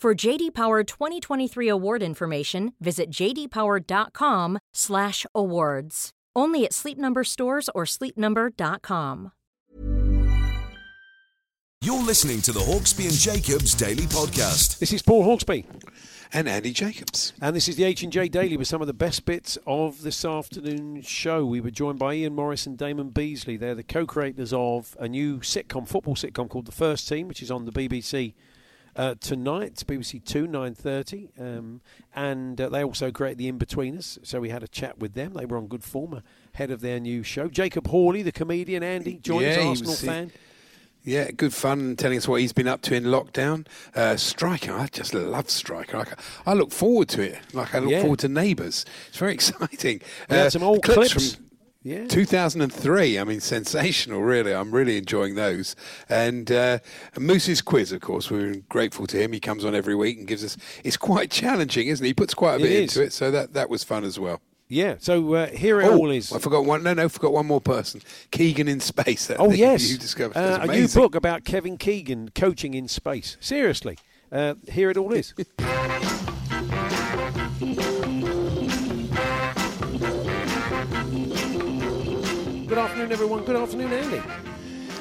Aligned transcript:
For 0.00 0.14
JD 0.14 0.54
Power 0.54 0.82
2023 0.82 1.68
award 1.68 2.02
information, 2.02 2.72
visit 2.80 3.10
jdpower.com/awards. 3.10 6.10
Only 6.34 6.64
at 6.64 6.72
Sleep 6.72 6.96
Number 6.96 7.22
stores 7.22 7.68
or 7.74 7.84
sleepnumber.com. 7.84 9.32
You're 11.82 12.02
listening 12.02 12.40
to 12.40 12.52
the 12.52 12.60
Hawksby 12.60 13.04
and 13.04 13.12
Jacobs 13.12 13.74
Daily 13.74 14.04
Podcast. 14.04 14.78
This 14.78 14.94
is 14.94 15.02
Paul 15.02 15.26
Hawksby. 15.26 15.66
and 16.32 16.48
Andy 16.48 16.72
Jacobs. 16.72 17.34
And 17.42 17.54
this 17.54 17.68
is 17.68 17.76
the 17.76 17.84
H&J 17.84 18.28
Daily 18.28 18.56
with 18.56 18.68
some 18.68 18.80
of 18.80 18.86
the 18.86 18.94
best 18.94 19.26
bits 19.26 19.58
of 19.66 20.02
this 20.02 20.24
afternoon's 20.24 21.06
show. 21.06 21.44
We 21.44 21.60
were 21.60 21.70
joined 21.70 21.98
by 21.98 22.14
Ian 22.14 22.34
Morris 22.34 22.66
and 22.66 22.78
Damon 22.78 23.10
Beasley. 23.10 23.56
They're 23.56 23.74
the 23.74 23.82
co-creators 23.82 24.52
of 24.52 24.96
a 24.98 25.08
new 25.08 25.40
sitcom, 25.40 25.88
football 25.88 26.14
sitcom 26.14 26.48
called 26.48 26.66
The 26.66 26.72
First 26.72 27.08
Team, 27.08 27.28
which 27.28 27.42
is 27.42 27.50
on 27.50 27.64
the 27.64 27.72
BBC 27.72 28.34
uh, 28.96 29.14
tonight, 29.20 29.82
BBC 29.86 30.24
Two, 30.24 30.46
nine 30.46 30.74
thirty, 30.74 31.30
um, 31.38 31.80
and 32.14 32.60
uh, 32.60 32.68
they 32.68 32.82
also 32.84 33.10
create 33.10 33.38
the 33.38 33.48
In-Betweeners. 33.48 34.18
So 34.26 34.40
we 34.40 34.48
had 34.50 34.62
a 34.62 34.68
chat 34.68 34.98
with 34.98 35.14
them. 35.14 35.34
They 35.34 35.46
were 35.46 35.56
on 35.56 35.66
good 35.68 35.84
form 35.84 36.22
ahead 36.54 36.70
of 36.70 36.80
their 36.80 37.00
new 37.00 37.22
show. 37.22 37.48
Jacob 37.48 37.86
Hawley, 37.88 38.22
the 38.22 38.32
comedian, 38.32 38.82
Andy, 38.82 39.14
joined 39.18 39.42
Yeah, 39.46 39.50
us, 39.50 39.56
he 39.62 39.68
Arsenal 39.68 39.90
was- 39.92 40.00
fan. 40.04 40.32
Yeah, 41.02 41.30
good 41.30 41.54
fun 41.54 41.96
telling 41.96 42.18
us 42.18 42.28
what 42.28 42.42
he's 42.42 42.52
been 42.52 42.68
up 42.68 42.82
to 42.82 42.94
in 42.94 43.04
lockdown. 43.04 43.66
Uh, 43.94 44.16
Striker, 44.16 44.72
I 44.74 44.86
just 44.88 45.14
love 45.14 45.48
Striker. 45.48 45.96
I, 45.96 46.50
I 46.50 46.52
look 46.52 46.72
forward 46.72 47.08
to 47.10 47.22
it. 47.22 47.38
Like 47.54 47.74
I 47.74 47.78
look 47.78 47.90
Yeah. 47.90 48.02
forward 48.02 48.18
to 48.18 48.28
Neighbours. 48.28 48.84
It's 49.08 49.16
very 49.16 49.32
exciting. 49.40 50.02
We 50.28 50.36
had 50.36 50.52
some 50.52 50.62
old 50.62 50.82
clips. 50.82 51.32
from 51.34 51.46
Yeah. 51.82 52.06
2003. 52.08 53.18
I 53.18 53.24
mean, 53.24 53.40
sensational. 53.56 54.22
Really, 54.22 54.54
I'm 54.54 54.70
really 54.70 54.98
enjoying 54.98 55.34
those. 55.34 55.74
And 56.08 56.50
uh, 56.52 56.78
Moose's 57.18 57.62
quiz, 57.62 57.92
of 57.92 58.00
course, 58.00 58.30
we're 58.30 58.56
grateful 58.68 59.06
to 59.08 59.16
him. 59.18 59.32
He 59.32 59.40
comes 59.40 59.64
on 59.64 59.74
every 59.74 59.94
week 59.94 60.18
and 60.18 60.26
gives 60.26 60.44
us. 60.44 60.56
It's 60.84 60.96
quite 60.96 61.30
challenging, 61.30 61.88
isn't 61.88 62.04
it? 62.04 62.08
He 62.08 62.14
puts 62.14 62.34
quite 62.34 62.56
a 62.56 62.58
bit 62.58 62.72
is. 62.72 62.96
into 62.96 63.06
it, 63.06 63.12
so 63.12 63.30
that 63.30 63.54
that 63.54 63.70
was 63.70 63.82
fun 63.82 64.04
as 64.04 64.18
well. 64.18 64.40
Yeah. 64.68 64.96
So 64.98 65.34
uh, 65.34 65.46
here 65.48 65.80
it 65.80 65.86
Oh, 65.86 65.96
all 65.98 66.10
is. 66.10 66.32
I 66.32 66.38
forgot 66.38 66.64
one. 66.64 66.82
No, 66.82 66.94
no, 66.94 67.08
forgot 67.08 67.32
one 67.32 67.46
more 67.46 67.60
person. 67.60 68.02
Keegan 68.30 68.68
in 68.68 68.80
space. 68.80 69.26
That 69.26 69.40
Oh 69.40 69.50
yes, 69.50 69.90
you 69.90 69.98
discovered. 69.98 70.36
Uh, 70.36 70.60
a 70.62 70.66
new 70.66 70.86
book 70.86 71.14
about 71.14 71.44
Kevin 71.44 71.76
Keegan 71.78 72.30
coaching 72.34 72.74
in 72.74 72.86
space. 72.88 73.36
Seriously, 73.40 73.98
uh, 74.30 74.54
here 74.70 74.90
it 74.90 74.96
all 74.96 75.12
is. 75.12 75.34
afternoon, 83.00 83.12
everyone. 83.12 83.44
Good 83.44 83.56
afternoon, 83.56 83.92
Andy. 83.94 84.22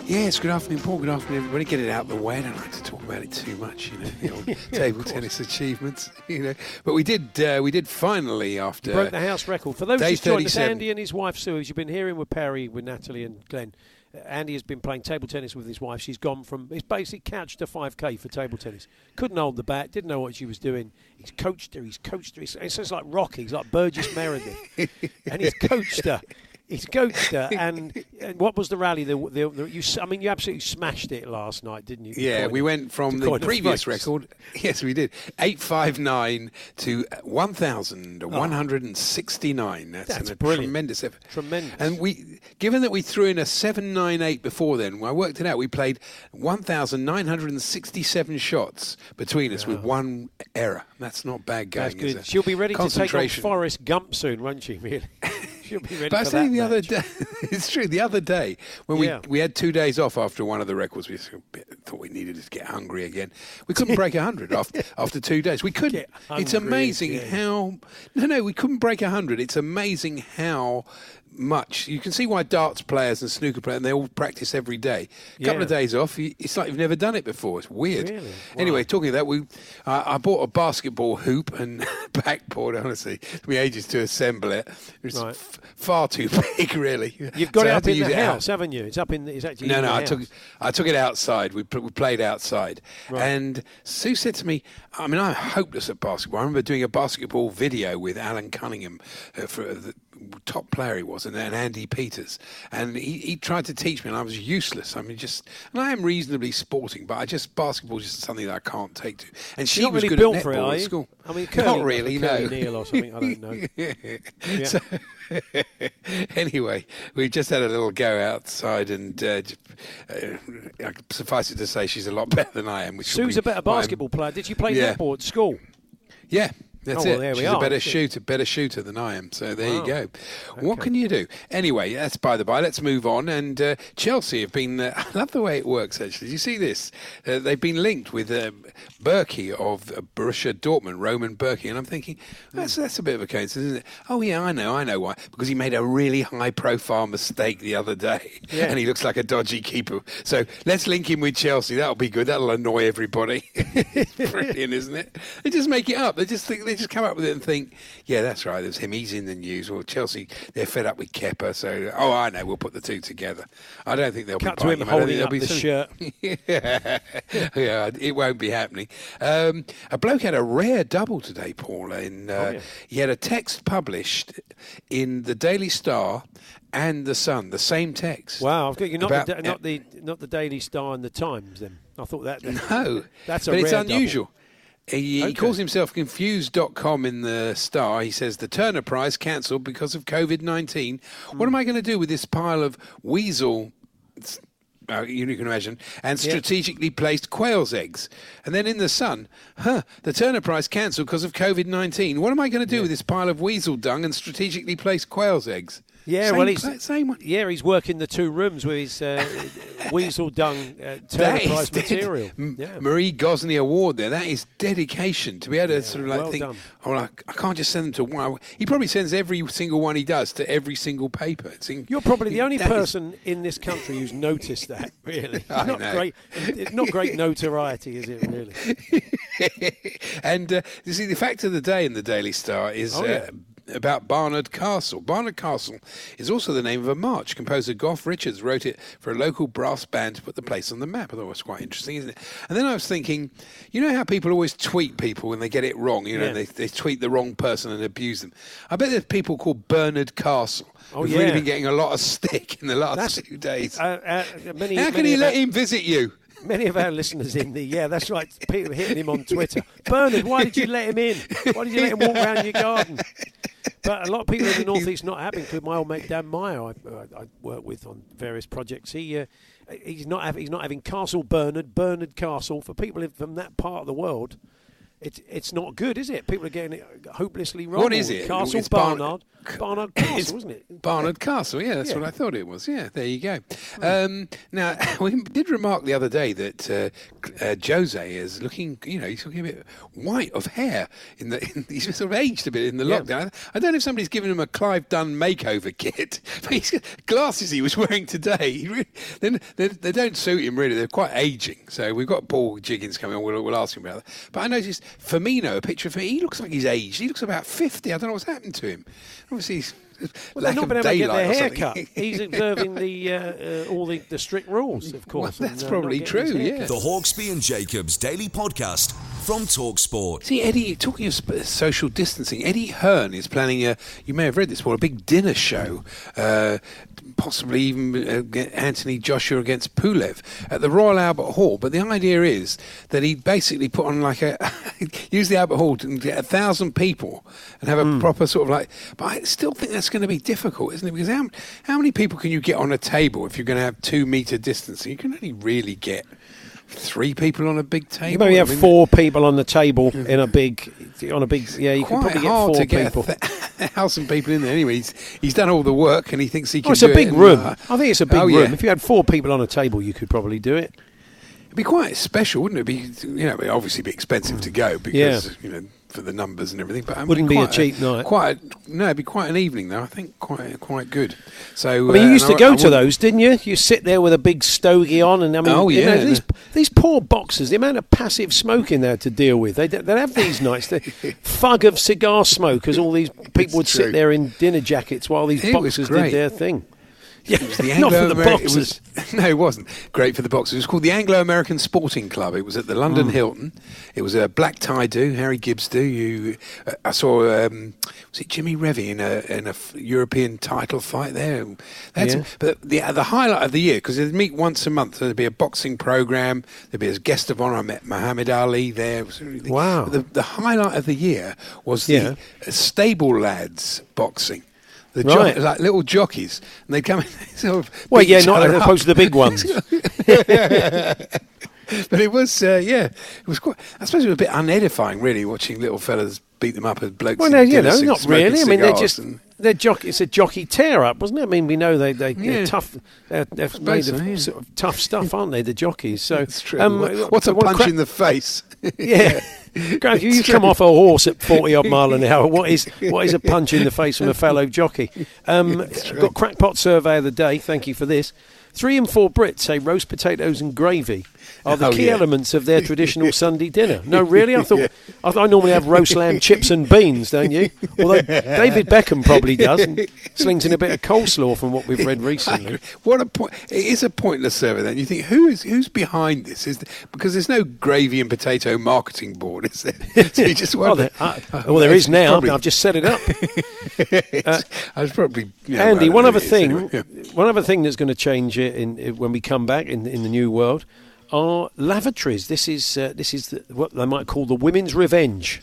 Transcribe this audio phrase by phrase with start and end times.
[0.06, 1.00] Yes, good afternoon, Paul.
[1.00, 1.66] Good afternoon, everybody.
[1.66, 2.38] Get it out of the way.
[2.38, 5.42] I don't like to talk about it too much, you know, the old table tennis
[5.42, 6.54] achievements, you know.
[6.86, 8.94] But we did, uh, we did finally after.
[8.94, 9.76] Broke the house record.
[9.76, 12.30] For those just joined us, Andy and his wife Sue, as you've been hearing with
[12.30, 13.76] Perry, with Natalie and Glenn.
[14.16, 16.00] uh, Andy has been playing table tennis with his wife.
[16.00, 18.88] She's gone from he's basically couched to 5k for table tennis.
[19.18, 20.94] Couldn't hold the bat, didn't know what she was doing.
[21.18, 21.84] He's coached her.
[21.84, 22.44] He's coached her.
[22.44, 23.42] It's, it's just like Rocky.
[23.42, 24.90] He's like Burgess Meredith,
[25.30, 26.22] and he's coached her.
[26.92, 27.50] Coached her.
[27.60, 29.04] And, and what was the rally?
[29.04, 32.14] The, the, the, you, I mean, you absolutely smashed it last night, didn't you?
[32.16, 34.28] Yeah, we went from the previous record.
[34.56, 35.12] Yes, we did.
[35.38, 39.92] 859 to 1,169.
[39.92, 40.64] That's, That's a brilliant.
[40.66, 41.24] tremendous effort.
[41.32, 41.80] Tremendous.
[41.80, 45.60] And we, given that we threw in a 798 before then, I worked it out.
[45.60, 46.00] We played
[46.32, 50.84] 1,967 shots between us with one error.
[51.00, 51.98] That's not bad going.
[51.98, 52.26] That's good.
[52.26, 53.28] She'll be ready to take on.
[53.30, 54.78] Forrest Gump soon, won't she?
[54.78, 55.04] Really?
[55.80, 57.02] She'll be ready But I was for that saying the other day,
[57.44, 57.88] it's true.
[57.88, 58.58] The other day
[58.88, 59.20] when Yeah.
[59.24, 62.42] we we had two days off after one of the records, we thought we needed
[62.42, 63.32] to get hungry again.
[63.68, 65.64] We couldn't break hundred after after two days.
[65.64, 66.08] We couldn't.
[66.32, 67.30] It's amazing again.
[67.30, 67.74] how
[68.16, 69.40] no no we couldn't break hundred.
[69.40, 70.86] It's amazing how
[71.40, 74.78] much you can see why darts players and snooker players and they all practice every
[74.78, 75.08] day.
[75.40, 75.64] A couple Yeah.
[75.64, 77.60] of days off, it's like you've never done it before.
[77.60, 78.10] It's weird.
[78.10, 78.32] Really?
[78.58, 78.86] Anyway, Wow.
[78.88, 79.42] talking of that, we
[79.86, 82.76] uh, I bought a basketball hoop and backboard.
[82.76, 84.68] Honestly, it took me ages to assemble it.
[84.68, 85.30] It was Right.
[85.30, 87.16] f- far too big, really.
[87.36, 88.34] You've got So it up in the it out.
[88.34, 88.84] house, haven't you?
[88.84, 89.26] It's up in.
[89.26, 90.10] The, it's actually No, no, I house.
[90.10, 90.20] took
[90.62, 91.54] I took it outside.
[91.54, 93.22] We pl- we played outside, Right.
[93.24, 94.62] and Sue said to me,
[94.98, 96.40] "I mean, I'm hopeless at basketball.
[96.40, 99.00] I remember doing a basketball video with Alan Cunningham
[99.38, 99.94] uh, for the
[100.46, 102.40] top player he was, and, and Andy Peters,
[102.72, 104.96] and he, he tried to teach me, and I was useless.
[104.98, 108.46] I mean, just and I am reasonably sporting, but I just basketball is just something
[108.48, 109.26] that I can't take to.
[109.58, 111.08] And she was really good built at for it, netball at school.
[111.28, 112.18] I mean, curling, not really.
[112.18, 114.66] no, Neil or something, I don't know.
[114.66, 114.80] So-
[116.36, 119.42] anyway, we just had a little go outside, and uh,
[120.10, 122.98] uh, suffice it to say, she's a lot better than I am.
[122.98, 124.32] Which Sue's be a better basketball player.
[124.32, 124.94] Did you play Yeah.
[124.96, 125.58] netball at school?
[126.30, 126.52] Yeah,
[126.90, 127.38] That's Oh, it.
[127.38, 127.56] She's are.
[127.56, 129.32] a better shooter, better shooter than I am.
[129.32, 129.80] So there Wow.
[129.82, 130.08] you go.
[130.60, 131.28] What can you do?
[131.52, 132.60] Anyway, that's by the by.
[132.62, 133.30] Let's move on.
[133.30, 134.80] And uh, Chelsea have been.
[134.80, 136.02] Uh, I love the way it works.
[136.02, 136.92] Actually, Do you see this?
[137.26, 138.66] Uh, they've been linked with um,
[139.02, 142.18] Bürki of Borussia Dortmund, Roman Bürki, and I'm thinking
[142.54, 143.86] that's that's a bit of a coincidence, isn't it?
[144.10, 145.16] Oh yeah, I know, I know why.
[145.32, 148.66] Because he made a really high-profile mistake the other day, Yeah.
[148.66, 150.00] and he looks like a dodgy keeper.
[150.24, 151.76] So let's link him with Chelsea.
[151.76, 152.28] That'll be good.
[152.28, 153.44] That'll annoy everybody.
[154.18, 155.18] Brilliant, isn't it?
[155.44, 156.16] They just make it up.
[156.16, 158.62] They just think, they just come up with it and think, yeah, that's right.
[158.62, 158.92] There's him.
[158.92, 159.70] He's in the news.
[159.70, 162.46] Well, Chelsea, they're fed up with Kepa, so oh, I know.
[162.46, 163.46] We'll put the two together.
[163.86, 165.90] I don't think they'll Cut be to him holding up they'll the be shirt.
[166.48, 167.00] yeah,
[167.56, 168.88] yeah, it won't be happening.
[169.22, 171.92] Um, a bloke had a rare double today, Paul.
[171.92, 172.60] In uh, Oh, yeah.
[172.88, 174.40] he had a text published
[174.90, 176.24] in the Daily Star
[176.72, 178.42] and the Sun, the same text.
[178.42, 181.10] Wow, I've got you not About- the, not the not the Daily Star and the
[181.10, 181.60] Times.
[181.60, 182.44] Then I thought that.
[182.70, 184.30] No, That's a but it's rare double.
[184.90, 185.28] He, Okay.
[185.30, 188.02] he calls himself confused.com in the Star.
[188.02, 191.00] He says the Turner Prize cancelled because of COVID 19.
[191.32, 191.42] What Hmm.
[191.44, 193.72] am I going to do with this pile of weasel?
[194.92, 196.32] Uh, you can imagine, and Yeah.
[196.32, 198.10] strategically placed quail's eggs.
[198.44, 199.28] And then in the sun,
[199.60, 202.20] huh, the Turner Prize cancelled because of COVID 19.
[202.22, 205.10] What am I going to do with this pile of weasel dung and strategically placed
[205.10, 205.84] quail's eggs?
[206.10, 207.18] Yeah, Same well, he's same one.
[207.22, 209.24] Yeah, he's working the two rooms with his uh,
[209.92, 212.32] weasel dung uh, Turner Prize material.
[212.58, 212.80] Yeah.
[212.80, 214.10] Marie Gosney Award there.
[214.10, 216.56] That is dedication to be able to sort of like well think, done.
[216.86, 218.38] oh, well, I, I can't just send them to one.
[218.58, 221.50] He probably sends every single one he does to every single paper.
[221.50, 224.92] It's in- You're probably the only that is- person in this country who's noticed that.
[225.06, 225.92] Really, not know.
[225.92, 226.14] great.
[226.36, 228.22] It's not great notoriety, is it?
[228.30, 229.90] Really?
[230.24, 233.06] and uh, you see, the fact of the day in the Daily Star is Oh,
[233.06, 233.12] yeah.
[233.12, 233.28] uh,
[233.74, 235.02] about Barnard Castle.
[235.02, 235.80] Barnard Castle
[236.18, 237.36] is also the name of a march.
[237.36, 240.80] Composer Goff Richards wrote it for a local brass band to put the place on
[240.80, 241.14] the map.
[241.14, 242.18] I thought it was quite interesting, isn't it?
[242.50, 243.30] And then I was thinking,
[243.72, 246.06] you know how people always tweet people when they get it wrong?
[246.08, 246.34] You know, Yeah.
[246.34, 248.34] they, they tweet the wrong person and abuse them.
[248.70, 250.68] I bet there's people called Bernard Castle.
[250.94, 251.20] Oh, who've yeah.
[251.20, 253.80] really been getting a lot of stick in the last That's- few days.
[253.80, 256.12] Uh, uh, many, how can he let him visit you?
[256.44, 258.28] Many of our listeners in the yeah, that's right.
[258.50, 259.62] People hitting him on Twitter.
[259.86, 261.18] Bernard, why did you let him in?
[261.54, 263.00] Why did you let him walk around your garden?
[263.84, 265.40] But a lot of people in the northeast not happy.
[265.40, 268.92] Including my old mate Dan Meyer, I, I, I work with on various projects.
[268.92, 269.26] He uh,
[269.84, 273.82] he's not having he's not having Castle Bernard Bernard Castle for people from that part
[273.82, 274.38] of the world.
[275.02, 276.28] It's it's not good, is it?
[276.28, 277.84] People are getting it hopelessly wrong.
[277.84, 278.28] What is it?
[278.28, 279.24] Castle It's Barn- Barnard.
[279.58, 280.82] Barnard Castle, isn't it?
[280.82, 282.00] Barnard Castle, yeah, that's Yeah.
[282.00, 282.68] what I thought it was.
[282.68, 283.40] Yeah, there you go.
[283.78, 283.84] Hmm.
[283.86, 286.90] Um, now, we did remark the other day that uh,
[287.44, 290.90] uh, Jose is looking, you know, he's looking a bit white of hair.
[291.20, 293.00] In the, in, he's sort of aged a bit in the Yeah.
[293.00, 293.34] lockdown.
[293.54, 296.84] I don't know if somebody's given him a Clive Dunn makeover kit, but he's got
[297.06, 298.68] glasses he was wearing today.
[298.70, 298.88] Really,
[299.22, 300.76] they, they, they don't suit him really.
[300.76, 301.60] They're quite aging.
[301.70, 303.24] So we've got Paul Jiggins coming on.
[303.24, 304.14] We'll, we'll ask him about that.
[304.34, 307.00] But I noticed Firmino, a picture of him, he looks like he's aged.
[307.00, 307.94] He looks about 50.
[307.94, 308.86] I don't know what's happened to him.
[309.26, 309.74] Obviously, he's
[310.34, 311.78] Well, they've not been able to get their or hair cut.
[311.78, 315.38] He's observing the uh, uh, all the, the strict rules, of Well, course.
[315.38, 316.66] that's and, uh, probably not getting his true, hair yeah.
[316.66, 318.94] The Hawksby and Jacobs Daily Podcast
[319.26, 320.24] from Talksport.
[320.24, 323.76] See, Eddie, talking of sp- social distancing, Eddie Hearn is planning a,
[324.06, 325.84] you may have read this, before, a big dinner show,
[326.16, 326.58] uh,
[327.18, 331.58] possibly even uh, Anthony Joshua against Pulev at the Royal Albert Hall.
[331.58, 332.58] But the idea is
[332.90, 334.38] that he basically put on like a,
[335.12, 337.26] use the Albert Hall and get a thousand people
[337.62, 338.00] and have a Hmm.
[338.00, 340.92] proper sort of like, but I still think that's going to be difficult, isn't it?
[340.92, 341.28] Because how,
[341.64, 344.06] how many people can you get on a table if you're going to have two
[344.06, 344.92] metre distancing?
[344.92, 346.06] You can only really get
[346.68, 348.12] three people on a big table.
[348.12, 350.72] You maybe I have mean, four people on the table in a big,
[351.12, 351.50] on a big.
[351.58, 353.02] Yeah, you could quite probably get four to get people.
[353.10, 354.52] a th- thousand people in there.
[354.54, 356.88] Anyway, he's, he's done all the work and he thinks he can Oh, it's a
[356.90, 357.40] big and, room.
[357.40, 358.36] uh, I think it's a big oh, room.
[358.50, 358.54] yeah.
[358.54, 360.76] If you had four people on a table, you could probably do it.
[361.50, 362.64] It'd be quite special, wouldn't it?
[362.64, 362.76] Be
[363.08, 365.32] you know, it'd obviously be expensive to go because Yeah.
[365.42, 366.84] you know for the numbers and everything.
[366.86, 368.06] But it'd Wouldn't be a quite cheap night.
[368.06, 369.82] Quite a, no, it'd be quite an evening though.
[369.82, 371.16] I think quite quite good.
[371.56, 373.40] So I mean, you uh, used to I- go I to those, didn't you?
[373.44, 376.22] You sit there with a big stogie on, and I mean, Oh, you know, these
[376.54, 379.56] these poor boxers, the amount of passive smoking they had to deal with.
[379.56, 380.80] They they have these nights, the
[381.24, 383.86] fug of cigar smoke, as all these people would true.
[383.86, 386.64] sit there in dinner jackets while these It boxers did their thing.
[387.30, 390.22] Yeah, It was the not for the Anglo-Ameri- it was- no, it wasn't great for
[390.22, 390.54] the boxers.
[390.54, 392.36] It was called the Anglo-American Sporting Club.
[392.36, 393.12] It was at the London Hmm.
[393.12, 393.52] Hilton.
[393.96, 395.82] It was a black tie do, Harry Gibbs do.
[395.82, 397.46] You, uh, I saw.
[397.46, 397.74] Um,
[398.12, 401.46] was it Jimmy Revie in a in a f- European title fight there?
[401.96, 402.24] Had Yeah.
[402.40, 405.00] but the the highlight of the year because they'd meet once a month.
[405.00, 406.44] There'd be a boxing program.
[406.72, 407.58] There'd be a guest of honour.
[407.58, 409.04] I met Muhammad Ali there.
[409.22, 409.86] Really- Wow.
[409.86, 412.16] The, the highlight of the year was the Yeah.
[412.48, 414.44] uh, stable lads boxing.
[414.94, 415.38] The Right.
[415.38, 417.88] like little jockeys, and they'd come in sort of.
[417.92, 419.46] Well, yeah, not as opposed to the big ones.
[421.90, 423.58] But it was, uh, yeah, it was quite.
[423.80, 426.92] I suppose it was a bit unedifying, really, watching little fellas beat them up as
[426.92, 427.18] blokes.
[427.20, 428.42] Well, no, you know, not really.
[428.42, 429.90] I mean, they're just and- they're jockey.
[429.90, 431.24] It's a jockey tear up, wasn't it?
[431.24, 432.46] I mean, we know they they they're Yeah.
[432.46, 432.76] tough.
[433.08, 434.16] They're, they're made so, of yeah.
[434.18, 435.42] sort of tough stuff, aren't they?
[435.42, 436.02] The jockeys.
[436.02, 436.60] So It's true.
[436.60, 438.44] um, What- What's a punch cra- in the face?
[438.78, 439.22] Yeah.
[439.80, 442.28] Grant, you come off a horse at 40 odd mile an hour.
[442.28, 444.92] What is what is a punch in the face from a fellow jockey?
[445.28, 445.66] Um,
[446.00, 447.38] got crackpot survey of the day.
[447.38, 448.12] Thank you for this.
[448.54, 451.06] Three in four Brits say roast potatoes and gravy
[451.46, 451.94] are the Oh, key yeah.
[451.94, 453.82] elements of their traditional Sunday dinner.
[453.86, 454.36] No, really?
[454.36, 454.70] I thought
[455.04, 457.50] I, I normally have roast lamb, chips, and beans, don't you?
[457.80, 461.86] Although David Beckham probably does, and slings in a bit of coleslaw from what we've
[461.86, 462.58] read recently.
[462.84, 463.34] What a point!
[463.52, 464.62] It is a pointless survey.
[464.62, 466.48] Then you think who is who's behind this?
[466.48, 466.60] Is
[466.92, 469.74] because there's no gravy and potato marketing board, is there?
[470.14, 472.12] So you just Well, there, uh, well, there is now.
[472.14, 473.00] probably- I've just set it up.
[473.78, 474.44] it's-
[474.76, 477.04] I was probably yeah, Andy, one other thing, anyway, yeah.
[477.14, 480.10] one other thing that's going to change in, when we come back in, in the
[480.10, 480.66] new world
[481.12, 482.28] are lavatories.
[482.28, 485.42] This is uh, this is the, what they might call the women's revenge.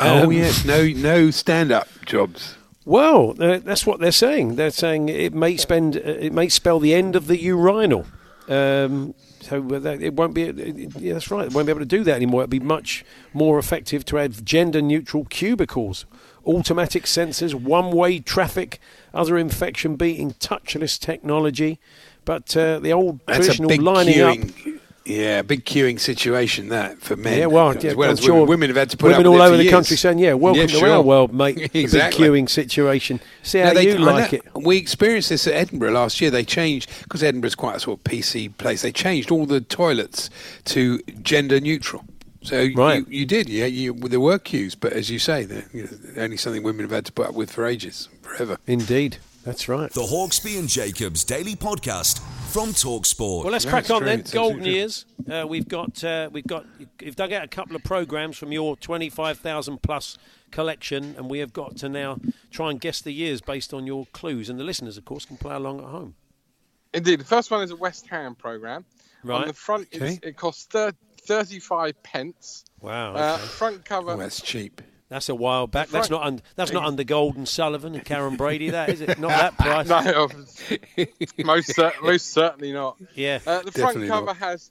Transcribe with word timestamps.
Oh 0.00 0.24
Um, 0.24 0.32
yes, 0.32 0.64
no 0.64 0.86
no 0.86 1.30
stand 1.30 1.72
up 1.72 1.88
jobs. 2.06 2.56
Well, 2.84 3.34
uh, 3.38 3.58
that's 3.58 3.84
what 3.86 4.00
they're 4.00 4.12
saying. 4.12 4.56
They're 4.56 4.70
saying 4.70 5.08
it 5.08 5.34
may 5.34 5.56
spend 5.56 5.96
uh, 5.96 6.00
it 6.00 6.32
may 6.32 6.48
spell 6.48 6.80
the 6.80 6.94
end 6.94 7.16
of 7.16 7.26
the 7.26 7.38
urinal. 7.40 8.06
Um, 8.48 9.14
so 9.40 9.60
that- 9.60 10.02
it 10.02 10.14
won't 10.14 10.34
be. 10.34 10.42
It, 10.44 10.58
it- 10.58 10.96
yeah, 11.00 11.12
that's 11.14 11.30
right. 11.30 11.46
It 11.46 11.52
won't 11.52 11.66
be 11.66 11.70
able 11.70 11.80
to 11.80 11.86
do 11.86 12.04
that 12.04 12.14
anymore. 12.16 12.42
It'd 12.42 12.50
be 12.50 12.60
much 12.60 13.04
more 13.32 13.58
effective 13.58 14.04
to 14.06 14.16
have 14.16 14.44
gender-neutral 14.44 15.26
cubicles, 15.26 16.06
automatic 16.46 17.04
sensors, 17.04 17.54
one-way 17.54 18.20
traffic, 18.20 18.80
other 19.14 19.36
infection-beating 19.38 20.32
touchless 20.34 20.98
technology. 20.98 21.78
But 22.24 22.56
uh, 22.56 22.78
the 22.78 22.92
old 22.92 23.20
That's 23.26 23.38
traditional 23.46 23.68
big 23.68 23.82
lining 23.82 24.20
up. 24.20 24.36
queuing. 24.36 24.80
Yeah, 25.06 25.40
big 25.40 25.64
queuing 25.64 25.98
situation 25.98 26.68
that 26.68 26.98
for 27.00 27.16
men. 27.16 27.38
Yeah, 27.38 27.46
well, 27.46 27.70
as 27.70 27.82
yeah, 27.82 27.94
well 27.94 28.10
I'm 28.10 28.12
as 28.12 28.20
sure 28.20 28.34
women. 28.34 28.48
Women 28.50 28.68
have 28.68 28.76
had 28.76 28.90
to 28.90 28.98
put 28.98 29.04
women 29.06 29.14
up 29.14 29.18
with 29.20 29.26
it. 29.26 29.30
Women 29.30 29.40
all 29.40 29.54
over 29.54 29.56
the 29.56 29.70
country 29.70 29.96
saying, 29.96 30.18
"Yeah, 30.18 30.34
welcome 30.34 30.60
Yeah, 30.60 30.66
to 30.66 30.72
sure. 30.74 30.90
our 30.90 31.00
world, 31.00 31.32
mate." 31.32 31.70
Exactly. 31.74 32.28
The 32.28 32.32
big 32.34 32.44
queuing 32.44 32.50
situation. 32.50 33.20
See 33.42 33.60
how 33.60 33.68
No, 33.68 33.74
they- 33.74 33.86
you 33.88 33.94
I 34.06 34.12
like 34.12 34.34
it. 34.34 34.42
We 34.54 34.76
experienced 34.76 35.30
this 35.30 35.46
at 35.46 35.54
Edinburgh 35.54 35.92
last 35.92 36.20
year. 36.20 36.30
They 36.30 36.44
changed 36.44 36.90
because 37.04 37.22
Edinburgh's 37.22 37.54
quite 37.54 37.76
a 37.76 37.80
sort 37.80 38.00
of 38.00 38.04
PC 38.04 38.50
place. 38.58 38.82
They 38.82 38.92
changed 38.92 39.30
all 39.30 39.46
the 39.46 39.62
toilets 39.62 40.28
to 40.66 40.98
gender 41.22 41.58
neutral. 41.58 42.04
So 42.42 42.68
Right. 42.76 42.98
you, 43.08 43.20
you 43.20 43.26
did, 43.26 43.48
yeah. 43.48 43.64
You, 43.66 43.94
there 43.94 44.20
were 44.20 44.38
queues, 44.38 44.74
but 44.74 44.92
as 44.92 45.10
you 45.10 45.18
say, 45.18 45.44
they're 45.44 45.64
you 45.72 45.84
know, 45.84 46.22
only 46.22 46.36
something 46.36 46.62
women 46.62 46.82
have 46.84 46.92
had 46.92 47.06
to 47.06 47.12
put 47.12 47.26
up 47.28 47.34
with 47.34 47.50
for 47.50 47.64
ages, 47.66 48.08
forever. 48.28 48.58
Indeed, 48.66 49.18
that's 49.44 49.68
right. 49.68 49.90
The 49.92 50.02
Hawksby 50.02 50.58
and 50.58 50.68
Jacobs 50.68 51.24
Daily 51.24 51.54
Podcast 51.56 52.20
from 52.50 52.70
Talksport. 52.70 53.44
Well, 53.44 53.52
let's 53.52 53.64
Yeah, 53.64 53.70
crack 53.70 53.82
it's 53.82 53.90
on 53.90 54.00
true. 54.00 54.08
then. 54.08 54.20
It's 54.20 54.32
Golden 54.32 54.64
years. 54.64 55.04
Uh, 55.30 55.46
we've 55.48 55.68
got 55.68 56.02
uh, 56.04 56.28
we've 56.32 56.46
got 56.46 56.64
you've 57.00 57.16
dug 57.16 57.32
out 57.32 57.44
a 57.44 57.48
couple 57.48 57.76
of 57.76 57.84
programs 57.84 58.36
from 58.36 58.52
your 58.52 58.76
twenty 58.76 59.08
five 59.10 59.38
thousand 59.38 59.82
plus 59.82 60.16
collection, 60.50 61.14
and 61.16 61.30
we 61.30 61.38
have 61.40 61.52
got 61.52 61.76
to 61.78 61.88
now 61.88 62.18
try 62.50 62.70
and 62.70 62.80
guess 62.80 63.00
the 63.02 63.12
years 63.12 63.40
based 63.40 63.74
on 63.74 63.86
your 63.86 64.06
clues. 64.12 64.48
And 64.48 64.58
the 64.58 64.64
listeners, 64.64 64.96
of 64.96 65.04
course, 65.04 65.24
can 65.24 65.36
play 65.36 65.54
along 65.54 65.80
at 65.80 65.86
home. 65.86 66.14
Indeed, 66.94 67.20
the 67.20 67.24
first 67.24 67.50
one 67.50 67.62
is 67.62 67.70
a 67.70 67.76
West 67.76 68.06
Ham 68.08 68.34
program. 68.34 68.84
Right. 69.24 69.42
On 69.42 69.48
the 69.48 69.52
front, 69.52 69.88
it's, 69.92 70.00
Okay. 70.02 70.18
it 70.22 70.36
costs 70.36 70.64
thir- 70.64 70.92
35 71.26 72.02
pence. 72.02 72.64
Wow. 72.80 73.14
Uh, 73.14 73.36
front 73.36 73.84
cover. 73.84 74.12
Oh, 74.12 74.16
that's 74.16 74.40
cheap. 74.40 74.80
That's 75.08 75.28
a 75.30 75.34
while 75.34 75.66
back. 75.66 75.88
That's 75.88 76.08
front- 76.08 76.22
not 76.22 76.26
un- 76.26 76.42
that's 76.54 76.72
not 76.72 76.84
under 76.84 77.02
Gold 77.04 77.36
and 77.36 77.48
Sullivan 77.48 77.94
and 77.94 78.04
Karren 78.04 78.36
Brady. 78.36 78.70
That 78.70 78.90
is 78.90 79.00
it? 79.00 79.18
Not 79.18 79.28
that 79.56 79.56
price. 79.56 79.88
No, 79.88 80.28
most 81.44 81.74
cer- 81.74 81.92
most 82.02 82.30
certainly 82.32 82.72
not. 82.72 82.96
Yeah. 83.14 83.38
Uh, 83.46 83.62
the 83.62 83.72
front 83.72 83.74
Definitely 83.74 84.08
cover 84.08 84.26
not. 84.26 84.36
has 84.36 84.70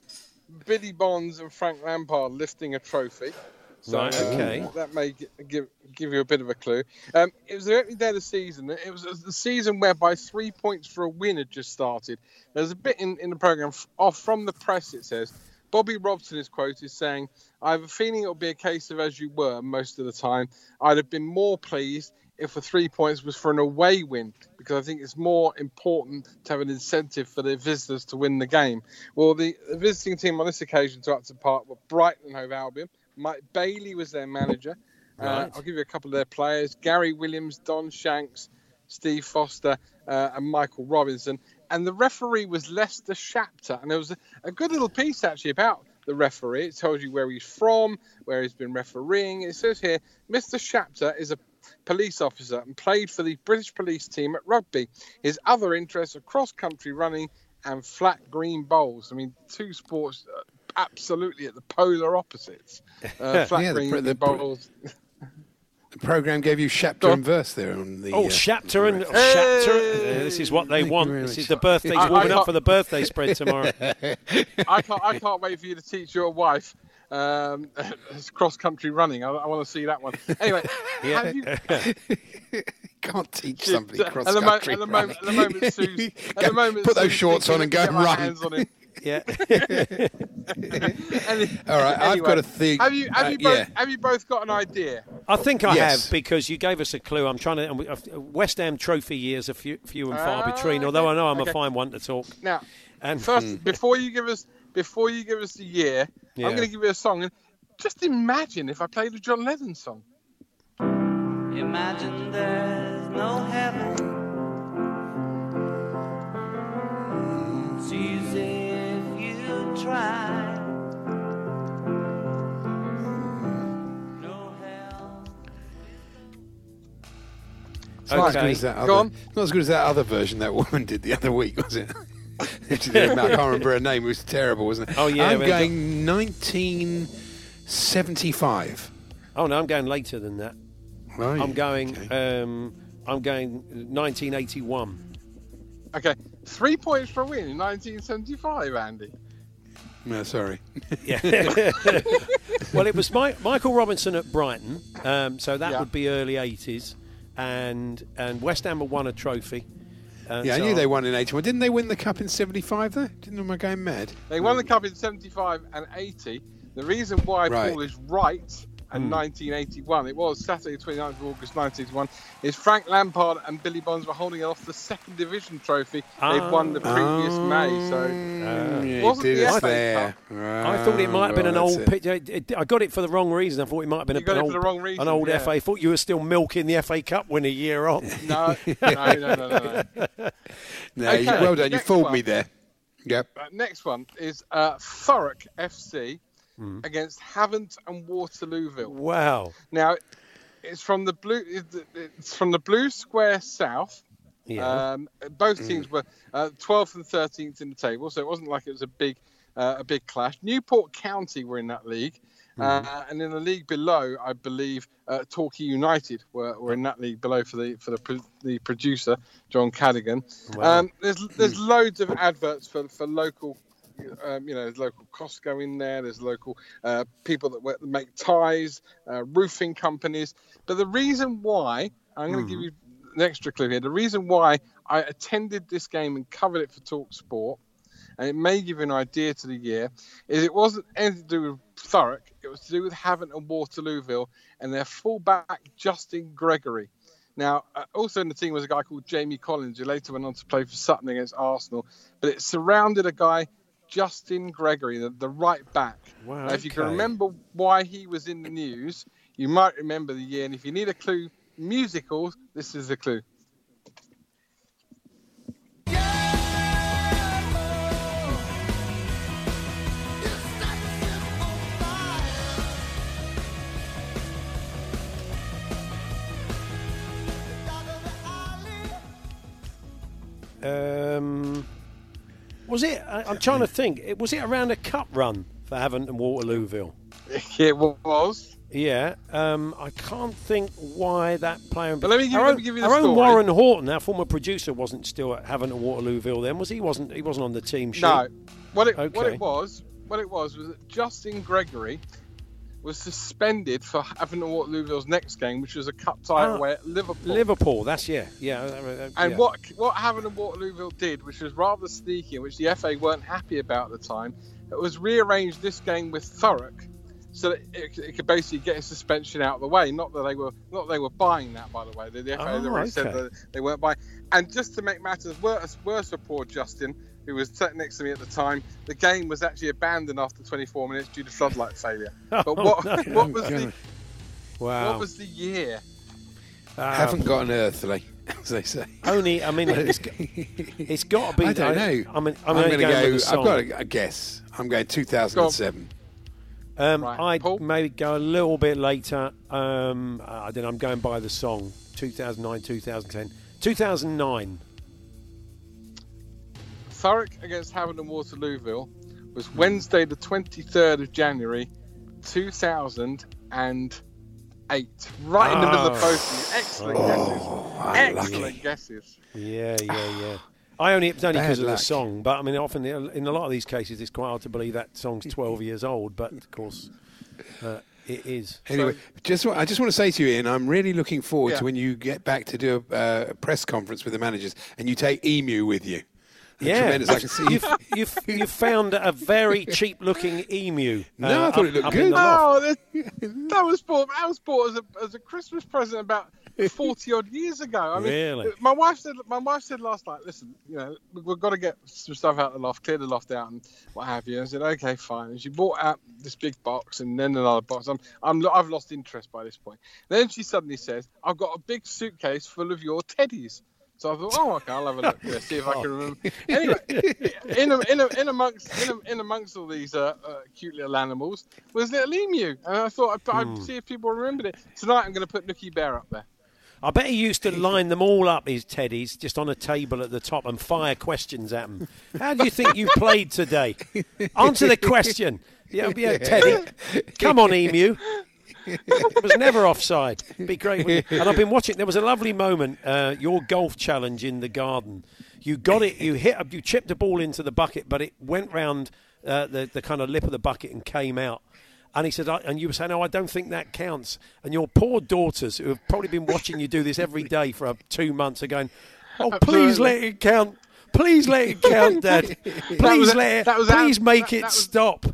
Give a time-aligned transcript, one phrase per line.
[0.66, 3.32] Billy Bonds and Frank Lampard lifting a trophy.
[3.80, 4.66] So Right, uh, okay.
[4.74, 6.82] that may gi- give give you a bit of a clue.
[7.14, 8.70] Um, it was the opening day of the season.
[8.70, 12.18] It was the season whereby three points for a win had just started.
[12.54, 14.94] There's a bit in, in the program f- off from the press.
[14.94, 15.32] It says
[15.70, 17.28] Bobby Robson is quoted saying,
[17.60, 20.12] "I have a feeling it'll be a case of as you were most of the
[20.12, 20.48] time.
[20.80, 24.76] I'd have been more pleased if the three points was for an away win because
[24.76, 28.46] I think it's more important to have an incentive for the visitors to win the
[28.46, 28.82] game.
[29.16, 32.52] Well, the, the visiting team on this occasion to Upton Park were Brighton and Hove
[32.52, 32.88] Albion.
[33.16, 34.76] Mike Bailey was their manager.
[35.18, 38.48] Uh, I'll give you a couple of their players: Gary Williams, Don Shanks,
[38.86, 41.40] Steve Foster, uh, and Michael Robinson.
[41.70, 45.50] And the referee was Lester Shapter, and there was a, a good little piece actually
[45.50, 46.66] about the referee.
[46.66, 49.42] It tells you where he's from, where he's been refereeing.
[49.42, 49.98] It says here,
[50.30, 50.58] Mr.
[50.58, 51.38] Shapter is a
[51.84, 54.88] police officer and played for the British police team at rugby.
[55.22, 57.28] His other interests are cross country running
[57.64, 59.12] and flat green bowls.
[59.12, 60.40] I mean, two sports uh,
[60.76, 62.82] absolutely at the polar opposites.
[63.20, 64.70] Uh, flat Yeah, the green the pr- bowls.
[66.00, 68.12] The program gave you chapter and verse there on the.
[68.12, 69.72] Oh, uh, Shapter and the- Chapter.
[69.72, 70.20] Hey!
[70.20, 71.08] Uh, this is what they Thank want.
[71.10, 71.94] very This is the birthday.
[71.94, 73.72] I- I warming up for the birthday spread tomorrow.
[73.80, 75.00] I can't.
[75.02, 76.76] I can't wait for you to teach your wife
[77.10, 77.68] um,
[78.34, 79.24] cross country running.
[79.24, 80.14] I, I want to see that one.
[80.40, 80.62] Anyway,
[81.04, 81.30] Yeah.
[81.32, 82.62] you,
[83.00, 84.74] Can't teach somebody at cross the, mo- country.
[84.74, 86.00] at the moment, at the moment, Sue's,
[86.36, 88.06] at the moment, Put those shorts on and go "Let me and
[88.38, 88.66] get my run."
[89.04, 90.08] Hands on him." yeah.
[91.28, 92.78] Any- All right, I've anyway, got a thing.
[92.80, 93.66] Have you have uh, you both yeah.
[93.74, 95.04] have you both got an idea?
[95.28, 96.02] I think I Yes.
[96.04, 97.26] have because you gave us a clue.
[97.26, 97.92] I'm trying to.
[97.92, 100.76] uh, West Ham trophy years are few, few and far Ah, between.
[100.78, 101.50] okay, Although I know I'm okay.
[101.50, 102.26] a fine one to talk.
[102.42, 102.62] Now,
[103.02, 106.46] And first, before you give us before you give us the year, Yeah.
[106.48, 107.22] I'm going to give you a song.
[107.24, 107.32] And
[107.78, 110.02] just imagine if I played a John Lennon song.
[110.80, 114.07] Imagine there's no heaven.
[128.10, 129.12] It's not as good as that Go other, on.
[129.36, 131.90] Not as good as that other version that woman did the other week, was it?
[132.40, 132.46] I
[132.76, 134.04] can't remember her name.
[134.04, 134.98] It was terrible, wasn't it?
[134.98, 138.90] Oh, yeah, I'm going 1975.
[139.36, 140.54] oh no, I'm going later than that.
[141.18, 141.42] Are you?
[141.42, 141.96] I'm going.
[141.98, 142.40] Okay.
[142.42, 142.74] Um,
[143.06, 143.52] I'm going
[143.92, 145.04] 1981.
[145.94, 149.10] Okay, three points for a win in 1975, Andy.
[150.04, 150.60] No, sorry.
[151.04, 151.20] Yeah.
[152.72, 155.80] well, it was Mi- Michael Robinson at Brighton, um, so that Yeah.
[155.80, 156.94] would be early 80s,
[157.38, 159.64] and and West Ham had won a trophy.
[160.28, 161.42] Uh, Yeah, I knew they won in 81.
[161.42, 163.08] Didn't they win the cup in 75, though?
[163.22, 164.12] Didn't am I going mad?
[164.28, 166.42] They won the cup in 75 and 80.
[166.74, 167.72] The reason why Right.
[167.72, 172.08] Paul is right and 1981, it was Saturday, 29th of August 1981,
[172.42, 176.72] is Frank Lampard and Billy Bonds were holding off the second division trophy they've won
[176.72, 177.88] the previous May.
[177.90, 180.66] So Oh, yeah, Wasn't he did the us FA there.
[180.66, 181.88] I thought it might have been Oh, an old that's it.
[181.90, 182.12] picture.
[182.14, 183.60] It- it- I got it for the wrong reason.
[183.60, 185.38] I thought it might have been a, an old, the wrong reason, an old yeah.
[185.38, 185.50] FA.
[185.50, 188.06] I thought you were still milking the FA Cup win a year on.
[188.26, 189.82] no, no, no, no, no.
[189.96, 190.30] no.
[190.96, 191.72] No, you- Okay, well done.
[191.72, 192.12] You fooled one.
[192.14, 192.46] me there.
[193.04, 193.28] Yep.
[193.36, 196.18] Uh, next one is uh, Thurrock FC
[196.58, 196.80] Hmm.
[196.82, 198.88] against Havant and Waterlooville.
[198.88, 199.52] wow.
[199.70, 199.96] Now,
[200.64, 201.42] it's from the blue.
[201.94, 204.02] It's from the Blue Square South.
[204.44, 204.92] Yeah.
[204.92, 208.66] Um, both teams were uh, 12th and 13th in the table, so it wasn't like
[208.66, 209.16] it was a big,
[209.56, 210.38] uh, a big clash.
[210.42, 212.18] Newport County were in that league,
[212.58, 216.98] uh, and in the league below, I believe uh, Torquay United were, were in that
[216.98, 219.16] league below for the for the, pro- the producer
[219.50, 220.24] John Cadigan.
[220.56, 220.80] Wow.
[220.80, 223.56] Um, there's there's loads of adverts for for local.
[224.24, 226.02] Um, you know, there's local Costco in there.
[226.02, 230.34] There's local uh, people that, make ties, uh, roofing companies.
[230.66, 232.72] But the reason why I'm going to give you
[233.14, 233.80] an extra clue here.
[233.80, 237.58] The reason why I attended this game and covered it for Talk Sport,
[238.18, 239.90] and it may give you an idea to the year,
[240.26, 242.20] is it wasn't anything to do with Thurrock.
[242.42, 244.26] It was to do with Havant and Waterlooville
[244.60, 246.90] and their fullback Justin Gregory.
[247.36, 250.24] Now, uh, also in the team was a guy called Jamie Collins, who later went
[250.24, 251.86] on to play for Sutton against Arsenal.
[252.20, 253.46] But it surrounded a guy,
[253.88, 255.98] Justin Gregory, the, the right back.
[256.24, 259.04] Wow, Now, if you can remember why he was in the news,
[259.36, 260.44] you might remember the year.
[260.44, 263.22] And if you need a clue, musicals, this is the clue.
[280.60, 281.64] Um,
[282.68, 283.02] was it?
[283.06, 284.00] I, I'm trying to think.
[284.04, 286.92] It was it around a cup run for Havant and Waterlooville?
[287.58, 288.56] It was.
[288.70, 291.96] Yeah, um, I can't think why that player.
[291.96, 293.14] But let me give- our let own, me give you the our own.
[293.14, 296.80] Warren Horton, our former producer, wasn't still at Havant and Waterlooville then, was he?
[296.80, 298.02] wasn't He wasn't on the team sheet.
[298.02, 298.28] No.
[298.74, 301.98] What it what it was, what it was was that Justin Gregory
[302.88, 306.72] was suspended for Havant and Waterlooville's next game, which was a cup tie Ah, away
[306.72, 307.34] at Liverpool.
[307.34, 307.84] Liverpool.
[307.84, 308.60] That's yeah, yeah.
[308.62, 309.36] uh, uh, And yeah.
[309.36, 313.58] what what Havant and Waterlooville did, which was rather sneaky, which the FA weren't happy
[313.60, 314.34] about at the time,
[314.72, 316.86] it was rearranged this game with Thurrock,
[317.32, 319.92] so that it, it could basically get a suspension out of the way.
[319.92, 322.10] Not that they were not they were buying that, by the way.
[322.10, 323.98] The, the FA Oh, already said that they weren't buying.
[324.32, 326.94] And just to make matters worse, worse for poor Justin,
[327.28, 330.42] who was sat next to me at the time, the game was actually abandoned after
[330.42, 332.10] 24 minutes due to floodlight failure.
[332.30, 332.96] But Oh, what no.
[333.12, 333.72] what was the
[334.58, 334.90] wow.
[334.92, 335.80] what was the year?
[336.78, 338.02] Uh, Haven't got an earthly,
[338.42, 338.86] as they say.
[339.04, 339.44] only.
[339.44, 340.00] I mean, it's,
[340.78, 341.44] it's got to be.
[341.44, 341.82] I don't know.
[342.14, 343.12] I mean, I'm, I'm going to going go.
[343.12, 344.40] with the I've got a, a guess.
[344.58, 345.88] I'm going 2007.
[346.78, 347.20] Um, Right.
[347.34, 347.58] I'd Paul?
[347.58, 349.32] maybe go a little bit later.
[349.50, 350.68] Um, I don't know.
[350.68, 351.72] I'm going by the song.
[351.96, 354.60] 2009, 2010, 2009.
[357.02, 358.88] Thurrock against Havant and Waterlooville
[359.34, 361.68] was Wednesday, the 23rd of January,
[362.24, 364.02] 2008.
[365.24, 366.00] Right in the middle of Oh.
[366.00, 366.58] both of you.
[366.58, 367.42] Excellent guesses.
[367.94, 369.18] Excellent guesses.
[369.34, 370.38] Yeah, yeah, yeah.
[370.80, 373.44] I only it's only because of the song, but I mean, often in a lot
[373.44, 376.14] of these cases, it's quite hard to believe that song's 12 years old.
[376.14, 376.90] But of course,
[377.62, 378.60] uh, it is.
[378.68, 381.58] Anyway, just I just want to say to you, Ian, I'm really looking forward Yeah.
[381.58, 384.54] to when you get back to do a, uh, a press conference with the managers
[384.76, 386.02] and you take Emu with you.
[386.60, 387.08] Yeah, Tremendous.
[387.08, 387.50] I can see you.
[387.50, 391.04] you've, you've, you've found a very cheap-looking emu.
[391.18, 392.10] No, I uh, thought it looked good.
[392.10, 392.64] No, loft.
[392.64, 394.08] Oh, that, that was bought.
[394.08, 396.30] That was bought as a as a Christmas present about
[396.70, 397.78] forty odd years ago.
[397.80, 398.50] I mean, Really?
[398.60, 399.14] my wife said.
[399.28, 402.38] My wife said last night, "Listen, you know, we- we've got to get some stuff
[402.40, 403.62] out of the loft, clear the loft out, and
[403.94, 407.18] what have you." I said, "Okay, fine." And she bought out this big box and
[407.18, 407.86] then another box.
[407.86, 409.78] I'm, I'm, I've lost interest by this point.
[410.08, 413.62] Then she suddenly says, "I've got a big suitcase full of your teddies."
[413.98, 416.18] So I thought, oh, okay, I'll have a look, yeah, see if I can remember.
[416.48, 416.78] Anyway,
[417.58, 421.90] in, in, in amongst in, in amongst all these uh, uh, cute little animals was
[421.90, 424.54] little emu, and I thought I'd, I'd see if people remembered it.
[424.76, 426.24] Tonight, I'm going to put Nookie Bear up there.
[426.80, 430.00] I bet he used to line them all up, his teddies, just on a table
[430.00, 431.88] at the top and fire questions at them.
[432.16, 433.74] How do you think you played today?
[434.36, 435.40] Answer the question.
[435.70, 436.64] Yeah, yeah, Teddy.
[437.18, 437.96] Come on, Emu.
[438.86, 440.22] It was never offside.
[440.44, 440.86] Be great.
[441.10, 441.76] And I've been watching.
[441.76, 442.78] There was a lovely moment.
[442.84, 445.04] Uh, your golf challenge in the garden.
[445.40, 445.96] You got it.
[445.98, 446.36] You hit.
[446.50, 448.90] You chipped a ball into the bucket, but it went round
[449.26, 451.42] uh, the the kind of lip of the bucket and came out.
[451.94, 454.68] And he said, and you were saying, "No, I don't think that counts." And your
[454.68, 458.12] poor daughters, who have probably been watching you do this every day for uh, two
[458.12, 458.70] months, are going,
[459.18, 460.58] "Oh, please let it count!
[460.92, 462.36] Please let it count, Dad!
[462.78, 463.66] Please let it!
[463.66, 465.06] please make it stop!"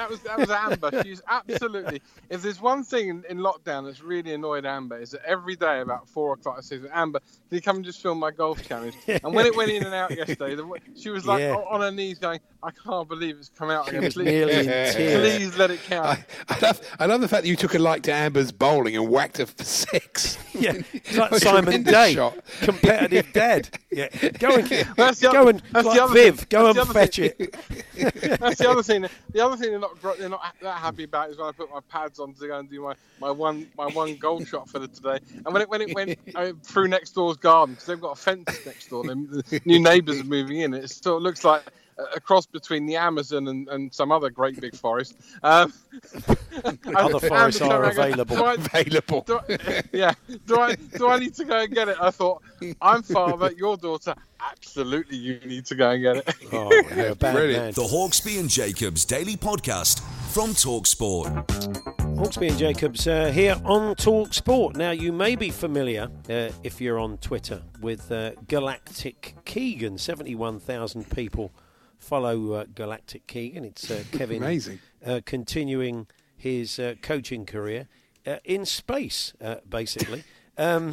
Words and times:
That 0.00 0.08
was 0.08 0.20
that 0.20 0.38
was 0.38 0.50
Amber. 0.50 1.02
She's 1.02 1.20
absolutely. 1.28 2.00
If 2.30 2.40
there's 2.40 2.58
one 2.58 2.82
thing 2.84 3.08
in, 3.10 3.24
in 3.28 3.38
lockdown 3.38 3.84
that's 3.84 4.00
really 4.02 4.32
annoyed 4.32 4.64
Amber 4.64 4.98
is 4.98 5.10
that 5.10 5.20
every 5.26 5.56
day 5.56 5.80
about 5.80 6.08
four 6.08 6.32
o'clock 6.32 6.56
I 6.56 6.62
said, 6.62 6.88
"Amber, 6.90 7.18
can 7.20 7.56
you 7.56 7.60
come 7.60 7.76
and 7.76 7.84
just 7.84 8.00
film 8.00 8.18
my 8.18 8.30
golf 8.30 8.66
challenge?" 8.66 8.94
And 9.06 9.34
when 9.34 9.44
it 9.44 9.54
went 9.54 9.70
in 9.70 9.84
and 9.84 9.94
out 9.94 10.10
yesterday, 10.16 10.54
the, 10.54 10.66
she 10.96 11.10
was 11.10 11.26
like 11.26 11.40
Yeah. 11.40 11.56
on 11.56 11.82
her 11.82 11.90
knees 11.90 12.18
going, 12.18 12.40
"I 12.62 12.70
can't 12.70 13.06
believe 13.06 13.36
it's 13.36 13.50
come 13.50 13.68
out 13.68 13.88
again. 13.88 14.10
Please, 14.10 14.24
nearly 14.24 14.64
please 14.94 15.58
let 15.58 15.70
it 15.70 15.80
count." 15.82 16.06
I, 16.06 16.24
I, 16.48 16.58
love, 16.60 16.80
I 17.00 17.04
love 17.06 17.20
the 17.20 17.28
fact 17.28 17.42
that 17.42 17.48
you 17.50 17.56
took 17.56 17.74
a 17.74 17.78
like 17.78 18.02
to 18.04 18.12
Amber's 18.12 18.52
bowling 18.52 18.96
and 18.96 19.06
whacked 19.10 19.36
her 19.36 19.44
for 19.46 19.64
six. 19.64 20.38
Yeah, 20.52 20.72
it's 20.92 21.16
like 21.16 21.32
Simon 21.36 21.62
tremendous 21.62 21.92
Day, 21.92 22.14
shot. 22.14 22.36
competitive 22.60 23.32
dad. 23.32 23.68
Yeah, 23.90 24.08
go 24.38 24.56
and 24.56 24.66
That's 24.96 25.20
the 25.20 25.28
go 25.30 25.42
other- 25.42 25.50
and 25.50 25.62
that's 25.70 25.94
the 25.94 26.02
other 26.02 26.12
Viv, 26.12 26.38
thing- 26.40 26.46
go 26.50 26.72
that's 26.72 26.78
and 26.78 26.90
other 26.90 26.92
fetch 26.92 27.16
thing. 27.16 27.32
it. 27.38 27.56
That's 28.40 28.58
the 28.58 28.68
other 28.68 28.82
thing. 28.82 29.06
The 29.32 29.44
other 29.46 29.56
thing 29.56 29.70
they're 29.70 29.78
not 30.02 30.18
they're 30.18 30.28
not 30.28 30.42
that 30.62 30.78
happy 30.78 31.04
about 31.04 31.30
is 31.30 31.38
when 31.38 31.48
I 31.48 31.52
put 31.52 31.70
my 31.70 31.80
pads 31.88 32.18
on 32.18 32.34
to 32.34 32.46
go 32.46 32.58
and 32.58 32.70
do 32.70 32.82
my, 32.82 32.94
my 33.20 33.30
one 33.30 33.68
my 33.76 33.86
one 33.86 34.16
goal 34.16 34.44
shot 34.44 34.68
for 34.68 34.78
the 34.78 34.88
today. 34.88 35.18
And 35.44 35.52
when 35.52 35.62
it 35.62 35.68
when 35.68 35.82
it 35.82 35.94
went 35.94 36.18
uh, 36.34 36.52
through 36.64 36.88
next 36.88 37.12
door's 37.12 37.36
garden 37.36 37.74
because 37.74 37.86
they've 37.86 38.00
got 38.00 38.12
a 38.12 38.20
fence 38.20 38.60
next 38.66 38.88
door, 38.88 39.04
the 39.04 39.60
new 39.64 39.80
neighbours 39.80 40.20
are 40.20 40.24
moving 40.24 40.60
in. 40.60 40.74
It 40.74 40.90
still 40.90 41.20
looks 41.20 41.44
like 41.44 41.62
a 42.00 42.16
a 42.16 42.20
cross 42.20 42.46
between 42.46 42.86
the 42.86 42.96
Amazon 42.96 43.48
and, 43.48 43.68
and 43.68 43.92
some 43.94 44.10
other 44.12 44.30
great 44.30 44.60
big 44.60 44.74
forest. 44.74 45.14
Um, 45.42 45.72
Other 46.96 47.20
forests 47.20 47.60
are 47.60 47.82
around 47.82 47.92
available. 47.92 48.36
"Do 48.36 48.44
I- 48.44 48.54
Available. 48.54 49.22
do 49.26 49.38
I, 49.48 49.82
yeah. 49.92 50.12
Do 50.46 50.58
I 50.58 50.74
do 50.74 51.08
I 51.08 51.18
need 51.18 51.34
to 51.34 51.44
go 51.44 51.58
and 51.60 51.72
get 51.74 51.88
it? 51.88 51.96
I 52.00 52.10
thought 52.10 52.42
I'm 52.80 53.02
father, 53.02 53.52
your 53.56 53.76
daughter. 53.76 54.14
Absolutely, 54.40 55.16
you 55.18 55.38
need 55.44 55.66
to 55.66 55.74
go 55.74 55.90
and 55.90 56.02
get 56.02 56.16
it. 56.16 56.34
Oh, 56.52 56.70
you're 56.96 57.08
a 57.08 57.14
bad 57.14 57.34
Brilliant. 57.34 57.62
man. 57.64 57.72
The 57.72 57.82
Hawksby 57.82 58.40
and 58.40 58.48
Jacobs 58.48 59.04
Daily 59.04 59.36
Podcast 59.36 60.00
from 60.32 60.50
Talksport. 60.50 61.46
Hawksby 62.16 62.48
and 62.50 62.58
Jacobs 62.58 63.06
uh, 63.06 63.30
here 63.32 63.60
on 63.64 63.94
Talk 63.96 64.32
Sport. 64.34 64.76
Now, 64.76 64.90
you 64.92 65.12
may 65.12 65.36
be 65.36 65.50
familiar, 65.50 66.08
uh, 66.28 66.50
if 66.64 66.80
you're 66.80 66.98
on 66.98 67.18
Twitter, 67.18 67.62
with 67.80 68.10
uh, 68.10 68.32
Galactic 68.48 69.34
Keegan. 69.44 69.98
71,000 69.98 71.08
people 71.10 71.50
follow 72.10 72.54
uh, 72.54 72.64
Galactic 72.74 73.28
Keegan. 73.28 73.64
It's 73.64 73.88
uh, 73.88 74.02
Kevin 74.12 74.42
Amazing. 74.42 74.80
Uh, 75.06 75.20
continuing 75.24 76.08
his 76.36 76.76
uh, 76.80 76.94
coaching 77.02 77.46
career 77.46 77.86
uh, 78.26 78.38
in 78.44 78.66
space, 78.66 79.32
uh, 79.40 79.56
basically. 79.68 80.24
Um, 80.58 80.92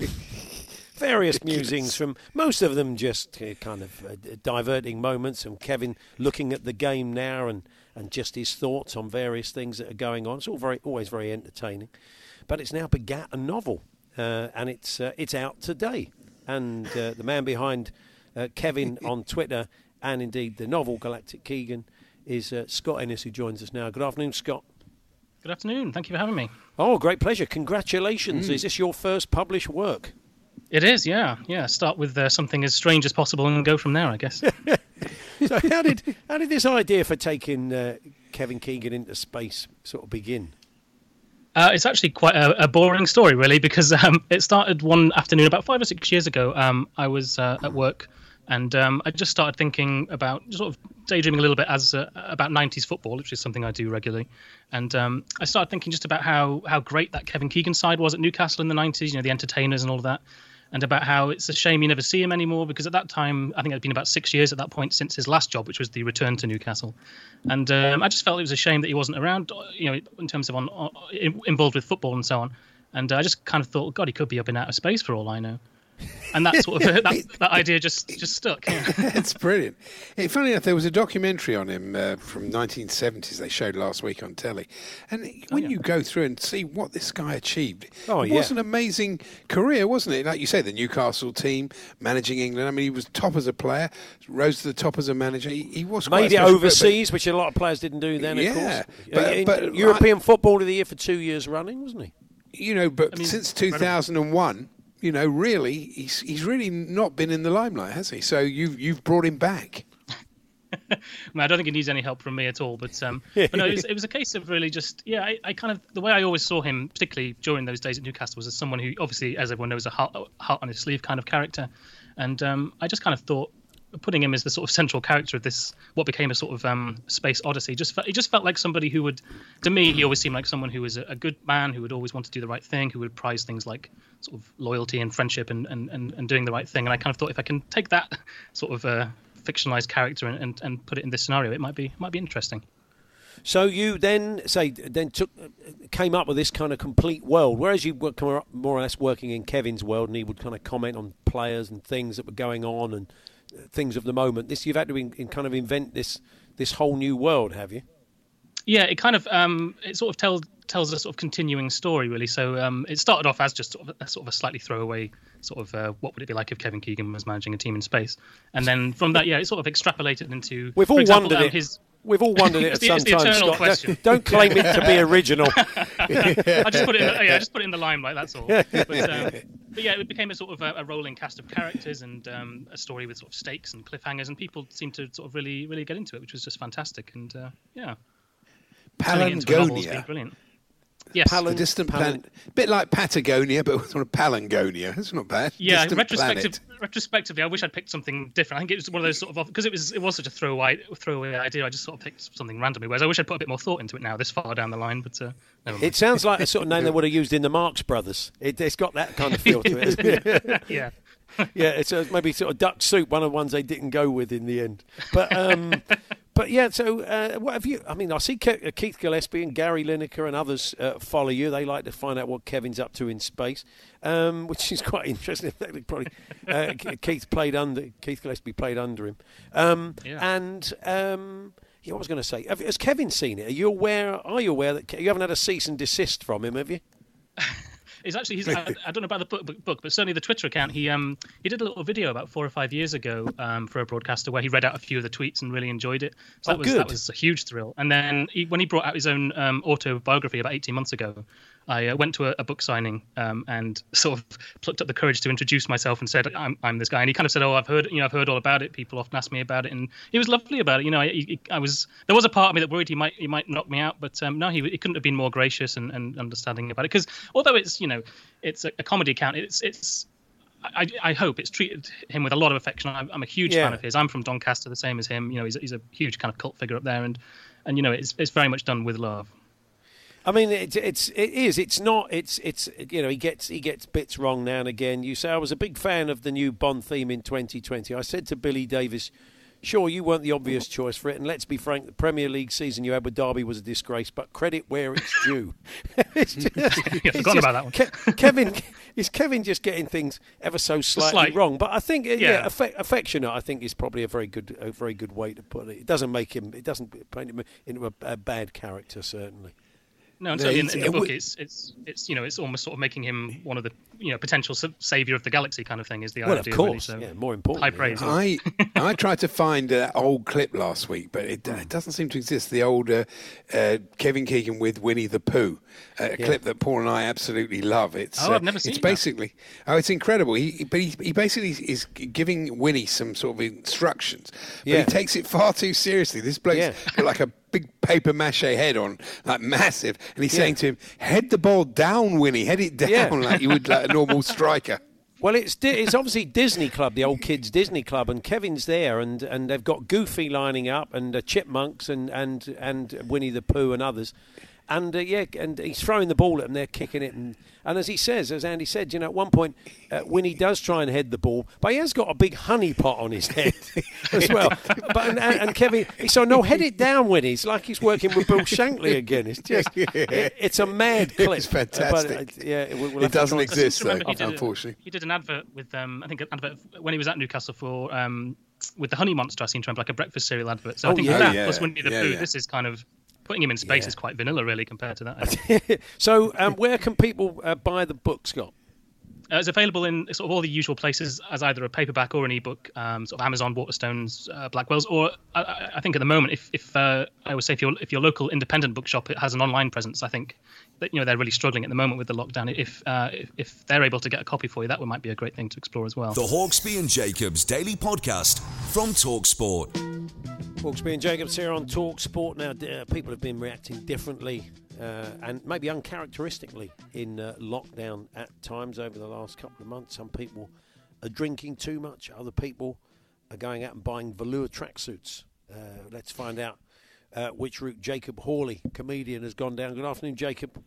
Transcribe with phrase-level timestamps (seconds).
[0.94, 5.98] various musings from most of them just uh, kind of uh, diverting moments and Kevin
[6.18, 9.96] looking at the game now and, and just his thoughts on various things that are
[9.96, 10.38] going on.
[10.38, 11.90] It's all very always very entertaining,
[12.48, 13.84] but it's now begat a novel
[14.18, 16.12] uh, and it's uh, it's out today.
[16.48, 17.92] And uh, the man behind
[18.38, 19.68] uh, Kevin on Twitter
[20.08, 21.86] and indeed the novel Galactic Keegan
[22.26, 23.90] is uh, Scott Ennis who joins us now.
[23.90, 24.64] Good afternoon, Scott.
[25.44, 25.92] Good afternoon.
[25.92, 26.50] Thank you for having me.
[26.80, 27.46] Oh, great pleasure!
[27.46, 28.50] Congratulations!
[28.50, 30.14] Is this your first published work?
[30.70, 31.66] It is, yeah, yeah.
[31.66, 34.44] Start with uh, something as strange as possible and go from there, I guess.
[35.46, 37.98] so how did how did this idea for taking uh,
[38.32, 40.54] Kevin Keegan into space sort of begin?
[41.56, 45.48] Uh, it's actually quite a, a boring story, really, because um, it started one afternoon
[45.48, 46.54] about five or six years ago.
[46.56, 48.08] Um, I was uh, at work,
[48.48, 52.10] and um, I just started thinking about sort of daydreaming a little bit as uh,
[52.16, 54.28] about '90s football, which is something I do regularly.
[54.72, 58.14] And um, I started thinking just about how how great that Kevin Keegan side was
[58.14, 59.10] at Newcastle in the '90s.
[59.10, 60.22] You know, the entertainers and all of that.
[60.74, 63.54] And about how it's a shame you never see him anymore because at that time,
[63.56, 65.66] I think it had been about six years at that point since his last job,
[65.66, 66.94] which was the return to Newcastle.
[67.50, 70.02] And um, I just felt it was a shame that he wasn't around, you know,
[70.20, 70.92] in terms of on, on
[71.46, 72.52] involved with football and so on.
[72.92, 75.02] And uh, I just kind of thought, God, he could be up in outer space
[75.02, 75.58] for all I know.
[76.34, 78.68] And that sort of that, that idea just just stuck.
[78.68, 78.84] Yeah.
[79.18, 79.78] It's brilliant.
[80.16, 84.04] Hey, funny enough, there was a documentary on him uh, from 1970s they showed last
[84.04, 84.68] week on telly.
[85.10, 85.70] And when yeah.
[85.70, 88.36] you go through and see what this guy achieved, Oh, it yeah.
[88.36, 90.26] was an amazing career, wasn't it?
[90.26, 92.68] Like you say, the Newcastle team, managing England.
[92.68, 93.90] I mean, he was top as a player,
[94.28, 95.50] rose to the top as a manager.
[95.50, 97.80] He, he was quite Made it special player, but- overseas, which a lot of players
[97.80, 98.38] didn't do then.
[98.38, 102.04] Yeah, of course, but- but European Football of the Year for two years running, wasn't
[102.04, 102.14] he?
[102.54, 103.78] you know, but I mean, since incredible.
[103.80, 108.22] 2001, you know, really, he's he's really not been in the limelight, has he?
[108.22, 109.86] So you've you've brought him back.
[110.92, 110.98] I,
[111.34, 112.76] mean, I don't think he needs any help from me at all.
[112.76, 115.24] But, um, but no, it was, it was a case of really just yeah.
[115.24, 118.04] I, I kind of the way I always saw him, particularly during those days at
[118.04, 121.02] Newcastle, was as someone who obviously, as everyone knows, a heart, heart on his sleeve
[121.02, 121.70] kind of character.
[122.18, 123.52] And um, I just kind of thought
[124.02, 126.66] putting him as the sort of central character of this what became a sort of
[126.66, 127.76] um, space odyssey.
[127.76, 129.22] Just felt, he just felt like somebody who would
[129.64, 131.92] to me he always seemed like someone who was a, a good man who would
[131.92, 133.90] always want to do the right thing who would prize things like
[134.22, 136.86] sort of loyalty and friendship and, and, and, and doing the right thing.
[136.86, 138.18] And i kind of thought if i can take that
[138.54, 139.08] sort of uh,
[139.44, 142.20] fictionalized character and, and, and put it in this scenario it might be might be
[142.20, 142.64] interesting.
[143.44, 145.30] So you then say then took
[145.92, 148.14] came up with this kind of complete world, whereas you were
[148.52, 151.70] more or less working in Kevin's world, and he would kind of comment on players
[151.70, 153.12] and things that were going on and
[153.72, 154.50] things of the moment.
[154.50, 156.20] This you've had to in, in kind of invent this
[156.58, 157.82] this whole new world, have you?
[158.66, 162.10] Yeah, it kind of um, it sort of tells tells a sort of continuing story
[162.10, 162.28] really.
[162.28, 165.12] So um, it started off as just sort of a, sort of a slightly throwaway
[165.42, 167.76] sort of uh, what would it be like if Kevin Keegan was managing a team
[167.76, 168.18] in space,
[168.54, 170.74] and then from that, yeah, it sort of extrapolated into.
[170.76, 171.54] We've all example, wondered um, it.
[171.54, 173.58] His, We've all wondered it at the- some time, Scott.
[173.58, 173.98] question.
[174.02, 175.48] Don't claim it to be original.
[176.66, 177.02] I just put it.
[177.02, 178.16] In, the- yeah, I just put it in the limelight.
[178.16, 178.48] That's all.
[178.48, 179.32] But, um,
[179.70, 182.68] but yeah, it became a sort of a, a rolling cast of characters and um,
[182.72, 185.68] a story with sort of stakes and cliffhangers, and people seemed to sort of really,
[185.68, 187.12] really get into it, which was just fantastic.
[187.16, 187.96] And uh, yeah,
[189.00, 190.34] turning it into novel has been brilliant.
[191.14, 191.30] Yes.
[191.30, 194.98] Palin- The distant Palin- planet, a bit like Patagonia, but sort of Palangonia.
[194.98, 195.54] It's not bad.
[195.58, 196.82] Yeah, Distant retrospective, planet.
[196.82, 198.58] retrospectively, I wish I'd picked something different.
[198.58, 200.28] I think it was one of those sort of because it was it was such
[200.28, 201.66] a throwaway throwaway idea.
[201.66, 202.88] I just sort of picked something randomly.
[202.88, 204.72] Whereas I wish I'd put a bit more thought into it now, this far down
[204.72, 205.02] the line.
[205.02, 205.32] But uh.
[205.82, 208.32] It sounds like a sort of name they would have used in the Marx Brothers.
[208.40, 210.64] It, it's got that kind of feel to it.
[210.70, 210.90] yeah.
[211.54, 214.10] yeah, it's uh maybe sort of duck soup, one of the ones they didn't go
[214.10, 214.84] with in the end.
[215.12, 215.82] But um,
[216.38, 217.82] but yeah, so uh, what have you?
[217.88, 221.30] I mean, I see Ke- uh, Keith Gillespie and Gary Lineker and others uh, follow
[221.30, 221.50] you.
[221.50, 223.66] They like to find out what Kevin's up to in space,
[224.04, 225.48] um, which is quite interesting.
[225.48, 226.08] In fact, they Probably
[226.48, 229.18] uh, Keith played under Keith Gillespie played under him,
[229.54, 230.36] um, Yeah.
[230.36, 230.74] and.
[230.84, 232.44] Um, yeah, what was going to say?
[232.50, 233.48] Have, has Kevin seen it?
[233.48, 234.16] Are you aware?
[234.28, 236.56] Are you aware that you haven't had a cease and desist from him?
[236.56, 236.82] Have you?
[238.08, 240.22] It's actually he's, I, I don't know about the book, book, book, but certainly the
[240.22, 240.72] Twitter account.
[240.72, 243.80] He um he did a little video about four or five years ago um for
[243.82, 246.16] a broadcaster where he read out a few of the tweets and really enjoyed it.
[246.42, 246.80] So that Oh, was good.
[246.80, 247.74] that was a huge thrill.
[247.78, 251.26] And then he, when he brought out his own um, autobiography about eighteen months ago,
[251.68, 254.26] I uh, went to a, a book signing um and sort of
[254.62, 257.02] plucked up the courage to introduce myself and said I'm I'm this guy.
[257.02, 258.74] And he kind of said, oh I've heard you know I've heard all about it.
[258.74, 260.86] People often ask me about it, and he was lovely about it.
[260.86, 262.96] You know I, he, I was there was a part of me that worried he
[262.96, 265.30] might he might knock me out, but um, no he, he couldn't have been more
[265.30, 268.02] gracious and, and understanding about it because although it's you know
[268.44, 269.36] it's a, a comedy account.
[269.38, 270.08] It's it's.
[270.64, 272.90] I, I hope it's treated him with a lot of affection.
[272.90, 273.66] I'm, I'm a huge Yeah.
[273.66, 273.96] fan of his.
[273.96, 275.32] I'm from Doncaster, the same as him.
[275.32, 277.18] You know, he's a, he's a huge kind of cult figure up there, and
[277.66, 279.32] and you know, it's it's very much done with love.
[280.28, 281.58] I mean, it's it's it is.
[281.58, 282.08] It's not.
[282.12, 285.02] It's it's you know he gets he gets bits wrong now and again.
[285.02, 287.96] You say I was a big fan of the new Bond theme in 2020.
[287.96, 289.10] I said to Billy Davies,
[289.62, 292.52] "Sure, you weren't the obvious choice for it, and let's be frank, the Premier League
[292.52, 294.10] season you had with Derby was a disgrace.
[294.12, 295.54] But credit where it's due."
[296.14, 297.72] it's just, it's forgotten about that one.
[297.72, 298.54] Ke- Kevin
[298.98, 301.36] is Kevin just getting things ever so slightly Slight.
[301.36, 301.58] wrong.
[301.58, 302.46] But I think uh, yeah, Yeah.
[302.48, 303.32] affe- affectionate.
[303.32, 305.78] I think is probably a very good a very good way to put it.
[305.78, 306.52] It doesn't make him.
[306.54, 309.54] It doesn't paint him into a, a bad character certainly.
[310.20, 312.64] No, and No, in, in the it book, it's it's it's you know, it's almost
[312.64, 315.80] sort of making him one of the you know potential savior of the galaxy kind
[315.80, 316.40] of thing is the Well, idea.
[316.40, 317.64] of really, course, so yeah, more important.
[317.64, 318.02] high praise.
[318.02, 318.08] yeah.
[318.08, 318.38] I
[318.76, 322.18] I tried to find that old clip last week, but it, it doesn't seem to
[322.18, 322.50] exist.
[322.50, 323.06] The old uh,
[323.54, 325.60] uh, Kevin Keegan with Winnie the Pooh,
[326.00, 327.96] uh, a clip that Paul and I absolutely love.
[327.96, 328.88] It's Oh, I've uh, never seen It's that.
[328.88, 329.36] basically
[329.68, 330.34] oh, it's incredible.
[330.34, 334.32] He but he, he basically is giving Winnie some sort of instructions,
[334.64, 334.80] but Yeah.
[334.80, 336.22] he takes it far too seriously.
[336.22, 336.74] This bloke's Yeah.
[337.04, 337.28] like a
[337.60, 340.40] big paper mache head on, like massive, and he's Yeah.
[340.40, 342.46] saying to him, "Head the ball down, Winnie.
[342.46, 343.10] Head it down Yeah.
[343.30, 344.80] like you would like a normal striker."
[345.20, 349.24] Well, it's it's obviously Disney Club, the old kids Disney Club, and Kevin's there, and,
[349.24, 353.74] and they've got Goofy lining up, and uh, Chipmunks, and, and and Winnie the Pooh,
[353.74, 354.14] and others,
[354.70, 357.78] and uh, yeah, and he's throwing the ball at them, they're kicking it, and and
[357.78, 359.56] as he says, as Andy said, you know, at one point,
[359.92, 362.74] uh, Winnie does try and head the ball, but he has got a big honey
[362.74, 363.54] pot on his head
[364.14, 364.50] as well.
[364.94, 367.34] But and, and Kevin, he's so no, head it down, Winnie.
[367.34, 369.28] It's like he's working with Bill Shankly again.
[369.28, 371.32] It's just, it, it's a mad clip.
[371.38, 372.38] It's Uh, but, fantastic.
[372.38, 374.78] uh, yeah, we'll, we'll It doesn't exist, though, he did a- unfortunately.
[374.82, 377.54] he did an advert with um, I think an advert when he was at Newcastle
[377.54, 378.38] for um,
[378.78, 379.44] with the Honey Monster.
[379.44, 380.80] I seem to remember like a breakfast cereal advert.
[380.80, 381.18] So Oh, I think yeah.
[381.18, 381.44] that Yeah.
[381.46, 382.20] plus Winnie the Yeah, Pooh, yeah.
[382.20, 382.86] this is kind of
[383.28, 385.80] putting him in space is quite vanilla, really, compared to that.
[385.98, 388.54] So, um, where can people uh, buy the book, Scott?
[389.30, 392.24] Uh, it's available in sort of all the usual places as either a paperback or
[392.24, 396.00] an ebook, um, sort of Amazon, Waterstones, uh, Blackwell's, or I- I, I think at
[396.00, 399.10] the moment, if, if uh, I would say if your if your local independent bookshop
[399.10, 400.38] it has an online presence, I think
[400.80, 402.54] that you know they're really struggling at the moment with the lockdown.
[402.58, 405.02] If uh, if, if they're able to get a copy for you, that would might
[405.02, 406.14] be a great thing to explore as well.
[406.14, 408.40] The Hawksby and Jacobs Daily Podcast
[408.72, 409.87] from Talksport.
[410.58, 412.38] Hawksby and Jacobs here on Talk Sport.
[412.38, 414.50] Now, uh, people have been reacting differently
[414.82, 419.96] uh, and maybe uncharacteristically in uh, lockdown at times over the last couple of months.
[419.96, 420.50] Some people
[421.04, 422.78] are drinking too much, other people
[423.30, 425.24] are going out and buying velour tracksuits.
[425.52, 425.58] Uh,
[425.92, 426.58] let's find out
[427.16, 429.76] uh, which route Jacob Hawley, comedian, has gone down.
[429.76, 430.62] Good afternoon, Jacob.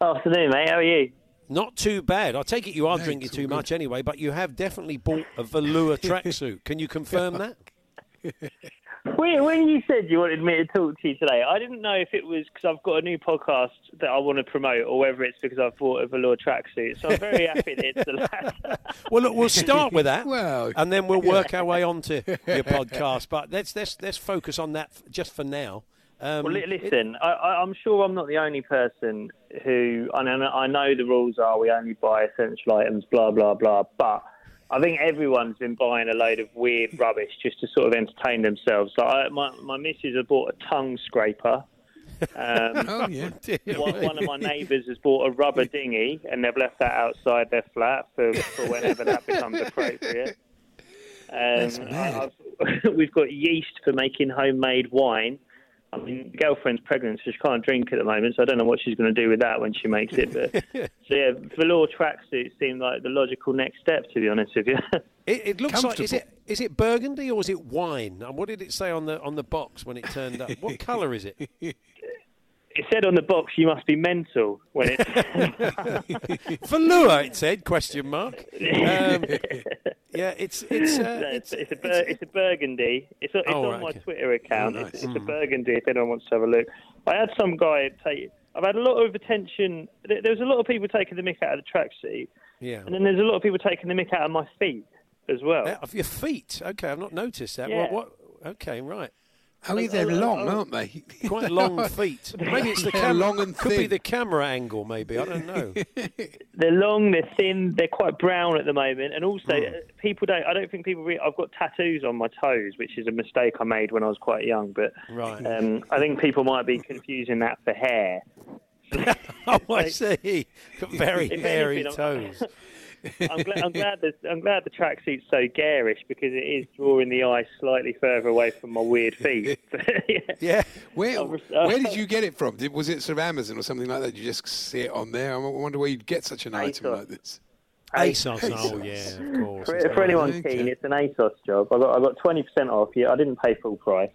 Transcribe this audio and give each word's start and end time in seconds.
Afternoon, 0.00 0.50
mate. 0.50 0.68
How 0.68 0.76
are 0.76 0.82
you? 0.82 1.12
Not 1.48 1.76
too 1.76 2.02
bad. 2.02 2.34
I 2.34 2.42
take 2.42 2.66
it 2.66 2.74
you 2.74 2.86
are 2.88 2.98
No, 2.98 3.04
drinking 3.04 3.28
too 3.28 3.42
good. 3.42 3.50
much 3.50 3.72
anyway, 3.72 4.02
but 4.02 4.18
you 4.18 4.32
have 4.32 4.56
definitely 4.56 4.96
bought 4.96 5.24
a 5.38 5.42
velour 5.44 5.96
tracksuit. 5.98 6.64
Can 6.64 6.78
you 6.78 6.88
confirm 6.88 7.34
that? 7.38 7.56
When, 9.16 9.42
when 9.44 9.68
you 9.68 9.82
said 9.88 10.08
you 10.08 10.20
wanted 10.20 10.40
me 10.42 10.54
to 10.58 10.64
talk 10.66 11.00
to 11.00 11.08
you 11.08 11.16
today, 11.16 11.42
I 11.42 11.58
didn't 11.58 11.80
know 11.82 11.94
if 11.94 12.10
it 12.12 12.24
was 12.24 12.44
because 12.52 12.68
I've 12.76 12.82
got 12.84 12.98
a 12.98 13.02
new 13.02 13.18
podcast 13.18 13.70
that 14.00 14.08
I 14.08 14.18
want 14.18 14.38
to 14.38 14.44
promote, 14.44 14.86
or 14.86 15.00
whether 15.00 15.24
it's 15.24 15.36
because 15.42 15.58
I've 15.58 15.76
bought 15.76 16.02
a 16.02 16.06
velour 16.06 16.36
tracksuit. 16.36 17.00
So 17.00 17.08
I'm 17.10 17.18
very 17.18 17.46
happy 17.46 17.74
that 17.74 17.84
it's 17.84 18.04
the 18.04 18.12
latter. 18.12 18.52
Well, 19.10 19.22
look, 19.24 19.34
we'll 19.34 19.48
start 19.48 19.92
with 19.92 20.04
that, 20.04 20.26
Well, 20.26 20.72
and 20.76 20.92
then 20.92 21.06
we'll 21.08 21.20
work 21.22 21.52
our 21.54 21.64
way 21.64 21.82
on 21.82 22.00
to 22.02 22.14
your 22.26 22.36
podcast. 22.64 23.28
But 23.28 23.50
let's 23.50 23.74
let's 23.74 23.96
let's 24.00 24.16
focus 24.18 24.58
on 24.58 24.72
that 24.74 24.90
just 25.10 25.32
for 25.34 25.44
now. 25.44 25.82
Um, 26.20 26.44
Well, 26.44 26.52
li- 26.52 26.60
it- 26.60 26.82
listen, 26.82 27.16
I, 27.20 27.32
I, 27.32 27.62
I'm 27.62 27.74
sure 27.82 28.04
I'm 28.04 28.14
not 28.14 28.28
the 28.28 28.38
only 28.38 28.60
person 28.62 29.30
who. 29.64 30.08
I 30.14 30.22
know, 30.22 30.46
I 30.46 30.66
know 30.68 30.94
the 30.94 31.04
rules 31.04 31.38
are 31.38 31.58
we 31.58 31.70
only 31.70 31.94
buy 31.94 32.24
essential 32.24 32.74
items, 32.76 33.04
blah 33.10 33.30
blah 33.32 33.54
blah. 33.54 33.82
But 33.98 34.22
I 34.72 34.80
think 34.80 34.98
everyone's 35.00 35.58
been 35.58 35.74
buying 35.74 36.08
a 36.08 36.16
load 36.16 36.40
of 36.40 36.48
weird 36.54 36.98
rubbish 36.98 37.30
just 37.42 37.60
to 37.60 37.68
sort 37.74 37.88
of 37.88 37.92
entertain 37.92 38.40
themselves. 38.40 38.92
So 38.96 39.04
I, 39.04 39.28
my 39.28 39.50
my 39.62 39.76
missus 39.76 40.16
has 40.16 40.24
bought 40.26 40.54
a 40.54 40.68
tongue 40.70 40.98
scraper. 41.04 41.62
Um, 42.22 42.28
oh 42.88 43.08
yeah. 43.08 43.30
one, 43.76 44.00
one 44.00 44.18
of 44.18 44.24
my 44.24 44.38
neighbours 44.38 44.86
has 44.88 44.96
bought 44.98 45.28
a 45.28 45.30
rubber 45.32 45.66
dinghy 45.66 46.20
and 46.30 46.42
they've 46.42 46.56
left 46.56 46.78
that 46.78 46.92
outside 46.92 47.50
their 47.50 47.64
flat 47.74 48.08
for, 48.14 48.32
for 48.32 48.66
whenever 48.70 49.04
that 49.04 49.26
becomes 49.26 49.60
appropriate. 49.60 50.38
Um, 51.30 52.30
we've 52.96 53.12
got 53.12 53.30
yeast 53.30 53.80
for 53.84 53.92
making 53.92 54.30
homemade 54.30 54.90
wine. 54.90 55.38
I 55.92 55.98
mean, 55.98 56.30
the 56.32 56.38
girlfriend's 56.38 56.80
pregnant, 56.84 57.20
so 57.22 57.30
she 57.30 57.38
can't 57.38 57.62
drink 57.64 57.92
at 57.92 57.98
the 57.98 58.04
moment. 58.04 58.34
So 58.36 58.42
I 58.42 58.46
don't 58.46 58.56
know 58.56 58.64
what 58.64 58.80
she's 58.82 58.94
going 58.94 59.14
to 59.14 59.20
do 59.20 59.28
with 59.28 59.40
that 59.40 59.60
when 59.60 59.74
she 59.74 59.88
makes 59.88 60.14
it. 60.14 60.32
But 60.32 60.64
so 61.08 61.14
yeah, 61.14 61.32
velour 61.56 61.86
tracksuit 61.86 62.50
seemed 62.58 62.80
like 62.80 63.02
the 63.02 63.10
logical 63.10 63.52
next 63.52 63.80
step. 63.80 64.04
To 64.14 64.20
be 64.20 64.28
honest 64.28 64.52
with 64.56 64.68
you. 64.68 64.76
It, 65.24 65.42
it 65.46 65.60
looks 65.60 65.84
like 65.84 66.00
is 66.00 66.12
it 66.12 66.28
is 66.48 66.60
it 66.60 66.76
burgundy 66.76 67.30
or 67.30 67.40
is 67.40 67.48
it 67.48 67.64
wine? 67.66 68.24
And 68.26 68.36
what 68.36 68.48
did 68.48 68.60
it 68.60 68.72
say 68.72 68.90
on 68.90 69.06
the 69.06 69.20
on 69.20 69.36
the 69.36 69.44
box 69.44 69.86
when 69.86 69.96
it 69.96 70.02
turned 70.10 70.42
up? 70.42 70.50
What 70.60 70.78
colour 70.80 71.14
is 71.14 71.24
it? 71.24 71.48
It 72.74 72.84
said 72.92 73.04
on 73.04 73.14
the 73.14 73.22
box, 73.22 73.52
"You 73.56 73.66
must 73.66 73.86
be 73.86 73.96
mental." 73.96 74.60
When 74.72 74.88
it 74.98 75.00
Velour, 76.66 77.20
it 77.24 77.36
said 77.36 77.64
question 77.64 78.08
mark. 78.08 78.44
Um, 78.54 79.24
yeah, 80.14 80.34
it's 80.38 80.62
it's 80.70 80.98
uh, 80.98 81.20
No, 81.20 81.28
it's, 81.28 81.52
it's 81.52 81.72
a 81.72 81.76
bur- 81.76 82.04
it's 82.08 82.22
a 82.22 82.26
burgundy. 82.26 83.08
It's, 83.20 83.32
it's 83.34 83.44
Oh, 83.48 83.64
on 83.66 83.70
right, 83.72 83.80
my 83.82 83.88
okay. 83.90 83.98
Twitter 84.00 84.32
account. 84.32 84.76
Oh, 84.76 84.80
It's, 84.86 84.94
nice. 84.94 85.04
it's 85.04 85.16
a 85.16 85.20
Mm. 85.20 85.26
burgundy. 85.26 85.72
If 85.72 85.88
anyone 85.88 86.08
wants 86.10 86.24
to 86.26 86.34
have 86.34 86.42
a 86.42 86.46
look, 86.46 86.66
I 87.06 87.14
had 87.16 87.30
some 87.38 87.56
guy 87.56 87.90
take. 88.04 88.30
I've 88.54 88.64
had 88.64 88.76
a 88.76 88.82
lot 88.82 88.96
of 89.04 89.14
attention. 89.14 89.88
There 90.06 90.20
was 90.24 90.40
a 90.40 90.44
lot 90.44 90.58
of 90.60 90.66
people 90.66 90.88
taking 90.88 91.16
the 91.16 91.22
mick 91.22 91.42
out 91.42 91.58
of 91.58 91.64
the 91.64 91.78
tracksuit, 91.78 92.28
yeah. 92.60 92.80
and 92.84 92.94
then 92.94 93.02
there's 93.04 93.18
a 93.20 93.22
lot 93.22 93.36
of 93.36 93.42
people 93.42 93.58
taking 93.58 93.88
the 93.88 93.94
mick 93.94 94.12
out 94.12 94.22
of 94.22 94.30
my 94.30 94.46
feet 94.58 94.84
as 95.28 95.42
well. 95.42 95.66
Of 95.82 95.94
your 95.94 96.04
feet. 96.04 96.60
Okay, 96.64 96.88
I've 96.88 96.98
not 96.98 97.12
noticed 97.12 97.56
that. 97.56 97.70
Yeah. 97.70 97.90
What, 97.90 97.92
what? 97.92 98.12
Okay, 98.44 98.80
right. 98.82 99.10
Oh, 99.68 99.78
yeah, 99.78 99.86
they're 99.88 100.06
long, 100.06 100.48
aren't 100.48 100.72
they? 100.72 100.88
Quite 101.28 101.50
long 101.50 101.88
feet. 101.88 102.34
Maybe 102.38 102.70
it's 102.70 102.82
the 102.82 102.90
camera. 102.90 103.14
long 103.14 103.38
and 103.40 103.56
Could 103.56 103.70
be 103.76 103.86
the 103.86 103.98
camera 104.00 104.44
angle. 104.46 104.84
Maybe 104.84 105.18
I 105.18 105.24
don't 105.24 105.46
know. 105.46 105.72
They're 106.54 106.70
long, 106.72 107.12
they're 107.12 107.28
thin, 107.36 107.74
they're 107.76 107.88
quite 107.88 108.18
brown 108.18 108.58
at 108.58 108.66
the 108.66 108.72
moment, 108.72 109.14
and 109.14 109.24
also 109.24 109.52
uh, 109.52 109.70
people 109.98 110.26
don't. 110.26 110.44
I 110.44 110.52
don't 110.52 110.70
think 110.70 110.84
people. 110.84 111.02
Re- 111.02 111.18
I've 111.18 111.36
got 111.36 111.50
tattoos 111.58 112.04
on 112.04 112.16
my 112.16 112.28
toes, 112.42 112.72
which 112.76 112.98
is 112.98 113.06
a 113.06 113.10
mistake 113.10 113.54
I 113.60 113.64
made 113.64 113.90
when 113.92 114.02
I 114.02 114.08
was 114.08 114.18
quite 114.20 114.44
young. 114.44 114.72
But 114.72 114.92
Right. 115.10 115.44
um, 115.46 115.82
I 115.90 115.98
think 115.98 116.20
people 116.20 116.44
might 116.44 116.66
be 116.66 116.78
confusing 116.78 117.38
that 117.40 117.58
for 117.64 117.72
hair. 117.72 118.22
oh, 119.46 119.58
I 119.74 119.88
see. 119.88 120.46
Very 120.90 121.28
hairy 121.40 121.80
anything, 121.80 121.96
toes. 121.96 122.42
I'm 123.20 123.42
glad. 123.42 123.62
I'm 123.62 123.72
glad, 123.72 124.00
that, 124.02 124.14
I'm 124.30 124.40
glad 124.40 124.64
the 124.64 124.70
tracksuit's 124.70 125.24
so 125.30 125.46
garish 125.54 125.98
because 126.08 126.32
it 126.32 126.44
is 126.44 126.66
drawing 126.76 127.08
the 127.08 127.24
eye 127.24 127.46
slightly 127.60 127.96
further 128.00 128.28
away 128.28 128.50
from 128.50 128.70
my 128.70 128.80
weird 128.80 129.14
feet. 129.14 129.58
yeah. 130.08 130.18
Yeah. 130.40 130.62
Where 130.94 131.24
was- 131.24 131.40
where 131.50 131.78
did 131.78 131.86
uh, 131.86 131.90
you 131.90 132.06
get 132.06 132.24
it 132.24 132.36
from? 132.36 132.56
Did, 132.56 132.72
was 132.72 132.88
it 132.88 133.02
sort 133.02 133.18
of 133.18 133.20
Amazon 133.20 133.58
or 133.58 133.62
something 133.62 133.88
like 133.88 134.00
that? 134.00 134.14
Did 134.14 134.18
you 134.18 134.24
just 134.24 134.46
see 134.46 134.82
it 134.82 134.90
on 134.90 135.12
there? 135.12 135.34
I 135.34 135.36
wonder 135.38 135.78
where 135.78 135.88
you'd 135.88 136.06
get 136.06 136.24
such 136.24 136.46
an 136.46 136.54
item 136.54 136.92
like 136.92 137.08
this. 137.08 137.40
ASOS. 137.94 138.50
Oh 138.56 138.82
yeah, 138.82 138.94
of 138.94 139.40
course. 139.40 139.68
For, 139.68 139.80
for 139.94 140.02
anyone 140.02 140.30
Okay. 140.32 140.56
keen, 140.56 140.68
it's 140.68 140.82
an 140.82 140.92
ASOS 140.92 141.32
job. 141.46 141.68
I 141.72 141.78
got 141.78 141.94
I 141.94 142.00
got 142.00 142.16
twenty 142.16 142.42
percent 142.42 142.70
off. 142.70 142.88
Yeah, 142.94 143.10
I 143.12 143.16
didn't 143.16 143.36
pay 143.42 143.54
full 143.60 143.76
price. 143.76 144.10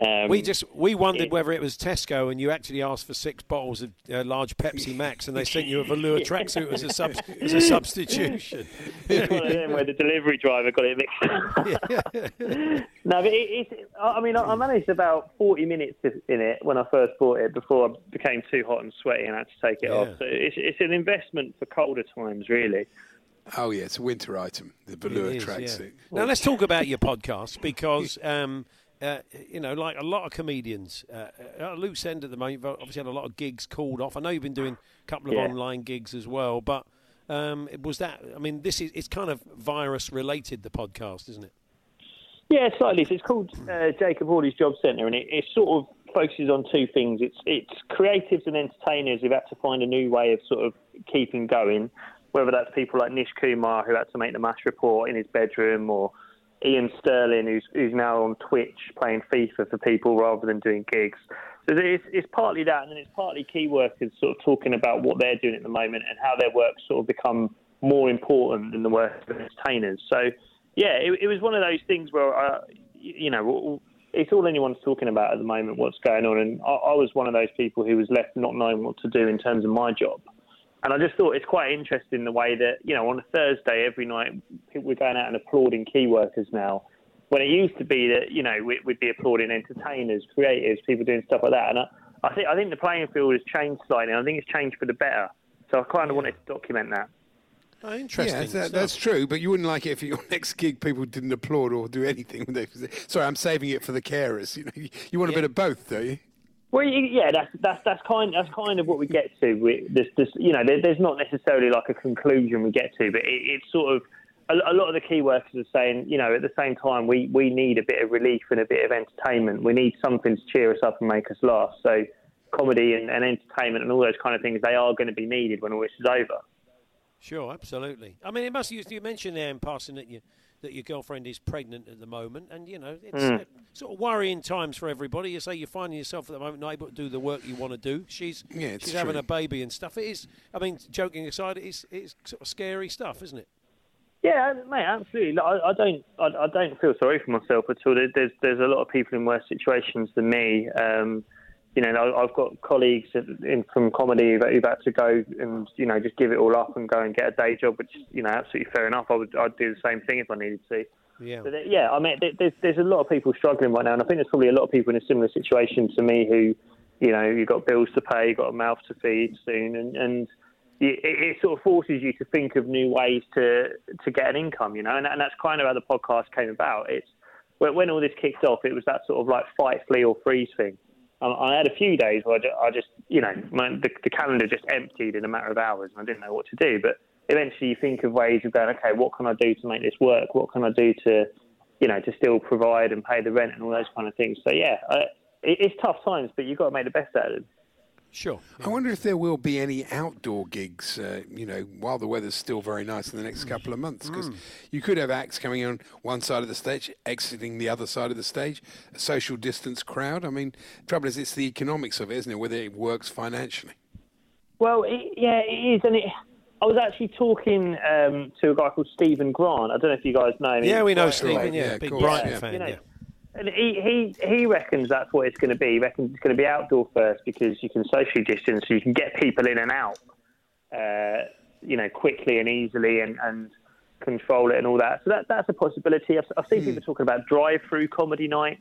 Um, 0.00 0.28
We 0.28 0.40
just 0.40 0.64
we 0.74 0.94
wondered 0.94 1.24
it- 1.26 1.30
whether 1.30 1.52
it 1.52 1.60
was 1.60 1.76
Tesco 1.76 2.30
and 2.30 2.40
you 2.40 2.50
actually 2.50 2.80
asked 2.82 3.06
for 3.06 3.12
six 3.14 3.42
bottles 3.42 3.82
of 3.82 3.90
uh, 4.10 4.24
large 4.24 4.56
Pepsi 4.56 4.96
Max 4.96 5.28
and 5.28 5.36
they 5.36 5.44
sent 5.44 5.66
you 5.66 5.80
a 5.80 5.84
velour 5.84 6.18
tracksuit 6.20 6.72
as 6.72 6.82
a 6.82 6.88
sub, 6.88 7.12
as 7.42 7.52
a 7.52 7.60
substitution. 7.60 8.66
It's 9.08 9.30
one 9.30 9.46
of 9.46 9.52
them 9.52 9.72
where 9.72 9.84
the 9.84 9.92
delivery 9.92 10.38
driver 10.38 10.70
got 10.70 10.86
it 10.86 10.96
mixed 10.96 11.22
up. 11.24 12.26
no, 13.04 13.22
but 13.22 13.26
it, 13.26 13.68
it's. 13.70 13.90
I 14.00 14.20
mean, 14.20 14.36
I 14.36 14.42
I 14.44 14.54
managed 14.54 14.88
about 14.88 15.32
forty 15.36 15.64
minutes 15.66 15.98
in 16.04 16.40
it 16.40 16.58
when 16.62 16.78
I 16.78 16.84
first 16.90 17.12
bought 17.18 17.40
it 17.40 17.52
before 17.52 17.90
I 17.90 17.92
became 18.10 18.42
too 18.50 18.64
hot 18.66 18.82
and 18.82 18.92
sweaty 19.02 19.24
and 19.24 19.34
I 19.34 19.38
had 19.38 19.46
to 19.48 19.68
take 19.68 19.82
it 19.82 19.90
Yeah. 19.90 19.96
off. 19.96 20.08
So 20.18 20.24
it's, 20.26 20.56
it's 20.58 20.80
an 20.80 20.92
investment 20.92 21.54
for 21.58 21.66
colder 21.66 22.02
times, 22.14 22.48
really. 22.48 22.86
Oh 23.56 23.70
yeah, 23.72 23.82
it's 23.84 23.98
a 23.98 24.02
winter 24.02 24.38
item. 24.38 24.72
The 24.86 24.96
velour 24.96 25.30
It 25.30 25.36
is, 25.36 25.46
yeah. 25.46 25.54
tracksuit. 25.56 25.92
Now 26.12 26.24
let's 26.24 26.40
talk 26.40 26.62
about 26.62 26.86
your 26.86 26.98
podcast 26.98 27.60
because 27.60 28.16
um, 28.22 28.64
uh, 29.02 29.18
you 29.48 29.60
know, 29.60 29.74
like 29.74 29.96
a 29.98 30.02
lot 30.02 30.24
of 30.24 30.30
comedians, 30.30 31.04
uh, 31.12 31.26
at 31.58 31.72
a 31.72 31.74
loose 31.74 32.06
end 32.06 32.24
at 32.24 32.30
the 32.30 32.36
moment. 32.36 32.62
You've 32.62 32.66
obviously 32.66 33.00
had 33.00 33.06
a 33.06 33.10
lot 33.10 33.24
of 33.24 33.36
gigs 33.36 33.66
called 33.66 34.00
off. 34.00 34.16
I 34.16 34.20
know 34.20 34.28
you've 34.30 34.42
been 34.42 34.54
doing 34.54 34.74
a 34.74 35.06
couple 35.06 35.30
of 35.30 35.34
Yeah. 35.36 35.44
online 35.46 35.82
gigs 35.82 36.14
as 36.14 36.28
well, 36.28 36.60
but 36.60 36.86
um, 37.28 37.68
was 37.82 37.98
that? 37.98 38.22
I 38.34 38.38
mean, 38.38 38.62
this 38.62 38.80
is 38.80 38.90
it's 38.94 39.08
kind 39.08 39.28
of 39.30 39.42
virus 39.56 40.12
related. 40.12 40.62
The 40.62 40.70
podcast, 40.70 41.28
isn't 41.28 41.44
it? 41.44 41.52
Yeah, 42.48 42.68
slightly. 42.78 43.04
So 43.04 43.14
it's 43.14 43.22
called 43.22 43.50
uh, 43.70 43.92
Jacob 43.98 44.28
Hawley's 44.28 44.54
Job 44.54 44.74
Centre, 44.82 45.06
and 45.06 45.14
it, 45.14 45.26
it 45.30 45.44
sort 45.54 45.68
of 45.88 45.96
focuses 46.12 46.50
on 46.50 46.64
two 46.70 46.86
things. 46.92 47.20
It's 47.22 47.36
it's 47.46 47.70
creatives 47.90 48.46
and 48.46 48.56
entertainers 48.56 49.20
who've 49.22 49.32
had 49.32 49.48
to 49.48 49.56
find 49.56 49.82
a 49.82 49.86
new 49.86 50.10
way 50.10 50.32
of 50.32 50.40
sort 50.48 50.64
of 50.64 50.74
keeping 51.10 51.46
going, 51.46 51.90
whether 52.32 52.50
that's 52.50 52.70
people 52.74 53.00
like 53.00 53.10
Nish 53.12 53.32
Kumar 53.40 53.84
who 53.84 53.94
had 53.96 54.10
to 54.12 54.18
make 54.18 54.32
the 54.32 54.38
MASH 54.38 54.66
report 54.66 55.08
in 55.08 55.16
his 55.16 55.26
bedroom, 55.32 55.88
or 55.88 56.12
Ian 56.64 56.90
Sterling 56.98 57.46
who's 57.46 57.64
who's 57.72 57.92
now 57.94 58.22
on 58.22 58.36
Twitch 58.36 58.78
playing 59.00 59.22
FIFA 59.32 59.70
for 59.70 59.78
people 59.78 60.16
rather 60.16 60.46
than 60.46 60.60
doing 60.60 60.84
gigs. 60.90 61.18
So 61.68 61.76
it's, 61.76 62.04
it's 62.12 62.26
partly 62.32 62.64
that, 62.64 62.82
and 62.82 62.90
then 62.90 62.98
it's 62.98 63.10
partly 63.14 63.46
key 63.50 63.68
workers 63.68 64.10
sort 64.18 64.36
of 64.36 64.44
talking 64.44 64.74
about 64.74 65.02
what 65.02 65.20
they're 65.20 65.36
doing 65.36 65.54
at 65.54 65.62
the 65.62 65.68
moment 65.68 66.02
and 66.08 66.18
how 66.20 66.34
their 66.36 66.50
work 66.52 66.74
sort 66.88 67.00
of 67.00 67.06
become 67.06 67.54
more 67.80 68.10
important 68.10 68.72
than 68.72 68.82
the 68.82 68.88
work 68.88 69.12
of 69.28 69.36
entertainers. 69.36 70.02
So 70.12 70.30
yeah, 70.74 70.96
it, 71.00 71.18
it 71.22 71.28
was 71.28 71.40
one 71.40 71.54
of 71.54 71.62
those 71.62 71.80
things 71.86 72.10
where, 72.12 72.32
you 72.94 73.30
know, 73.30 73.80
it's 74.12 74.32
all 74.32 74.46
anyone's 74.46 74.78
talking 74.84 75.08
about 75.08 75.32
at 75.32 75.38
the 75.38 75.44
moment, 75.44 75.78
what's 75.78 75.98
going 76.04 76.24
on. 76.24 76.38
And 76.38 76.60
I, 76.62 76.70
I 76.70 76.94
was 76.94 77.10
one 77.14 77.26
of 77.26 77.32
those 77.32 77.48
people 77.56 77.84
who 77.84 77.96
was 77.96 78.08
left 78.10 78.36
not 78.36 78.54
knowing 78.54 78.82
what 78.82 78.96
to 78.98 79.08
do 79.08 79.28
in 79.28 79.38
terms 79.38 79.64
of 79.64 79.70
my 79.70 79.92
job. 79.92 80.20
And 80.82 80.92
I 80.92 80.98
just 80.98 81.14
thought 81.16 81.36
it's 81.36 81.44
quite 81.44 81.70
interesting 81.70 82.24
the 82.24 82.32
way 82.32 82.56
that, 82.56 82.78
you 82.84 82.94
know, 82.94 83.08
on 83.08 83.20
a 83.20 83.24
Thursday 83.32 83.86
every 83.86 84.04
night, 84.04 84.32
we're 84.74 84.96
going 84.96 85.16
out 85.16 85.28
and 85.28 85.36
applauding 85.36 85.84
key 85.84 86.08
workers 86.08 86.48
now. 86.52 86.82
When 87.28 87.40
it 87.40 87.48
used 87.48 87.78
to 87.78 87.84
be 87.84 88.08
that, 88.08 88.32
you 88.32 88.42
know, 88.42 88.56
we, 88.64 88.80
we'd 88.84 89.00
be 89.00 89.08
applauding 89.08 89.50
entertainers, 89.50 90.26
creatives, 90.36 90.78
people 90.84 91.04
doing 91.04 91.22
stuff 91.26 91.40
like 91.42 91.52
that. 91.52 91.70
And 91.70 91.78
I, 91.78 91.84
I 92.24 92.34
think 92.34 92.48
I 92.48 92.54
think 92.56 92.70
the 92.70 92.76
playing 92.76 93.06
field 93.14 93.32
has 93.32 93.42
changed 93.46 93.80
slightly. 93.86 94.12
and 94.12 94.20
I 94.20 94.24
think 94.24 94.38
it's 94.38 94.52
changed 94.52 94.76
for 94.78 94.86
the 94.86 94.92
better. 94.92 95.28
So 95.70 95.80
I 95.80 95.84
kind 95.84 96.10
of 96.10 96.16
wanted 96.16 96.32
to 96.32 96.52
document 96.52 96.90
that. 96.90 97.08
Oh, 97.84 97.94
interesting. 97.94 98.40
Yeah, 98.42 98.46
that, 98.46 98.72
that's 98.72 98.94
true. 98.94 99.26
But 99.26 99.40
you 99.40 99.50
wouldn't 99.50 99.68
like 99.68 99.86
it 99.86 99.90
if 99.90 100.02
your 100.02 100.18
next 100.30 100.54
gig 100.54 100.80
people 100.80 101.04
didn't 101.04 101.32
applaud 101.32 101.72
or 101.72 101.88
do 101.88 102.04
anything. 102.04 102.46
Sorry, 103.06 103.24
I'm 103.24 103.36
saving 103.36 103.70
it 103.70 103.84
for 103.84 103.92
the 103.92 104.02
carers. 104.02 104.56
You 104.56 104.64
know, 104.64 104.72
you, 104.74 104.88
you 105.10 105.18
want 105.18 105.30
a 105.30 105.34
bit 105.34 105.44
of 105.44 105.54
both, 105.54 105.88
don't 105.88 106.04
you? 106.04 106.18
Well, 106.72 106.84
yeah, 106.84 107.30
that's 107.30 107.50
that's 107.60 107.82
that's 107.84 108.00
kind 108.08 108.32
that's 108.32 108.48
kind 108.54 108.80
of 108.80 108.86
what 108.86 108.98
we 108.98 109.06
get 109.06 109.28
to. 109.40 109.54
We, 109.54 109.86
this, 109.90 110.06
this, 110.16 110.28
you 110.36 110.52
know, 110.52 110.62
there, 110.66 110.80
there's 110.80 110.98
not 110.98 111.18
necessarily 111.18 111.68
like 111.70 111.90
a 111.90 111.94
conclusion 111.94 112.62
we 112.62 112.70
get 112.70 112.92
to, 112.98 113.12
but 113.12 113.20
it, 113.20 113.42
it's 113.44 113.70
sort 113.70 113.94
of 113.94 114.02
a, 114.48 114.54
a 114.54 114.72
lot 114.72 114.88
of 114.88 114.94
the 114.94 115.06
key 115.06 115.20
workers 115.20 115.54
are 115.54 115.70
saying, 115.70 116.06
you 116.08 116.16
know, 116.16 116.34
at 116.34 116.40
the 116.40 116.50
same 116.58 116.74
time, 116.76 117.06
we 117.06 117.28
we 117.30 117.50
need 117.50 117.76
a 117.76 117.82
bit 117.86 118.02
of 118.02 118.10
relief 118.10 118.40
and 118.50 118.58
a 118.58 118.64
bit 118.64 118.86
of 118.86 118.90
entertainment. 118.90 119.62
We 119.62 119.74
need 119.74 119.94
something 120.02 120.34
to 120.34 120.42
cheer 120.50 120.72
us 120.72 120.78
up 120.82 120.96
and 121.00 121.08
make 121.08 121.30
us 121.30 121.36
laugh. 121.42 121.74
So, 121.82 122.04
comedy 122.52 122.94
and, 122.94 123.10
and 123.10 123.22
entertainment 123.22 123.82
and 123.82 123.92
all 123.92 124.00
those 124.00 124.14
kind 124.22 124.34
of 124.34 124.40
things, 124.40 124.60
they 124.62 124.74
are 124.74 124.94
going 124.94 125.08
to 125.08 125.14
be 125.14 125.26
needed 125.26 125.60
when 125.60 125.74
all 125.74 125.80
this 125.82 125.90
is 126.00 126.06
over. 126.06 126.40
Sure, 127.18 127.52
absolutely. 127.52 128.16
I 128.24 128.30
mean, 128.30 128.44
it 128.44 128.52
must. 128.52 128.70
You, 128.70 128.82
you 128.88 129.02
mentioned 129.02 129.36
there 129.36 129.50
in 129.50 129.58
passing 129.58 129.96
that 129.96 130.08
you 130.08 130.22
that 130.62 130.72
your 130.72 130.82
girlfriend 130.82 131.26
is 131.26 131.38
pregnant 131.38 131.88
at 131.88 132.00
the 132.00 132.06
moment, 132.06 132.48
and 132.50 132.68
you 132.68 132.78
know 132.78 132.96
it's 133.02 133.22
Mm. 133.22 133.40
uh, 133.40 133.44
sort 133.72 133.92
of 133.92 134.00
worrying 134.00 134.40
times 134.42 134.76
for 134.76 134.88
everybody. 134.88 135.30
You 135.30 135.40
say 135.40 135.54
you're 135.54 135.66
finding 135.66 135.98
yourself 135.98 136.28
at 136.30 136.32
the 136.32 136.38
moment 136.38 136.60
not 136.60 136.72
able 136.72 136.86
to 136.86 136.92
do 136.92 137.08
the 137.08 137.20
work 137.20 137.46
you 137.46 137.54
want 137.54 137.72
to 137.72 137.78
do. 137.78 138.04
She's 138.08 138.44
Yeah, 138.50 138.68
it's 138.68 138.86
she's 138.86 138.94
having 138.94 139.16
a 139.16 139.22
baby 139.22 139.62
and 139.62 139.72
stuff. 139.72 139.98
It 139.98 140.04
is. 140.06 140.26
I 140.54 140.58
mean, 140.58 140.78
joking 140.90 141.26
aside, 141.26 141.58
it 141.58 141.64
is 141.64 141.86
it's 141.90 142.16
sort 142.24 142.40
of 142.42 142.48
scary 142.48 142.88
stuff, 142.88 143.22
isn't 143.22 143.38
it? 143.38 143.48
Yeah, 144.22 144.54
mate, 144.70 144.84
absolutely. 144.86 145.32
Like, 145.32 145.44
I, 145.44 145.70
I 145.70 145.72
don't, 145.72 146.04
I, 146.18 146.26
I 146.44 146.46
don't 146.46 146.80
feel 146.80 146.94
sorry 147.02 147.18
for 147.24 147.32
myself 147.32 147.64
at 147.68 147.78
all. 147.84 147.96
There's, 148.14 148.30
there's 148.40 148.60
a 148.60 148.66
lot 148.68 148.80
of 148.80 148.88
people 148.88 149.18
in 149.18 149.24
worse 149.24 149.42
situations 149.48 150.10
than 150.14 150.30
me. 150.30 150.68
Um, 150.80 151.24
you 151.74 151.82
know, 151.82 151.90
I- 151.90 152.22
I've 152.22 152.34
got 152.34 152.60
colleagues 152.60 153.08
in, 153.14 153.64
from 153.72 153.90
comedy 153.90 154.32
who've, 154.32 154.42
who've 154.42 154.64
had 154.64 154.80
to 154.84 154.90
go 154.92 155.24
and 155.38 155.68
you 155.76 155.86
know 155.86 155.98
just 156.00 156.16
give 156.16 156.30
it 156.32 156.38
all 156.38 156.56
up 156.56 156.76
and 156.76 156.88
go 156.88 157.00
and 157.00 157.14
get 157.14 157.28
a 157.28 157.30
day 157.32 157.56
job, 157.60 157.76
which 157.78 157.90
you 158.10 158.22
know 158.22 158.30
absolutely 158.30 158.70
fair 158.72 158.86
enough. 158.86 159.06
I 159.10 159.14
would, 159.16 159.34
I'd 159.36 159.56
do 159.56 159.74
the 159.74 159.80
same 159.88 160.00
thing 160.02 160.18
if 160.18 160.30
I 160.30 160.34
needed 160.36 160.60
to. 160.70 160.84
Yeah. 161.20 161.40
But 161.42 161.52
there- 161.52 161.66
yeah, 161.66 161.90
I 161.90 161.98
mean, 161.98 162.16
there's 162.38 162.52
there's 162.62 162.78
a 162.78 162.82
lot 162.82 163.00
of 163.00 163.08
people 163.08 163.32
struggling 163.36 163.72
right 163.72 163.84
now, 163.84 163.92
and 163.94 164.02
I 164.02 164.04
think 164.06 164.18
there's 164.18 164.28
probably 164.28 164.48
a 164.48 164.52
lot 164.52 164.64
of 164.64 164.70
people 164.70 164.94
in 164.94 165.00
a 165.00 165.06
similar 165.06 165.28
situation 165.28 165.88
to 165.96 166.02
me 166.02 166.26
who, 166.28 166.54
you 167.00 167.12
know, 167.12 167.22
you've 167.28 167.48
got 167.48 167.66
bills 167.66 167.88
to 167.94 168.00
pay, 168.00 168.28
you've 168.28 168.36
got 168.38 168.48
a 168.48 168.52
mouth 168.52 168.78
to 168.88 168.94
feed 168.94 169.36
soon, 169.46 169.76
and 169.76 169.96
and 169.96 170.28
it, 170.80 170.98
it 171.04 171.36
sort 171.40 171.58
of 171.58 171.62
forces 171.62 172.02
you 172.02 172.12
to 172.14 172.24
think 172.26 172.56
of 172.56 172.66
new 172.66 172.88
ways 172.88 173.22
to 173.34 173.68
to 174.04 174.10
get 174.10 174.28
an 174.28 174.36
income, 174.36 174.74
you 174.76 174.82
know, 174.82 174.96
and, 174.96 175.06
and 175.06 175.20
that's 175.20 175.34
kind 175.40 175.60
of 175.60 175.66
how 175.68 175.72
the 175.72 175.80
podcast 175.80 176.24
came 176.36 176.50
about. 176.50 176.90
It's 176.90 177.06
when 177.58 177.88
all 177.90 178.00
this 178.00 178.10
kicked 178.20 178.42
off, 178.44 178.64
it 178.64 178.74
was 178.74 178.82
that 178.86 179.02
sort 179.06 179.20
of 179.20 179.28
like 179.28 179.44
fight, 179.56 179.80
flee, 179.86 180.02
or 180.04 180.16
freeze 180.24 180.48
thing. 180.56 180.76
I 181.26 181.56
had 181.56 181.66
a 181.66 181.74
few 181.74 181.96
days 181.96 182.22
where 182.24 182.36
I 182.36 182.38
just, 182.38 182.54
I 182.60 182.70
just 182.70 182.88
you 183.08 183.20
know, 183.20 183.32
my, 183.50 183.68
the, 183.70 183.90
the 184.02 184.10
calendar 184.10 184.46
just 184.46 184.64
emptied 184.72 185.14
in 185.14 185.24
a 185.24 185.28
matter 185.28 185.48
of 185.48 185.58
hours, 185.58 185.90
and 185.94 186.02
I 186.02 186.04
didn't 186.04 186.20
know 186.20 186.32
what 186.32 186.46
to 186.46 186.56
do. 186.56 186.80
But 186.80 186.96
eventually, 187.28 187.70
you 187.70 187.76
think 187.80 188.04
of 188.04 188.12
ways 188.12 188.40
of 188.44 188.52
going, 188.52 188.74
okay, 188.76 188.92
what 188.94 189.12
can 189.16 189.26
I 189.26 189.34
do 189.40 189.54
to 189.54 189.68
make 189.68 189.82
this 189.82 189.94
work? 190.00 190.34
What 190.34 190.52
can 190.52 190.64
I 190.64 190.70
do 190.76 190.92
to, 191.06 191.24
you 191.80 191.88
know, 191.88 192.00
to 192.00 192.12
still 192.16 192.38
provide 192.38 192.92
and 192.92 193.04
pay 193.04 193.20
the 193.22 193.32
rent 193.32 193.52
and 193.54 193.62
all 193.62 193.70
those 193.70 193.86
kind 193.94 194.08
of 194.08 194.14
things. 194.14 194.38
So 194.46 194.52
yeah, 194.52 194.76
I, 194.90 194.96
it, 195.42 195.58
it's 195.60 195.74
tough 195.82 195.96
times, 196.04 196.30
but 196.36 196.44
you've 196.44 196.58
got 196.58 196.66
to 196.66 196.70
make 196.70 196.84
the 196.84 196.90
best 196.90 197.14
out 197.16 197.30
of 197.30 197.36
it. 197.38 197.44
Sure. 198.14 198.40
I 198.62 198.68
wonder 198.68 198.90
if 198.90 199.02
there 199.02 199.16
will 199.16 199.38
be 199.38 199.58
any 199.58 199.86
outdoor 199.86 200.46
gigs, 200.46 200.98
uh, 200.98 201.22
you 201.34 201.46
know, 201.46 201.62
while 201.80 201.98
the 201.98 202.06
weather's 202.06 202.34
still 202.34 202.60
very 202.60 202.84
nice 202.84 203.10
in 203.10 203.16
the 203.16 203.24
next 203.24 203.44
couple 203.44 203.72
of 203.72 203.78
months. 203.78 204.10
Because 204.10 204.28
Mm. 204.28 204.34
you 204.70 204.82
could 204.82 204.98
have 204.98 205.10
acts 205.10 205.38
coming 205.38 205.64
on 205.64 205.80
one 206.02 206.20
side 206.20 206.42
of 206.42 206.48
the 206.48 206.54
stage, 206.54 206.92
exiting 207.06 207.56
the 207.56 207.70
other 207.70 207.86
side 207.86 208.10
of 208.10 208.18
the 208.18 208.22
stage, 208.22 208.62
a 208.94 208.98
social 208.98 209.38
distance 209.38 209.82
crowd. 209.82 210.26
I 210.26 210.30
mean, 210.30 210.52
the 210.82 210.86
trouble 210.88 211.08
is, 211.08 211.16
it's 211.16 211.34
the 211.34 211.46
economics 211.46 212.00
of 212.00 212.10
it, 212.10 212.18
isn't 212.18 212.30
it? 212.30 212.38
Whether 212.38 212.56
it 212.56 212.74
works 212.74 213.08
financially. 213.08 213.72
Well, 214.58 214.82
it, 214.82 215.14
yeah, 215.16 215.40
it 215.40 215.76
is, 215.76 215.80
and 215.82 215.96
it. 215.96 216.04
I 216.60 216.66
was 216.66 216.76
actually 216.76 217.08
talking 217.08 217.76
um, 217.78 218.30
to 218.42 218.50
a 218.50 218.54
guy 218.54 218.68
called 218.68 218.88
Stephen 218.92 219.32
Grant. 219.32 219.72
I 219.72 219.78
don't 219.78 219.84
know 219.90 219.92
if 219.94 220.04
you 220.04 220.12
guys 220.12 220.34
know 220.38 220.52
him. 220.58 220.64
Yeah, 220.64 220.82
we 220.84 220.94
know 220.94 221.10
Stephen, 221.10 221.36
great. 221.36 221.54
yeah, 221.54 221.78
big 221.78 221.90
Brighton 221.90 222.38
fan, 222.38 222.52
You 222.52 222.58
know, 222.60 222.66
yeah. 222.66 222.76
And 223.34 223.48
he, 223.48 224.14
he 224.20 224.28
he 224.28 224.46
reckons 224.46 224.90
that's 224.90 225.10
what 225.12 225.26
it's 225.26 225.38
going 225.38 225.50
to 225.50 225.56
be. 225.56 225.72
He 225.72 225.78
reckons 225.78 226.10
it's 226.12 226.20
going 226.20 226.36
to 226.36 226.40
be 226.40 226.46
outdoor 226.46 226.88
first 226.94 227.24
because 227.24 227.62
you 227.62 227.70
can 227.70 227.84
socially 227.84 228.24
distance, 228.24 228.64
so 228.68 228.74
you 228.74 228.80
can 228.80 228.92
get 228.92 229.14
people 229.14 229.46
in 229.46 229.56
and 229.56 229.70
out, 229.72 229.98
uh, 230.76 231.24
you 231.62 231.78
know, 231.78 231.88
quickly 231.88 232.38
and 232.38 232.48
easily, 232.48 233.00
and, 233.00 233.18
and 233.22 233.50
control 234.00 234.50
it 234.50 234.58
and 234.58 234.66
all 234.66 234.76
that. 234.78 235.00
So 235.04 235.10
that 235.10 235.28
that's 235.28 235.48
a 235.48 235.54
possibility. 235.54 236.18
I've, 236.18 236.24
I've 236.36 236.44
seen 236.50 236.64
people 236.64 236.82
talking 236.82 237.04
about 237.04 237.26
drive-through 237.26 237.88
comedy 237.88 238.28
nights. 238.28 238.60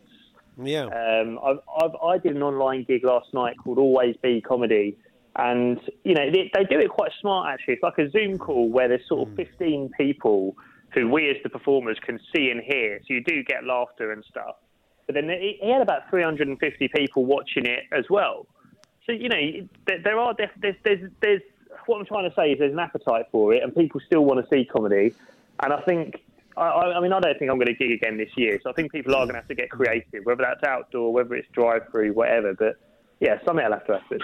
Yeah. 0.62 0.86
Um, 0.86 1.40
I've, 1.44 1.60
I've, 1.82 1.96
I 2.02 2.18
did 2.18 2.36
an 2.36 2.44
online 2.44 2.86
gig 2.86 3.04
last 3.04 3.34
night 3.34 3.56
called 3.62 3.78
Always 3.78 4.16
Be 4.22 4.40
Comedy, 4.40 4.98
and 5.36 5.80
you 6.06 6.14
know 6.14 6.32
they, 6.32 6.50
they 6.54 6.64
do 6.64 6.80
it 6.80 6.90
quite 6.90 7.12
smart 7.20 7.54
actually. 7.54 7.76
It's 7.76 7.84
like 7.84 7.98
a 7.98 8.10
Zoom 8.10 8.38
call 8.38 8.70
where 8.70 8.88
there's 8.88 9.06
sort 9.08 9.28
of 9.28 9.36
15 9.36 9.92
people 9.98 10.56
who 10.94 11.08
we 11.10 11.30
as 11.30 11.38
the 11.44 11.50
performers 11.50 11.98
can 12.06 12.20
see 12.36 12.50
and 12.50 12.62
hear, 12.62 13.00
so 13.00 13.14
you 13.14 13.24
do 13.24 13.44
get 13.44 13.64
laughter 13.64 14.12
and 14.12 14.24
stuff. 14.30 14.56
But 15.06 15.16
then 15.16 15.30
he 15.30 15.60
had 15.72 15.82
about 15.82 16.10
350 16.10 16.88
people 16.90 17.26
watching 17.26 17.66
it 17.66 17.84
as 17.92 18.06
well. 18.10 18.48
So 19.06 19.12
you 19.12 19.30
know 19.30 19.68
there, 19.88 20.20
are 20.20 20.36
there's, 20.38 20.76
there's 20.84 21.12
there's 21.22 21.42
what 21.86 22.00
I'm 22.00 22.06
trying 22.06 22.30
to 22.30 22.36
say 22.36 22.52
is 22.52 22.60
there's 22.60 22.74
an 22.74 22.80
appetite 22.80 23.26
for 23.32 23.54
it, 23.54 23.64
and 23.64 23.76
people 23.76 24.00
still 24.06 24.24
want 24.24 24.44
to 24.44 24.56
see 24.56 24.66
comedy. 24.66 25.14
And 25.62 25.74
I 25.74 25.82
think 25.82 26.22
I, 26.56 26.62
I 26.62 26.98
I 26.98 27.00
mean 27.02 27.12
I 27.12 27.20
don't 27.20 27.38
think 27.38 27.50
I'm 27.50 27.58
going 27.58 27.68
to 27.68 27.74
gig 27.74 27.92
again 27.92 28.18
this 28.18 28.30
year, 28.36 28.60
so 28.64 28.70
I 28.70 28.74
think 28.74 28.92
people 28.92 29.16
are 29.16 29.26
going 29.26 29.30
to 29.30 29.40
have 29.40 29.48
to 29.48 29.56
get 29.56 29.70
creative, 29.70 30.24
whether 30.24 30.44
that's 30.44 30.64
outdoor, 30.64 31.12
whether 31.14 31.36
it's 31.36 31.48
drive-through, 31.52 32.14
whatever. 32.14 32.54
But 32.54 32.76
yeah, 33.20 33.38
something 33.46 33.66
will 33.66 33.74
have 33.74 33.88
to 33.88 34.00
happen. 34.00 34.20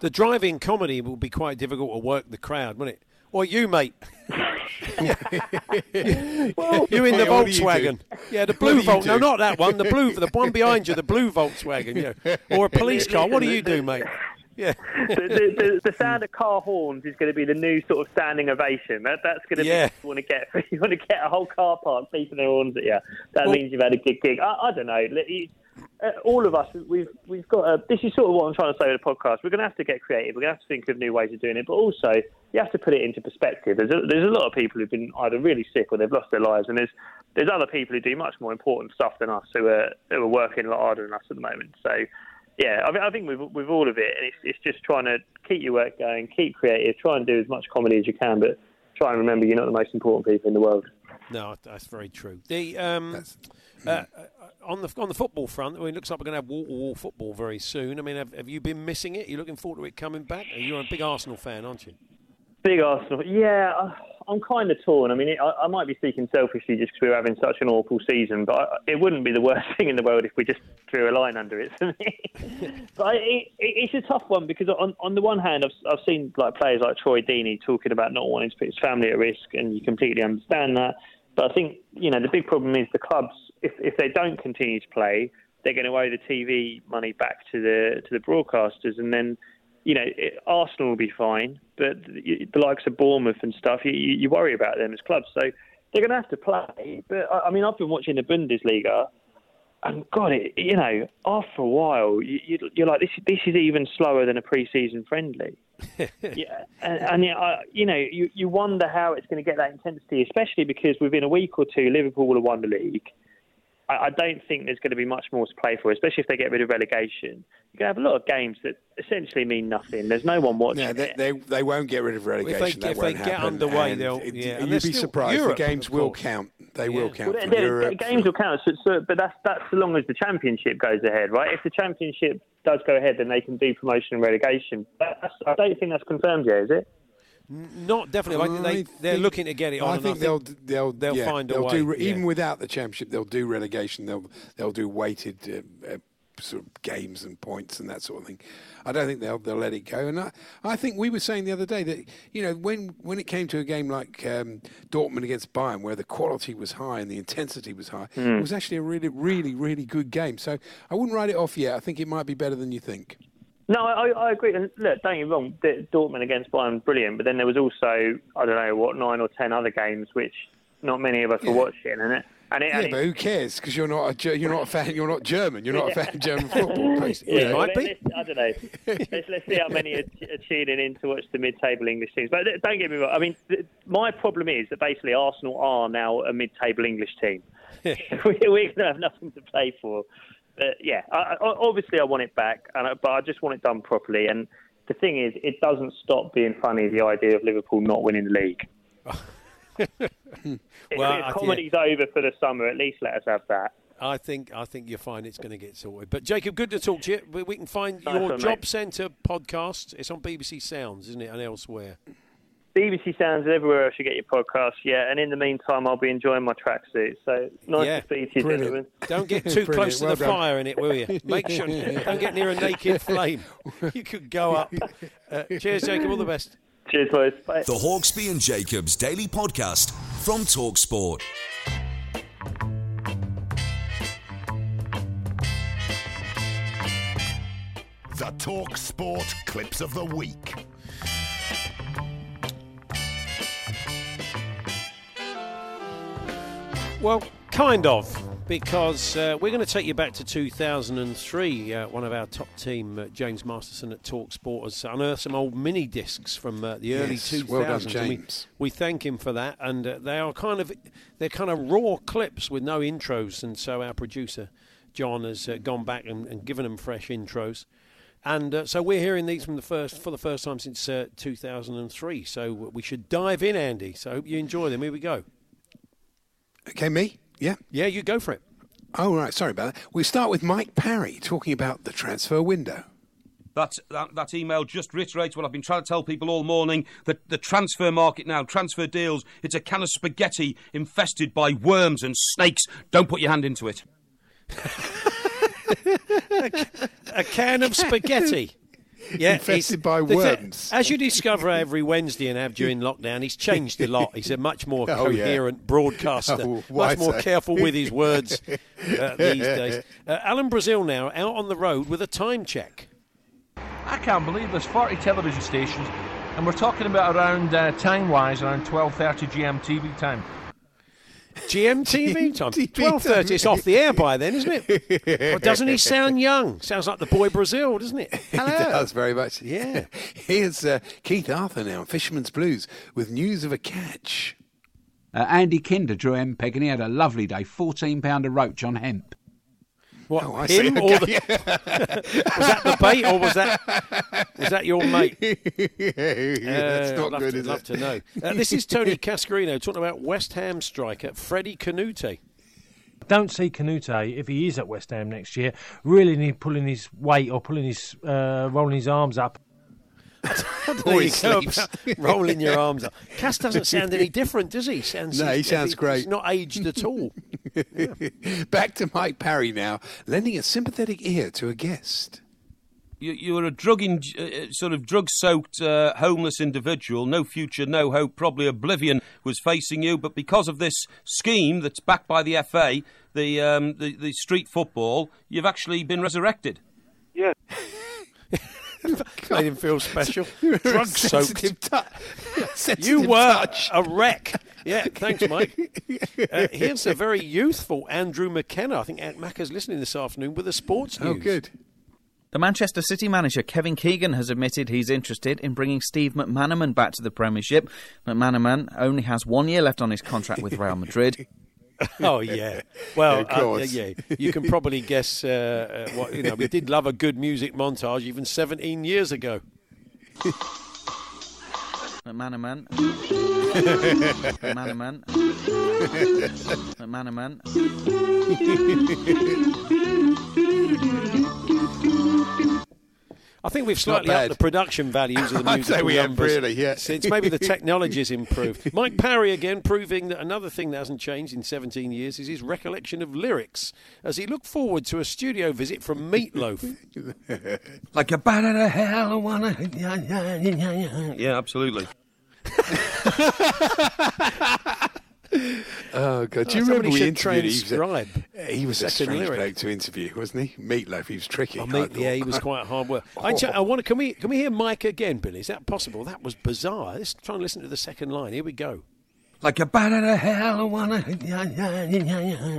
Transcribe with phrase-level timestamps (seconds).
[0.00, 3.02] The drive-in comedy will be quite difficult to work the crowd, won't it?
[3.32, 3.94] Or you, mate?
[4.28, 7.98] you in the What do you Volkswagen?
[8.30, 9.06] Yeah, the blue do you Volt.
[9.06, 9.78] No, not that one.
[9.78, 12.14] The blue, the one behind you, the blue Volkswagen.
[12.24, 13.28] Yeah, or a police car.
[13.28, 14.04] What do you do, mate?
[14.54, 14.74] Yeah.
[15.08, 18.06] the, the, the, the sound of car horns is going to be the new sort
[18.06, 19.02] of standing ovation.
[19.04, 19.86] That, that's going to Yeah.
[19.88, 22.46] be you want to get you want to get a whole car park beeping their
[22.46, 22.98] horns at you.
[23.32, 24.40] That Well- means you've had a good gig.
[24.40, 24.98] I, I don't know.
[24.98, 25.48] You-
[26.02, 27.64] Uh, all of us, we've we've got.
[27.64, 29.38] A, this is sort of what I'm trying to say with the podcast.
[29.44, 30.34] We're going to have to get creative.
[30.34, 32.12] We're going to have to think of new ways of doing it, but also
[32.52, 33.76] you have to put it into perspective.
[33.76, 36.30] There's a, there's a lot of people who've been either really sick or they've lost
[36.32, 36.90] their lives, and there's
[37.36, 40.26] there's other people who do much more important stuff than us who are who are
[40.26, 41.74] working a lot harder than us at the moment.
[41.84, 41.92] So
[42.58, 45.18] yeah, I, thi- I think with with all of it, it's it's just trying to
[45.48, 48.40] keep your work going, keep creative, try and do as much comedy as you can,
[48.40, 48.58] but
[48.96, 50.84] try and remember you're not the most important people in the world.
[51.32, 52.40] No, that's very true.
[52.48, 53.24] The um,
[53.86, 54.04] uh, uh,
[54.64, 56.48] on the on the football front, I mean, it looks like we're going to have
[56.48, 57.98] wall to wall football very soon.
[57.98, 59.26] I mean, have, have you been missing it?
[59.26, 60.46] Are you looking forward to it coming back?
[60.56, 61.94] You're a big Arsenal fan, aren't you?
[62.62, 63.24] Big Arsenal.
[63.24, 63.94] Yeah, I-
[64.28, 65.10] I'm kind of torn.
[65.10, 67.68] I mean, it, I, I might be speaking selfishly just because we're having such an
[67.68, 70.44] awful season, but I, it wouldn't be the worst thing in the world if we
[70.44, 70.60] just
[70.92, 72.86] drew a line under it for me.
[72.96, 75.92] but I, it, it, it's a tough one because on, on the one hand, I've,
[75.92, 79.08] I've seen like players like Troy Deeney talking about not wanting to put his family
[79.08, 80.94] at risk, and you completely understand that.
[81.34, 83.34] But I think you know the big problem is the clubs.
[83.62, 85.30] If if they don't continue to play,
[85.64, 89.36] they're going to owe the TV money back to the to the broadcasters, and then
[89.84, 93.80] you know, it, Arsenal will be fine, but the, the likes of Bournemouth and stuff,
[93.84, 95.26] you, you worry about them as clubs.
[95.34, 95.40] So
[95.92, 97.02] they're going to have to play.
[97.08, 99.06] But I, I mean, I've been watching the Bundesliga,
[99.82, 103.56] and God, it, you know, after a while, you, you, you're like, this, this is
[103.56, 105.56] even slower than a pre-season friendly.
[106.22, 107.24] yeah, and, and
[107.72, 111.22] you know, you, you wonder how it's going to get that intensity, especially because within
[111.22, 113.08] a week or two, Liverpool will have won the league.
[113.92, 116.26] I, I don't think there's going to be much more to play for, especially if
[116.26, 117.44] they get rid of relegation.
[117.72, 120.08] You're going to have a lot of games that essentially mean nothing.
[120.08, 120.84] There's no one watching.
[120.84, 121.16] No, they, it.
[121.16, 122.60] they they won't get rid of relegation.
[122.60, 125.00] they- that if they won't get underway, And they'll- it- yeah, and you'd be still
[125.02, 125.38] surprised.
[125.38, 126.50] Europe, the games will count.
[126.74, 127.34] They will count.
[127.34, 129.96] Well, for the- the Europe, games will count, so, so, but that's that's so long
[129.96, 131.52] as the championship goes ahead, right?
[131.52, 134.86] If the championship does go ahead, then they can do promotion and relegation.
[134.98, 136.88] That's, I don't think that's confirmed yet, is it?
[137.48, 138.44] Not definitely.
[138.44, 139.88] I think they, they're think- looking to get it on.
[139.90, 142.08] I and think they'll they'll they'll yeah, find a they'll way, Do, yeah.
[142.10, 144.06] Even without the championship, they'll do relegation.
[144.06, 145.98] They'll they'll do weighted uh, uh,
[146.40, 148.40] sort of games and points and that sort of thing.
[148.86, 150.08] I don't think they'll they'll let it go.
[150.08, 150.32] And I,
[150.64, 153.46] I think we were saying the other day that you know when when it came
[153.48, 157.18] to a game like um, Dortmund against Bayern, where the quality was high and the
[157.18, 158.38] intensity was high, Mm.
[158.38, 160.38] it was actually a really really really good game.
[160.38, 160.58] So
[160.90, 161.74] I wouldn't write it off yet.
[161.76, 163.18] I think it might be better than you think.
[163.72, 164.54] No, I, I agree.
[164.54, 167.16] And look, don't get me wrong, Dortmund against Bayern, brilliant.
[167.16, 170.34] But then there was also, I don't know, what nine or ten other games which
[170.82, 173.12] not many of us were watching, and it, and it, Yeah, and it- but who
[173.14, 173.56] cares?
[173.60, 174.94] Because you're not a you're not a fan.
[174.94, 175.64] You're not German.
[175.64, 177.00] You're not a fan of German football.
[177.00, 177.40] basically.
[177.40, 178.52] Yeah, well, I don't know.
[178.86, 182.30] let's, let's see how many are, are tuning in to watch the mid-table English teams.
[182.30, 183.10] But don't get me wrong.
[183.14, 187.42] I mean, th- my problem is that basically Arsenal are now a mid-table English team.
[187.84, 187.94] we,
[188.24, 190.04] we're going to have nothing to play for.
[190.56, 193.54] But yeah, I, I, obviously I want it back, and I, but I just want
[193.54, 194.26] it done properly.
[194.26, 194.46] And
[194.88, 196.88] the thing is, it doesn't stop being funny.
[196.88, 198.66] The idea of Liverpool not winning the league.
[199.78, 200.58] Well,
[201.18, 203.72] if I- comedy's over for the summer, at least let us have that.
[204.00, 205.24] I think I think you're fine.
[205.24, 206.10] It's going to get sorted.
[206.10, 207.20] But Jacob, good to talk to you.
[207.30, 208.64] We, we can find Nice your one, Job mate.
[208.66, 209.94] Centre podcast.
[209.94, 211.98] It's on BBC Sounds, isn't it, and elsewhere.
[212.76, 214.72] BBC Sounds and everywhere else you get your podcast.
[214.84, 217.16] Yeah, and in the meantime, I'll be enjoying my tracksuit.
[217.24, 218.62] So nice Yeah, to speak to you, brilliant.
[218.62, 218.86] gentlemen.
[219.08, 220.34] Don't get too Brilliant, close to well the done.
[220.34, 221.20] fire in it, will you?
[221.24, 221.66] Make sure
[222.04, 223.42] don't get near a naked flame.
[223.92, 224.72] You could go up.
[225.30, 226.10] Uh, cheers, Jacob.
[226.10, 226.58] All the best.
[226.90, 227.32] Cheers, boys.
[227.46, 227.62] Bye.
[227.62, 229.92] The Hawksby and Jacobs Daily Podcast
[230.22, 231.22] from Talksport.
[238.16, 240.66] The Talk Sport Clips of the Week.
[247.02, 251.74] Well, kind of, because uh, we're going to take you back to 2003.
[251.74, 255.56] Uh, one of our top team, uh, James Masterson at Talksport, has unearthed some old
[255.56, 257.48] mini discs from uh, the early Yes, 2000s.
[257.48, 258.46] well done, and we- James.
[258.60, 260.70] We, thank him for that, and uh, they are kind of
[261.18, 264.48] they're kind of raw clips with no intros, and so our producer
[264.92, 267.64] John has uh, gone back and, and given them fresh intros.
[268.24, 271.06] And uh, so we're hearing these from the first for the first time since uh,
[271.16, 272.22] 2003.
[272.22, 273.92] So we should dive in, Andy.
[273.94, 274.82] So I hope you enjoy them.
[274.82, 275.24] Here we go.
[276.68, 277.18] Okay, me?
[277.38, 277.56] Yeah.
[277.70, 278.42] Yeah, you go for it.
[278.94, 279.32] Oh, right.
[279.32, 279.82] Sorry about that.
[279.92, 282.84] We start with Mike Parry talking about the transfer window.
[283.54, 286.86] That, that that email just reiterates what I've been trying to tell people all morning.
[287.04, 292.02] That the transfer market now, transfer deals, it's a can of spaghetti infested by worms
[292.02, 292.62] and snakes.
[292.90, 293.84] Don't put your hand into it.
[297.12, 298.52] a can of spaghetti.
[299.18, 300.70] Yeah, Infested by the- worms.
[300.72, 304.14] As you discover every Wednesday and have during lockdown, he's changed a lot.
[304.14, 305.24] He's a much more Oh, yeah.
[305.24, 309.82] coherent broadcaster, Oh, much more careful with his words uh, these days.
[310.06, 312.88] Uh, Alan Brazil now out on the road with a time check.
[313.84, 315.86] I can't believe there's 40 television stations,
[316.36, 320.22] and we're talking about around uh, time-wise around 12:30 GM TV time.
[321.32, 323.34] GMTV time, twelve thirty.
[323.34, 325.30] It's off the air by then, isn't it?
[325.32, 326.60] Well, doesn't he sound young?
[326.60, 328.14] Sounds like the boy Brazil, doesn't it?
[328.30, 328.46] Hello.
[328.46, 329.42] He does very much.
[329.42, 329.86] Yeah.
[330.14, 334.36] Here's uh, Keith Arthur now, Fisherman's Blues, with news of a catch.
[335.14, 337.44] Uh, Andy Kinder drew MPEG and he had a lovely day.
[337.44, 339.14] £14 a roach on hemp.
[340.12, 340.66] What Oh, I see.
[340.66, 341.06] him or the,
[342.38, 345.16] was that the bait or was that was that your mate?
[345.20, 347.64] yeah, That's Uh, not I'd love good, to, is love it?
[347.64, 348.00] to know.
[348.22, 352.18] Uh, this is Tony Cascarino talking about West Ham striker Freddie Kanoute.
[353.08, 355.52] don't see Kanoute if he is at West Ham next year
[355.82, 359.38] really need pulling his weight or pulling his uh, rolling his arms up.
[360.84, 361.42] There you he go,
[361.98, 362.94] rolling your arms up.
[363.18, 364.80] Cass doesn't sound any different, does he?
[364.80, 366.08] Sounds No, he sounds he's great.
[366.08, 367.12] not aged at all.
[368.50, 372.20] Back to Mike Parry now, lending a sympathetic ear to a guest.
[373.00, 377.04] You, you were a drug in, uh, sort of drug-soaked, uh, homeless individual.
[377.04, 378.14] No future, no hope.
[378.14, 379.98] Probably oblivion was facing you.
[379.98, 384.46] But because of this scheme that's backed by the FA, the um, the, the street
[384.48, 386.60] football, you've actually been resurrected.
[389.30, 389.36] Yeah.
[389.38, 390.26] Made him feel special.
[390.42, 391.38] You're Drug soaked.
[392.54, 393.70] sensitive You were touch.
[393.72, 394.42] a wreck.
[394.64, 395.82] Yeah, thanks, Mike.
[396.32, 398.78] Uh, here's a very youthful Andrew McKenna.
[398.80, 401.08] I think Aunt Macca's listening this afternoon with the sports news.
[401.08, 401.50] Oh, good.
[402.32, 406.92] The Manchester City manager Kevin Keegan has admitted he's interested in bringing Steve McManaman back
[406.92, 407.68] to the Premiership.
[408.06, 411.26] McManaman only has one year left on his contract with Real Madrid.
[412.00, 412.60] Oh yeah.
[412.96, 416.34] Well, Of uh, yeah, you can probably guess uh, uh, what you know.
[416.34, 419.40] We did love a good music montage even 17 years ago.
[422.04, 422.66] McManaman.
[424.42, 425.04] McManaman.
[426.78, 427.40] McManaman.
[433.44, 436.52] I think we've slightly upped the production values of the I'd say we have really,
[436.52, 436.76] yeah.
[436.76, 438.72] Since maybe the technology's improved.
[438.72, 442.40] Mike Parry again proving that another thing that hasn't changed in 17 years is his
[442.40, 443.72] recollection of lyrics
[444.04, 446.76] as he looked forward to a studio visit from Meatloaf.
[447.94, 449.56] Like a bat out of hell, I wanna.
[451.18, 451.88] Yeah, absolutely.
[455.94, 456.48] Oh, God.
[456.48, 458.90] Do Oh, you remember somebody we should interviewed He was a- transcribe He was a
[458.90, 459.38] second strange lyric.
[459.38, 460.62] bloke to interview, wasn't he?
[460.62, 461.58] Meatloaf, he was tricky.
[461.58, 463.04] Oh, I Meat- yeah, he was quite hard work.
[463.22, 463.82] I, ch- I want to.
[463.82, 465.40] Can we can we hear Mike again, Billy?
[465.40, 466.04] Is that possible?
[466.04, 466.94] That was bizarre.
[466.94, 468.32] Let's try and listen to the second line.
[468.32, 468.82] Here we go.
[469.42, 471.04] Like a bat out of hell, I wanna.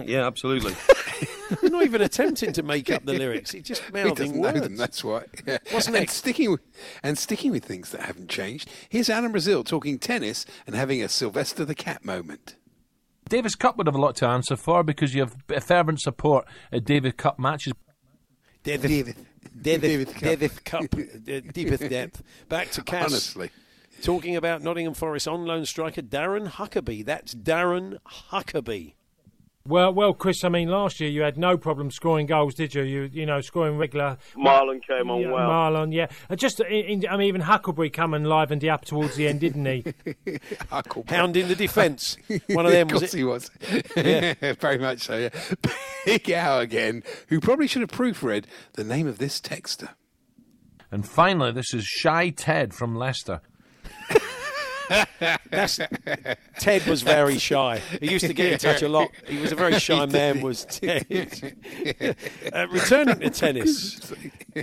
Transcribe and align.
Yeah, 0.05 0.27
absolutely. 0.27 0.75
We're 1.61 1.69
not 1.69 1.83
even 1.83 2.01
attempting 2.01 2.51
to 2.53 2.63
make 2.63 2.89
up 2.89 3.05
the 3.05 3.13
lyrics. 3.13 3.51
He 3.51 3.61
just 3.61 3.83
He 3.83 3.91
mouthing 3.93 4.13
doesn't 4.15 4.39
words. 4.41 4.61
them, 4.61 4.75
that's 4.75 5.03
why. 5.03 5.23
Yeah. 5.45 5.59
What's 5.71 5.87
and 5.87 5.95
next? 5.95 6.13
Sticking 6.15 6.51
with, 6.51 6.61
and 7.03 7.17
sticking 7.17 7.51
with 7.51 7.63
things 7.63 7.91
that 7.91 8.01
haven't 8.01 8.29
changed, 8.29 8.69
here's 8.89 9.09
Alan 9.09 9.31
Brazil 9.31 9.63
talking 9.63 9.97
tennis 9.99 10.45
and 10.67 10.75
having 10.75 11.01
a 11.03 11.07
Sylvester 11.09 11.63
the 11.63 11.75
Cat 11.75 12.03
moment. 12.03 12.55
Davis 13.29 13.55
Cup 13.55 13.77
would 13.77 13.87
have 13.87 13.95
a 13.95 14.01
lot 14.01 14.15
to 14.17 14.27
answer 14.27 14.55
for 14.55 14.83
because 14.83 15.13
you 15.13 15.21
have 15.21 15.35
fervent 15.63 16.01
support 16.01 16.45
at 16.71 16.85
Davis 16.85 17.13
Cup 17.15 17.39
matches. 17.39 17.73
David, 18.63 18.87
David. 18.87 19.15
David, 19.61 19.81
David 19.81 20.07
Cup. 20.07 20.21
David 20.21 20.65
Cup, 20.65 20.85
deepest 21.53 21.89
depth. 21.89 22.23
Back 22.49 22.71
to 22.71 22.81
Cass. 22.81 23.05
Honestly. 23.05 23.49
Talking 24.01 24.35
about 24.35 24.61
Nottingham 24.61 24.93
Forest 24.93 25.27
on 25.27 25.45
loan 25.45 25.65
striker 25.65 26.01
Darren 26.01 26.49
Huckerby. 26.49 27.05
That's 27.05 27.33
Darren 27.35 27.97
Huckerby. 28.31 28.93
Well, 29.65 29.93
well, 29.93 30.13
Chris. 30.13 30.43
I 30.43 30.49
mean, 30.49 30.67
last 30.67 30.99
year 30.99 31.09
you 31.09 31.21
had 31.21 31.37
no 31.37 31.57
problem 31.57 31.89
scoring 31.89 32.25
goals, 32.25 32.53
did 32.53 32.75
you? 32.75 32.83
You, 32.83 33.09
you 33.13 33.25
know, 33.25 33.39
scoring 33.39 33.77
regular. 33.77 34.17
Marlon 34.35 34.85
came 34.85 35.09
on 35.09 35.21
yeah, 35.21 35.31
well. 35.31 35.49
Marlon, 35.49 35.93
yeah. 35.93 36.07
Uh, 36.29 36.35
Just, 36.35 36.59
in, 36.59 37.03
in- 37.03 37.07
I 37.07 37.15
mean, 37.15 37.27
even 37.29 37.39
Huckleberry 37.39 37.89
come 37.89 38.13
and 38.13 38.27
livened 38.27 38.61
you 38.61 38.71
up 38.71 38.83
towards 38.83 39.15
the 39.15 39.25
end, 39.25 39.39
didn't 39.39 39.65
he? 39.65 39.85
Hounding 41.07 41.47
the 41.47 41.55
defence. 41.55 42.17
One 42.49 42.65
of 42.65 42.73
them 42.73 42.87
of 42.87 42.91
was 42.91 43.01
course 43.03 43.13
it? 43.13 43.17
he 43.17 43.23
was. 43.23 43.51
Yeah. 43.95 44.53
very 44.59 44.79
much 44.79 44.99
so. 44.99 45.17
Yeah. 45.17 45.29
Big 46.05 46.29
Al 46.29 46.59
again, 46.59 47.01
who 47.29 47.39
probably 47.39 47.67
should 47.67 47.81
have 47.83 47.91
proofread 47.91 48.43
the 48.73 48.83
name 48.83 49.07
of 49.07 49.17
this 49.17 49.39
texter. 49.39 49.93
And 50.91 51.07
finally, 51.07 51.53
this 51.53 51.73
is 51.73 51.85
Shy 51.85 52.31
Ted 52.31 52.73
from 52.73 52.97
Leicester. 52.97 53.39
That's, 55.49 55.79
Ted 56.59 56.85
was 56.85 57.01
very 57.01 57.37
shy. 57.37 57.81
He 57.99 58.11
used 58.11 58.25
to 58.25 58.33
get 58.33 58.53
in 58.53 58.59
touch 58.59 58.81
a 58.81 58.89
lot. 58.89 59.09
He 59.27 59.37
was 59.39 59.51
a 59.51 59.55
very 59.55 59.79
shy 59.79 60.05
man, 60.05 60.41
was 60.41 60.65
Ted. 60.69 61.05
uh, 62.53 62.67
returning 62.69 63.19
to 63.19 63.29
tennis. 63.29 64.13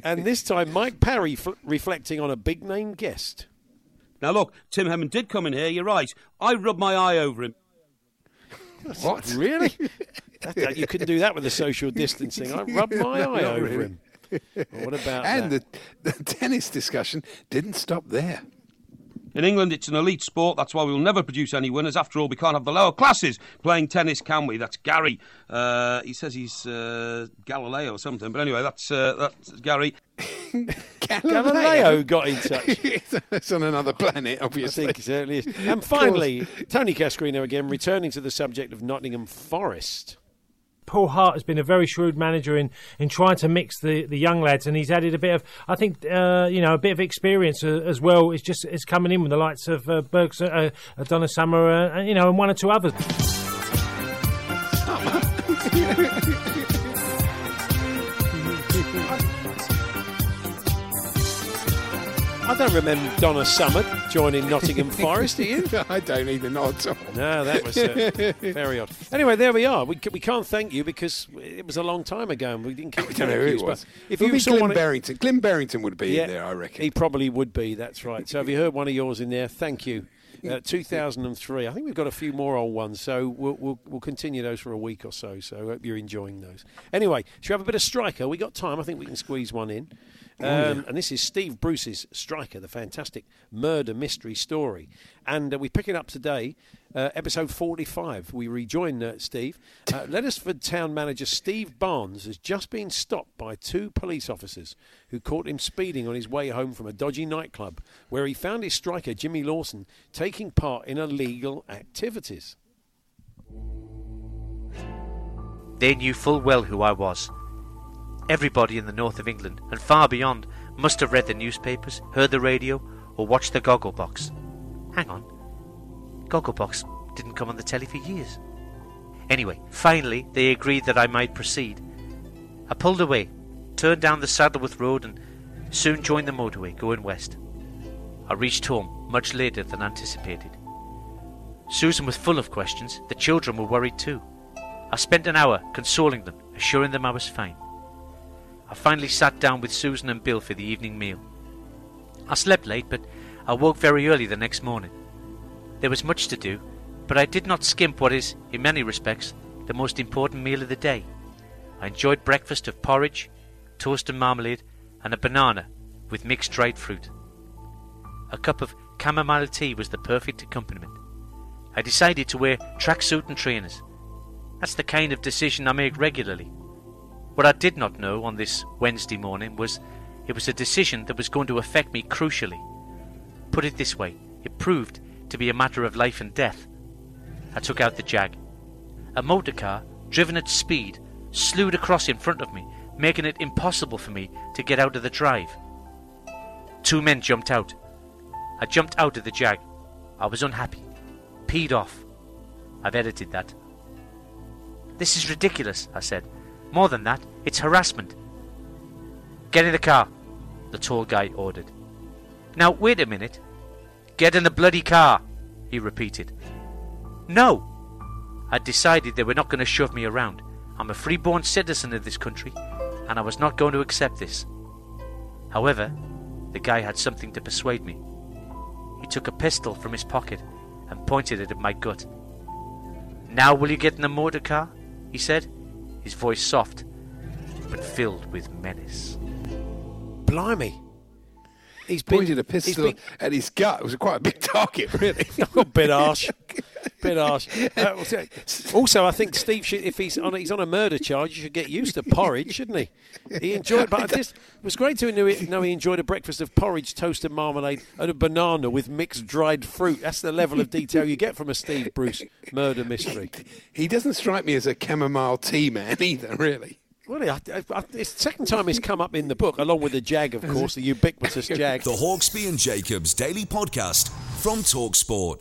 And 0.05 0.25
this 0.25 0.43
time, 0.43 0.73
Mike 0.73 1.01
Parry 1.01 1.33
f- 1.35 1.49
reflecting 1.65 2.21
on 2.21 2.31
a 2.31 2.37
big 2.37 2.63
name 2.63 2.93
guest. 2.93 3.47
Now, 4.23 4.33
look, 4.33 4.53
Tim 4.71 4.87
Henman 4.87 5.11
did 5.11 5.29
come 5.29 5.47
in 5.47 5.53
here, 5.55 5.69
you're 5.69 5.85
right. 5.85 6.13
I 6.41 6.55
rubbed 6.55 6.79
my 6.79 6.95
eye 6.95 7.19
over 7.19 7.43
him. 7.43 7.55
What? 9.03 9.33
Really? 9.37 9.77
That- 10.43 10.55
that- 10.55 10.77
you 10.79 10.87
couldn't 10.87 11.07
do 11.07 11.19
that 11.19 11.35
with 11.35 11.45
the 11.45 11.51
social 11.51 11.91
distancing. 11.91 12.51
I 12.51 12.63
rubbed 12.63 12.95
my 12.97 13.21
eye 13.29 13.45
over 13.45 13.63
really. 13.67 13.85
him. 13.85 14.01
Well, 14.31 14.65
what 14.87 14.95
about 14.95 15.27
and 15.27 15.53
that? 15.53 15.73
the, 16.03 16.13
the 16.13 16.25
tennis 16.25 16.71
discussion 16.71 17.23
didn't 17.51 17.75
stop 17.75 18.05
there. 18.09 18.41
In 19.35 19.45
England, 19.45 19.73
it's 19.73 19.89
an 19.89 19.97
elite 19.97 20.23
sport. 20.23 20.57
That's 20.57 20.75
why 20.75 20.83
we'll 20.83 20.99
never 20.99 21.23
produce 21.23 21.55
any 21.55 21.71
winners. 21.71 21.97
After 21.97 22.19
all, 22.19 22.29
we 22.29 22.37
can't 22.37 22.55
have 22.55 22.65
the 22.65 22.73
lower 22.73 22.93
classes 22.93 23.39
playing 23.63 23.89
tennis, 23.89 24.21
can 24.21 24.47
we? 24.47 24.57
That's 24.57 24.77
Gary. 24.77 25.19
Uh, 25.49 26.03
he 26.03 26.13
says 26.13 26.35
he's 26.35 26.67
uh, 26.67 27.27
Galileo 27.45 27.95
or 27.95 27.99
something. 27.99 28.33
But 28.33 28.41
anyway, 28.41 28.63
that's 28.63 28.91
uh, 28.91 29.15
that's 29.15 29.53
Gary. 29.61 29.95
Galileo 31.01 32.03
got 32.03 32.29
in 32.29 32.37
touch. 32.37 32.65
it's 33.31 33.53
on 33.53 33.63
another 33.63 33.93
planet, 33.93 34.41
obviously. 34.43 34.85
I 34.85 34.87
think 34.87 34.99
it 34.99 35.03
certainly 35.03 35.39
is. 35.39 35.47
And 35.71 35.85
finally, 35.85 36.47
Tony 36.69 36.95
Cascarino 36.95 37.43
again, 37.43 37.69
returning 37.69 38.11
to 38.13 38.21
the 38.21 38.31
subject 38.31 38.73
of 38.73 38.83
Nottingham 38.83 39.27
Forest. 39.27 40.17
Paul 40.91 41.07
Hart 41.07 41.35
has 41.35 41.45
been 41.45 41.59
a 41.59 41.63
very 41.63 41.87
shrewd 41.87 42.19
manager 42.19 42.57
in, 42.57 42.69
in 42.99 43.09
trying 43.09 43.37
to 43.37 43.49
mix 43.49 43.79
the, 43.79 44.07
the 44.07 44.19
young 44.19 44.41
lads, 44.41 44.67
and 44.67 44.77
he's 44.77 44.91
added 44.91 45.15
a 45.15 45.19
bit 45.19 45.37
of, 45.37 45.45
I 45.69 45.77
think, 45.77 46.05
uh, 46.05 46.49
you 46.51 46.61
know, 46.61 46.75
a 46.75 46.79
bit 46.79 46.91
of 46.91 46.99
experience 46.99 47.63
uh, 47.63 47.81
as 47.87 48.01
well. 48.01 48.33
It's 48.33 48.43
just 48.43 48.65
it's 48.65 48.85
coming 48.85 49.13
in 49.13 49.23
with 49.23 49.31
the 49.31 49.37
likes 49.37 49.69
of 49.69 49.89
uh, 49.89 50.01
Bergs, 50.01 50.43
uh, 50.43 50.71
Donna 51.05 51.29
Summer, 51.29 51.71
and, 51.71 52.09
you 52.09 52.15
know, 52.15 52.29
and 52.29 52.37
one 52.37 52.51
or 52.51 52.55
two 52.55 52.71
others. 52.71 52.93
I 62.51 62.57
don't 62.57 62.75
remember 62.75 63.17
Donna 63.21 63.45
Summer 63.45 63.85
joining 64.11 64.49
Nottingham 64.51 64.91
Forest, 64.91 65.37
do 65.37 65.45
you? 65.45 65.65
I 65.89 66.01
don't 66.01 66.29
either, 66.29 66.51
not 66.51 66.85
at 66.85 66.87
all. 66.89 67.15
No, 67.15 67.45
that 67.45 67.63
was 67.63 67.79
uh, 67.79 68.33
very 68.41 68.81
odd. 68.81 68.91
Anyway, 69.13 69.37
there 69.37 69.53
we 69.53 69.65
are. 69.67 69.85
We, 69.85 69.95
c- 69.95 70.11
we 70.13 70.19
can't 70.19 70.45
thank 70.45 70.73
you 70.73 70.83
because 70.83 71.29
it 71.41 71.65
was 71.65 71.77
a 71.77 71.83
long 71.85 72.03
time 72.03 72.29
ago 72.29 72.57
and 72.57 72.65
we 72.65 72.75
didn't 72.75 72.97
keep 72.97 73.15
don't 73.15 73.29
know 73.29 73.37
who 73.39 73.47
it 73.47 73.63
was. 73.63 73.87
If 74.09 74.21
It 74.21 74.33
you 74.33 74.41
saw 74.41 74.51
Glenn 74.51 74.61
one 74.63 74.75
Barrington. 74.75 75.17
Glenn 75.21 75.39
Barrington 75.39 75.81
would 75.83 75.97
be 75.97 76.09
Yeah, 76.09 76.25
in 76.25 76.31
there, 76.31 76.45
I 76.45 76.53
reckon. 76.53 76.83
He 76.83 76.91
probably 76.91 77.31
would 77.31 77.53
be, 77.53 77.77
that's 77.77 78.05
right. 78.05 78.29
So 78.29 78.41
if 78.41 78.49
you 78.49 78.57
heard 78.57 78.75
one 78.75 78.89
of 78.89 78.95
yours 78.95 79.21
in 79.21 79.31
there, 79.31 79.47
thank 79.47 79.87
you. 79.87 80.07
Uh, 80.45 80.59
2003. 80.65 81.69
I 81.69 81.71
think 81.73 81.87
we've 81.87 81.95
got 81.95 82.09
a 82.09 82.11
few 82.11 82.33
more 82.33 82.57
old 82.57 82.75
ones, 82.75 83.01
so 83.01 83.29
we'll, 83.29 83.57
we'll, 83.61 83.79
we'll 83.87 84.01
continue 84.01 84.43
those 84.43 84.59
for 84.59 84.73
a 84.73 84.79
week 84.79 85.05
or 85.05 85.13
so. 85.13 85.39
So 85.39 85.57
I 85.57 85.61
hope 85.61 85.85
you're 85.87 85.97
enjoying 85.99 86.41
those. 86.41 86.65
Anyway, 86.93 87.25
should 87.43 87.51
we 87.51 87.55
have 87.55 87.61
a 87.61 87.65
bit 87.65 87.75
of 87.77 87.83
striker? 87.83 88.27
We 88.27 88.39
got 88.39 88.55
time. 88.55 88.81
I 88.81 88.83
think 88.83 88.99
we 88.99 89.07
can 89.07 89.17
squeeze 89.17 89.53
one 89.53 89.71
in. 89.71 89.89
Um, 90.41 90.47
Oh, 90.47 90.73
yeah. 90.73 90.83
And 90.89 90.97
this 90.97 91.13
is 91.13 91.21
Steve 91.21 91.61
Bruce's 91.61 92.07
Striker, 92.13 92.61
the 92.61 92.69
fantastic 92.69 93.25
murder 93.53 93.93
mystery 93.93 94.35
story. 94.35 94.89
And 95.27 95.53
uh, 95.53 95.59
we 95.59 95.69
pick 95.69 95.87
it 95.87 95.95
up 95.95 96.07
today, 96.07 96.57
uh, 96.95 97.11
episode 97.15 97.51
45. 97.51 98.33
We 98.33 98.49
rejoin 98.49 99.03
uh, 99.03 99.15
Steve. 99.19 99.59
Uh, 99.93 100.07
Leddersford 100.07 100.63
town 100.63 100.95
manager 100.95 101.27
Steve 101.27 101.79
Barnes 101.79 102.25
has 102.25 102.39
just 102.39 102.71
been 102.71 102.89
stopped 102.89 103.37
by 103.37 103.55
two 103.55 103.91
police 103.91 104.31
officers 104.31 104.77
who 105.09 105.21
caught 105.21 105.47
him 105.47 105.59
speeding 105.59 106.09
on 106.09 106.15
his 106.15 106.29
way 106.29 106.49
home 106.49 106.73
from 106.73 106.87
a 106.87 106.93
dodgy 106.93 107.27
nightclub 107.27 107.81
where 108.09 108.27
he 108.27 108.33
found 108.35 108.63
his 108.65 108.73
striker, 108.75 109.13
Jimmy 109.13 109.43
Lawson, 109.43 109.87
taking 110.13 110.51
part 110.51 110.87
in 110.87 110.97
illegal 110.97 111.65
activities. 111.69 112.57
They 115.81 115.95
knew 115.95 116.15
full 116.15 116.41
well 116.41 116.63
who 116.63 116.83
I 116.83 116.93
was. 116.93 117.31
Everybody 118.31 118.79
in 118.79 118.87
the 118.87 118.93
north 118.93 119.19
of 119.19 119.27
England 119.27 119.61
and 119.73 119.81
far 119.81 120.07
beyond 120.07 120.47
must 120.77 121.01
have 121.01 121.13
read 121.13 121.27
the 121.27 121.35
newspapers, 121.35 122.01
heard 122.15 122.31
the 122.31 122.39
radio, 122.39 122.81
or 123.17 123.27
watched 123.27 123.53
the 123.53 123.61
Gogglebox. 123.61 124.31
Hang 124.95 125.11
on. 125.11 125.25
Gogglebox 126.29 127.17
didn't 127.17 127.35
come 127.35 127.49
on 127.49 127.57
the 127.57 127.65
telly 127.65 127.87
for 127.87 127.97
years. 127.97 128.39
Anyway, 129.31 129.61
finally 129.71 130.29
they 130.33 130.53
agreed 130.53 130.85
that 130.85 130.97
I 130.97 131.09
might 131.09 131.35
proceed. 131.35 131.81
I 132.69 132.75
pulled 132.75 133.01
away, 133.01 133.31
turned 133.75 134.01
down 134.01 134.21
the 134.21 134.29
Saddleworth 134.29 134.79
Road, 134.79 135.05
and 135.05 135.19
soon 135.71 136.01
joined 136.01 136.29
the 136.29 136.33
motorway 136.33 136.79
going 136.79 137.03
west. 137.03 137.37
I 138.29 138.35
reached 138.35 138.65
home 138.65 139.09
much 139.11 139.35
later 139.35 139.65
than 139.65 139.83
anticipated. 139.83 140.57
Susan 141.69 142.07
was 142.07 142.17
full 142.17 142.39
of 142.39 142.53
questions. 142.53 143.01
The 143.09 143.17
children 143.17 143.57
were 143.57 143.67
worried 143.67 143.99
too. 143.99 144.23
I 144.93 144.95
spent 144.95 145.27
an 145.27 145.35
hour 145.35 145.61
consoling 145.75 146.23
them, 146.23 146.37
assuring 146.55 146.93
them 146.93 147.05
I 147.05 147.11
was 147.11 147.27
fine. 147.27 147.57
I 148.71 148.75
finally 148.75 149.09
sat 149.09 149.41
down 149.41 149.61
with 149.61 149.73
Susan 149.73 150.09
and 150.09 150.23
Bill 150.23 150.41
for 150.41 150.55
the 150.55 150.65
evening 150.65 150.97
meal. 150.97 151.19
I 152.29 152.35
slept 152.35 152.67
late, 152.67 152.87
but 152.89 153.05
I 153.45 153.53
woke 153.53 153.77
very 153.77 154.09
early 154.09 154.27
the 154.27 154.37
next 154.37 154.63
morning. 154.63 154.93
There 155.81 155.91
was 155.91 156.05
much 156.05 156.29
to 156.29 156.37
do, 156.37 156.61
but 157.09 157.19
I 157.19 157.27
did 157.27 157.49
not 157.49 157.65
skimp 157.65 158.01
what 158.01 158.13
is, 158.13 158.37
in 158.53 158.63
many 158.63 158.85
respects, 158.85 159.35
the 159.67 159.75
most 159.75 159.99
important 159.99 160.45
meal 160.45 160.63
of 160.63 160.69
the 160.69 160.77
day. 160.77 161.05
I 161.81 161.89
enjoyed 161.89 162.25
breakfast 162.25 162.69
of 162.69 162.81
porridge, 162.81 163.29
toast 163.79 164.09
and 164.09 164.21
marmalade, 164.21 164.63
and 165.03 165.13
a 165.13 165.19
banana 165.19 165.67
with 166.11 166.25
mixed 166.25 166.53
dried 166.53 166.79
fruit. 166.79 167.11
A 168.31 168.39
cup 168.39 168.63
of 168.63 168.75
chamomile 169.03 169.49
tea 169.49 169.75
was 169.75 169.89
the 169.89 169.99
perfect 169.99 170.43
accompaniment. 170.43 170.93
I 171.75 171.83
decided 171.83 172.29
to 172.29 172.39
wear 172.39 172.57
tracksuit 172.79 173.27
and 173.27 173.37
trainers. 173.37 173.83
That's 174.61 174.75
the 174.75 174.85
kind 174.85 175.13
of 175.13 175.23
decision 175.23 175.67
I 175.67 175.73
make 175.73 175.97
regularly. 175.97 176.53
What 177.35 177.47
I 177.47 177.53
did 177.53 177.77
not 177.77 177.99
know 177.99 178.25
on 178.25 178.37
this 178.37 178.65
Wednesday 178.81 179.17
morning 179.17 179.57
was 179.57 179.81
it 180.27 180.35
was 180.35 180.49
a 180.49 180.53
decision 180.53 181.05
that 181.07 181.17
was 181.17 181.29
going 181.29 181.47
to 181.47 181.59
affect 181.59 181.93
me 181.93 182.03
crucially. 182.03 182.61
Put 183.51 183.65
it 183.65 183.77
this 183.77 183.99
way, 183.99 184.17
it 184.45 184.59
proved 184.59 185.01
to 185.31 185.39
be 185.39 185.49
a 185.49 185.55
matter 185.55 185.85
of 185.85 185.97
life 185.97 186.21
and 186.21 186.35
death. 186.35 186.67
I 187.55 187.61
took 187.61 187.81
out 187.81 187.97
the 187.97 188.03
Jag. 188.03 188.37
A 189.17 189.23
motor 189.23 189.53
car, 189.53 189.83
driven 190.09 190.37
at 190.37 190.49
speed, 190.49 190.99
slewed 191.31 191.75
across 191.75 192.09
in 192.09 192.19
front 192.19 192.43
of 192.43 192.53
me, 192.53 192.65
making 192.99 193.25
it 193.25 193.37
impossible 193.41 193.99
for 193.99 194.11
me 194.11 194.31
to 194.55 194.63
get 194.63 194.79
out 194.79 194.97
of 194.97 195.03
the 195.03 195.11
drive. 195.11 195.51
Two 196.83 197.03
men 197.03 197.21
jumped 197.21 197.51
out. 197.51 197.75
I 198.61 198.67
jumped 198.67 198.99
out 198.99 199.17
of 199.17 199.25
the 199.25 199.31
Jag. 199.31 199.59
I 200.19 200.27
was 200.27 200.43
unhappy. 200.43 200.83
Peed 201.47 201.73
off. 201.73 202.05
I've 202.85 202.95
edited 202.95 203.33
that. 203.33 203.55
This 204.99 205.17
is 205.17 205.31
ridiculous, 205.31 205.89
I 205.95 206.01
said. 206.01 206.25
More 206.73 206.89
than 206.89 207.05
that, 207.05 207.21
it's 207.45 207.59
harassment. 207.59 208.15
Get 209.51 209.65
in 209.65 209.73
the 209.73 209.79
car, 209.79 210.09
the 210.71 210.79
tall 210.79 211.05
guy 211.05 211.31
ordered. 211.35 211.71
Now, 212.57 212.71
wait 212.71 213.01
a 213.01 213.07
minute. 213.07 213.41
Get 214.17 214.35
in 214.35 214.45
the 214.45 214.51
bloody 214.51 214.83
car, 214.83 215.23
he 215.71 215.79
repeated. 215.79 216.33
No! 217.29 217.67
I'd 218.51 218.65
decided 218.65 219.15
they 219.15 219.23
were 219.23 219.35
not 219.35 219.49
going 219.49 219.61
to 219.61 219.65
shove 219.65 219.95
me 219.95 220.05
around. 220.05 220.43
I'm 220.79 220.91
a 220.91 220.95
freeborn 220.95 221.43
citizen 221.43 221.93
of 221.93 222.05
this 222.05 222.17
country, 222.17 222.53
and 223.09 223.19
I 223.19 223.23
was 223.23 223.39
not 223.39 223.57
going 223.57 223.73
to 223.73 223.81
accept 223.81 224.19
this. 224.19 224.47
However, 225.51 225.93
the 226.53 226.61
guy 226.61 226.81
had 226.81 226.97
something 226.97 227.33
to 227.33 227.41
persuade 227.41 227.85
me. 227.85 227.99
He 229.01 229.07
took 229.07 229.29
a 229.29 229.33
pistol 229.33 229.75
from 229.75 229.93
his 229.93 230.05
pocket 230.05 230.43
and 230.89 231.07
pointed 231.07 231.41
it 231.41 231.51
at 231.51 231.59
my 231.59 231.73
gut. 231.73 232.07
Now 233.29 233.55
will 233.55 233.71
you 233.71 233.77
get 233.77 233.95
in 233.95 234.03
the 234.03 234.09
motor 234.09 234.41
car? 234.41 234.69
he 235.13 235.19
said, 235.19 235.47
his 236.03 236.15
voice 236.15 236.43
soft, 236.43 236.85
but 237.71 237.83
filled 237.85 238.27
with 238.33 238.51
menace. 238.55 239.19
Blimey. 240.27 240.81
He's 241.87 242.03
been, 242.05 242.19
Pointed 242.19 242.39
a 242.39 242.45
pistol 242.45 242.85
been- 242.85 242.97
at 243.19 243.33
his 243.33 243.51
gut. 243.51 243.81
It 243.81 243.85
was 243.85 243.97
quite 243.97 244.17
a 244.17 244.21
big 244.21 244.41
target, 244.41 244.93
really. 245.01 245.27
a 245.57 245.65
bit 245.65 245.91
harsh. 245.91 246.29
Bit 247.01 247.17
harsh. 247.17 247.49
Uh, 247.77 248.05
also, 248.75 249.07
I 249.07 249.11
think 249.11 249.35
Steve 249.35 249.65
should, 249.65 249.83
if 249.83 249.97
he's 249.97 250.19
on 250.19 250.35
he's 250.35 250.51
on 250.51 250.61
a 250.61 250.67
murder 250.67 250.99
charge, 250.99 251.37
you 251.37 251.45
should 251.45 251.53
get 251.53 251.69
used 251.69 251.95
to 251.95 252.03
porridge, 252.03 252.55
shouldn't 252.55 252.79
he? 252.79 253.39
He 253.41 253.55
enjoyed, 253.55 253.89
but 253.89 254.11
this, 254.11 254.33
it 254.33 254.65
was 254.65 254.77
great 254.77 254.99
to 254.99 255.13
know, 255.13 255.29
know 255.49 255.63
he 255.63 255.73
enjoyed 255.73 255.99
a 255.99 256.05
breakfast 256.05 256.41
of 256.41 256.55
porridge, 256.55 256.95
toasted 256.95 257.31
marmalade, 257.31 257.83
and 257.99 258.11
a 258.11 258.15
banana 258.15 258.69
with 258.69 258.89
mixed 258.89 259.27
dried 259.27 259.65
fruit. 259.65 260.01
That's 260.03 260.21
the 260.21 260.33
level 260.33 260.61
of 260.61 260.71
detail 260.71 261.05
you 261.05 261.17
get 261.17 261.37
from 261.37 261.49
a 261.49 261.55
Steve 261.55 261.95
Bruce 261.95 262.23
murder 262.53 262.85
mystery. 262.85 263.31
He 263.73 263.89
doesn't 263.89 264.15
strike 264.15 264.45
me 264.45 264.55
as 264.55 264.67
a 264.67 264.75
chamomile 264.81 265.39
tea 265.39 265.71
man 265.71 265.97
either, 266.01 266.37
really. 266.37 266.79
Well, 267.07 267.23
I, 267.23 267.41
I, 267.53 267.65
I, 267.71 267.85
it's 267.93 268.13
the 268.13 268.21
second 268.21 268.47
time 268.47 268.69
he's 268.69 268.79
come 268.79 269.01
up 269.01 269.15
in 269.15 269.29
the 269.29 269.35
book, 269.35 269.59
along 269.59 269.81
with 269.81 269.93
the 269.93 270.01
Jag, 270.01 270.35
of 270.35 270.47
course, 270.47 270.75
the 270.77 270.83
ubiquitous 270.83 271.49
Jag. 271.49 271.83
The 271.83 271.91
Hawksby 271.91 272.49
and 272.49 272.59
Jacobs 272.59 273.15
Daily 273.15 273.45
Podcast 273.45 274.11
from 274.41 274.59
Talksport. 274.61 275.41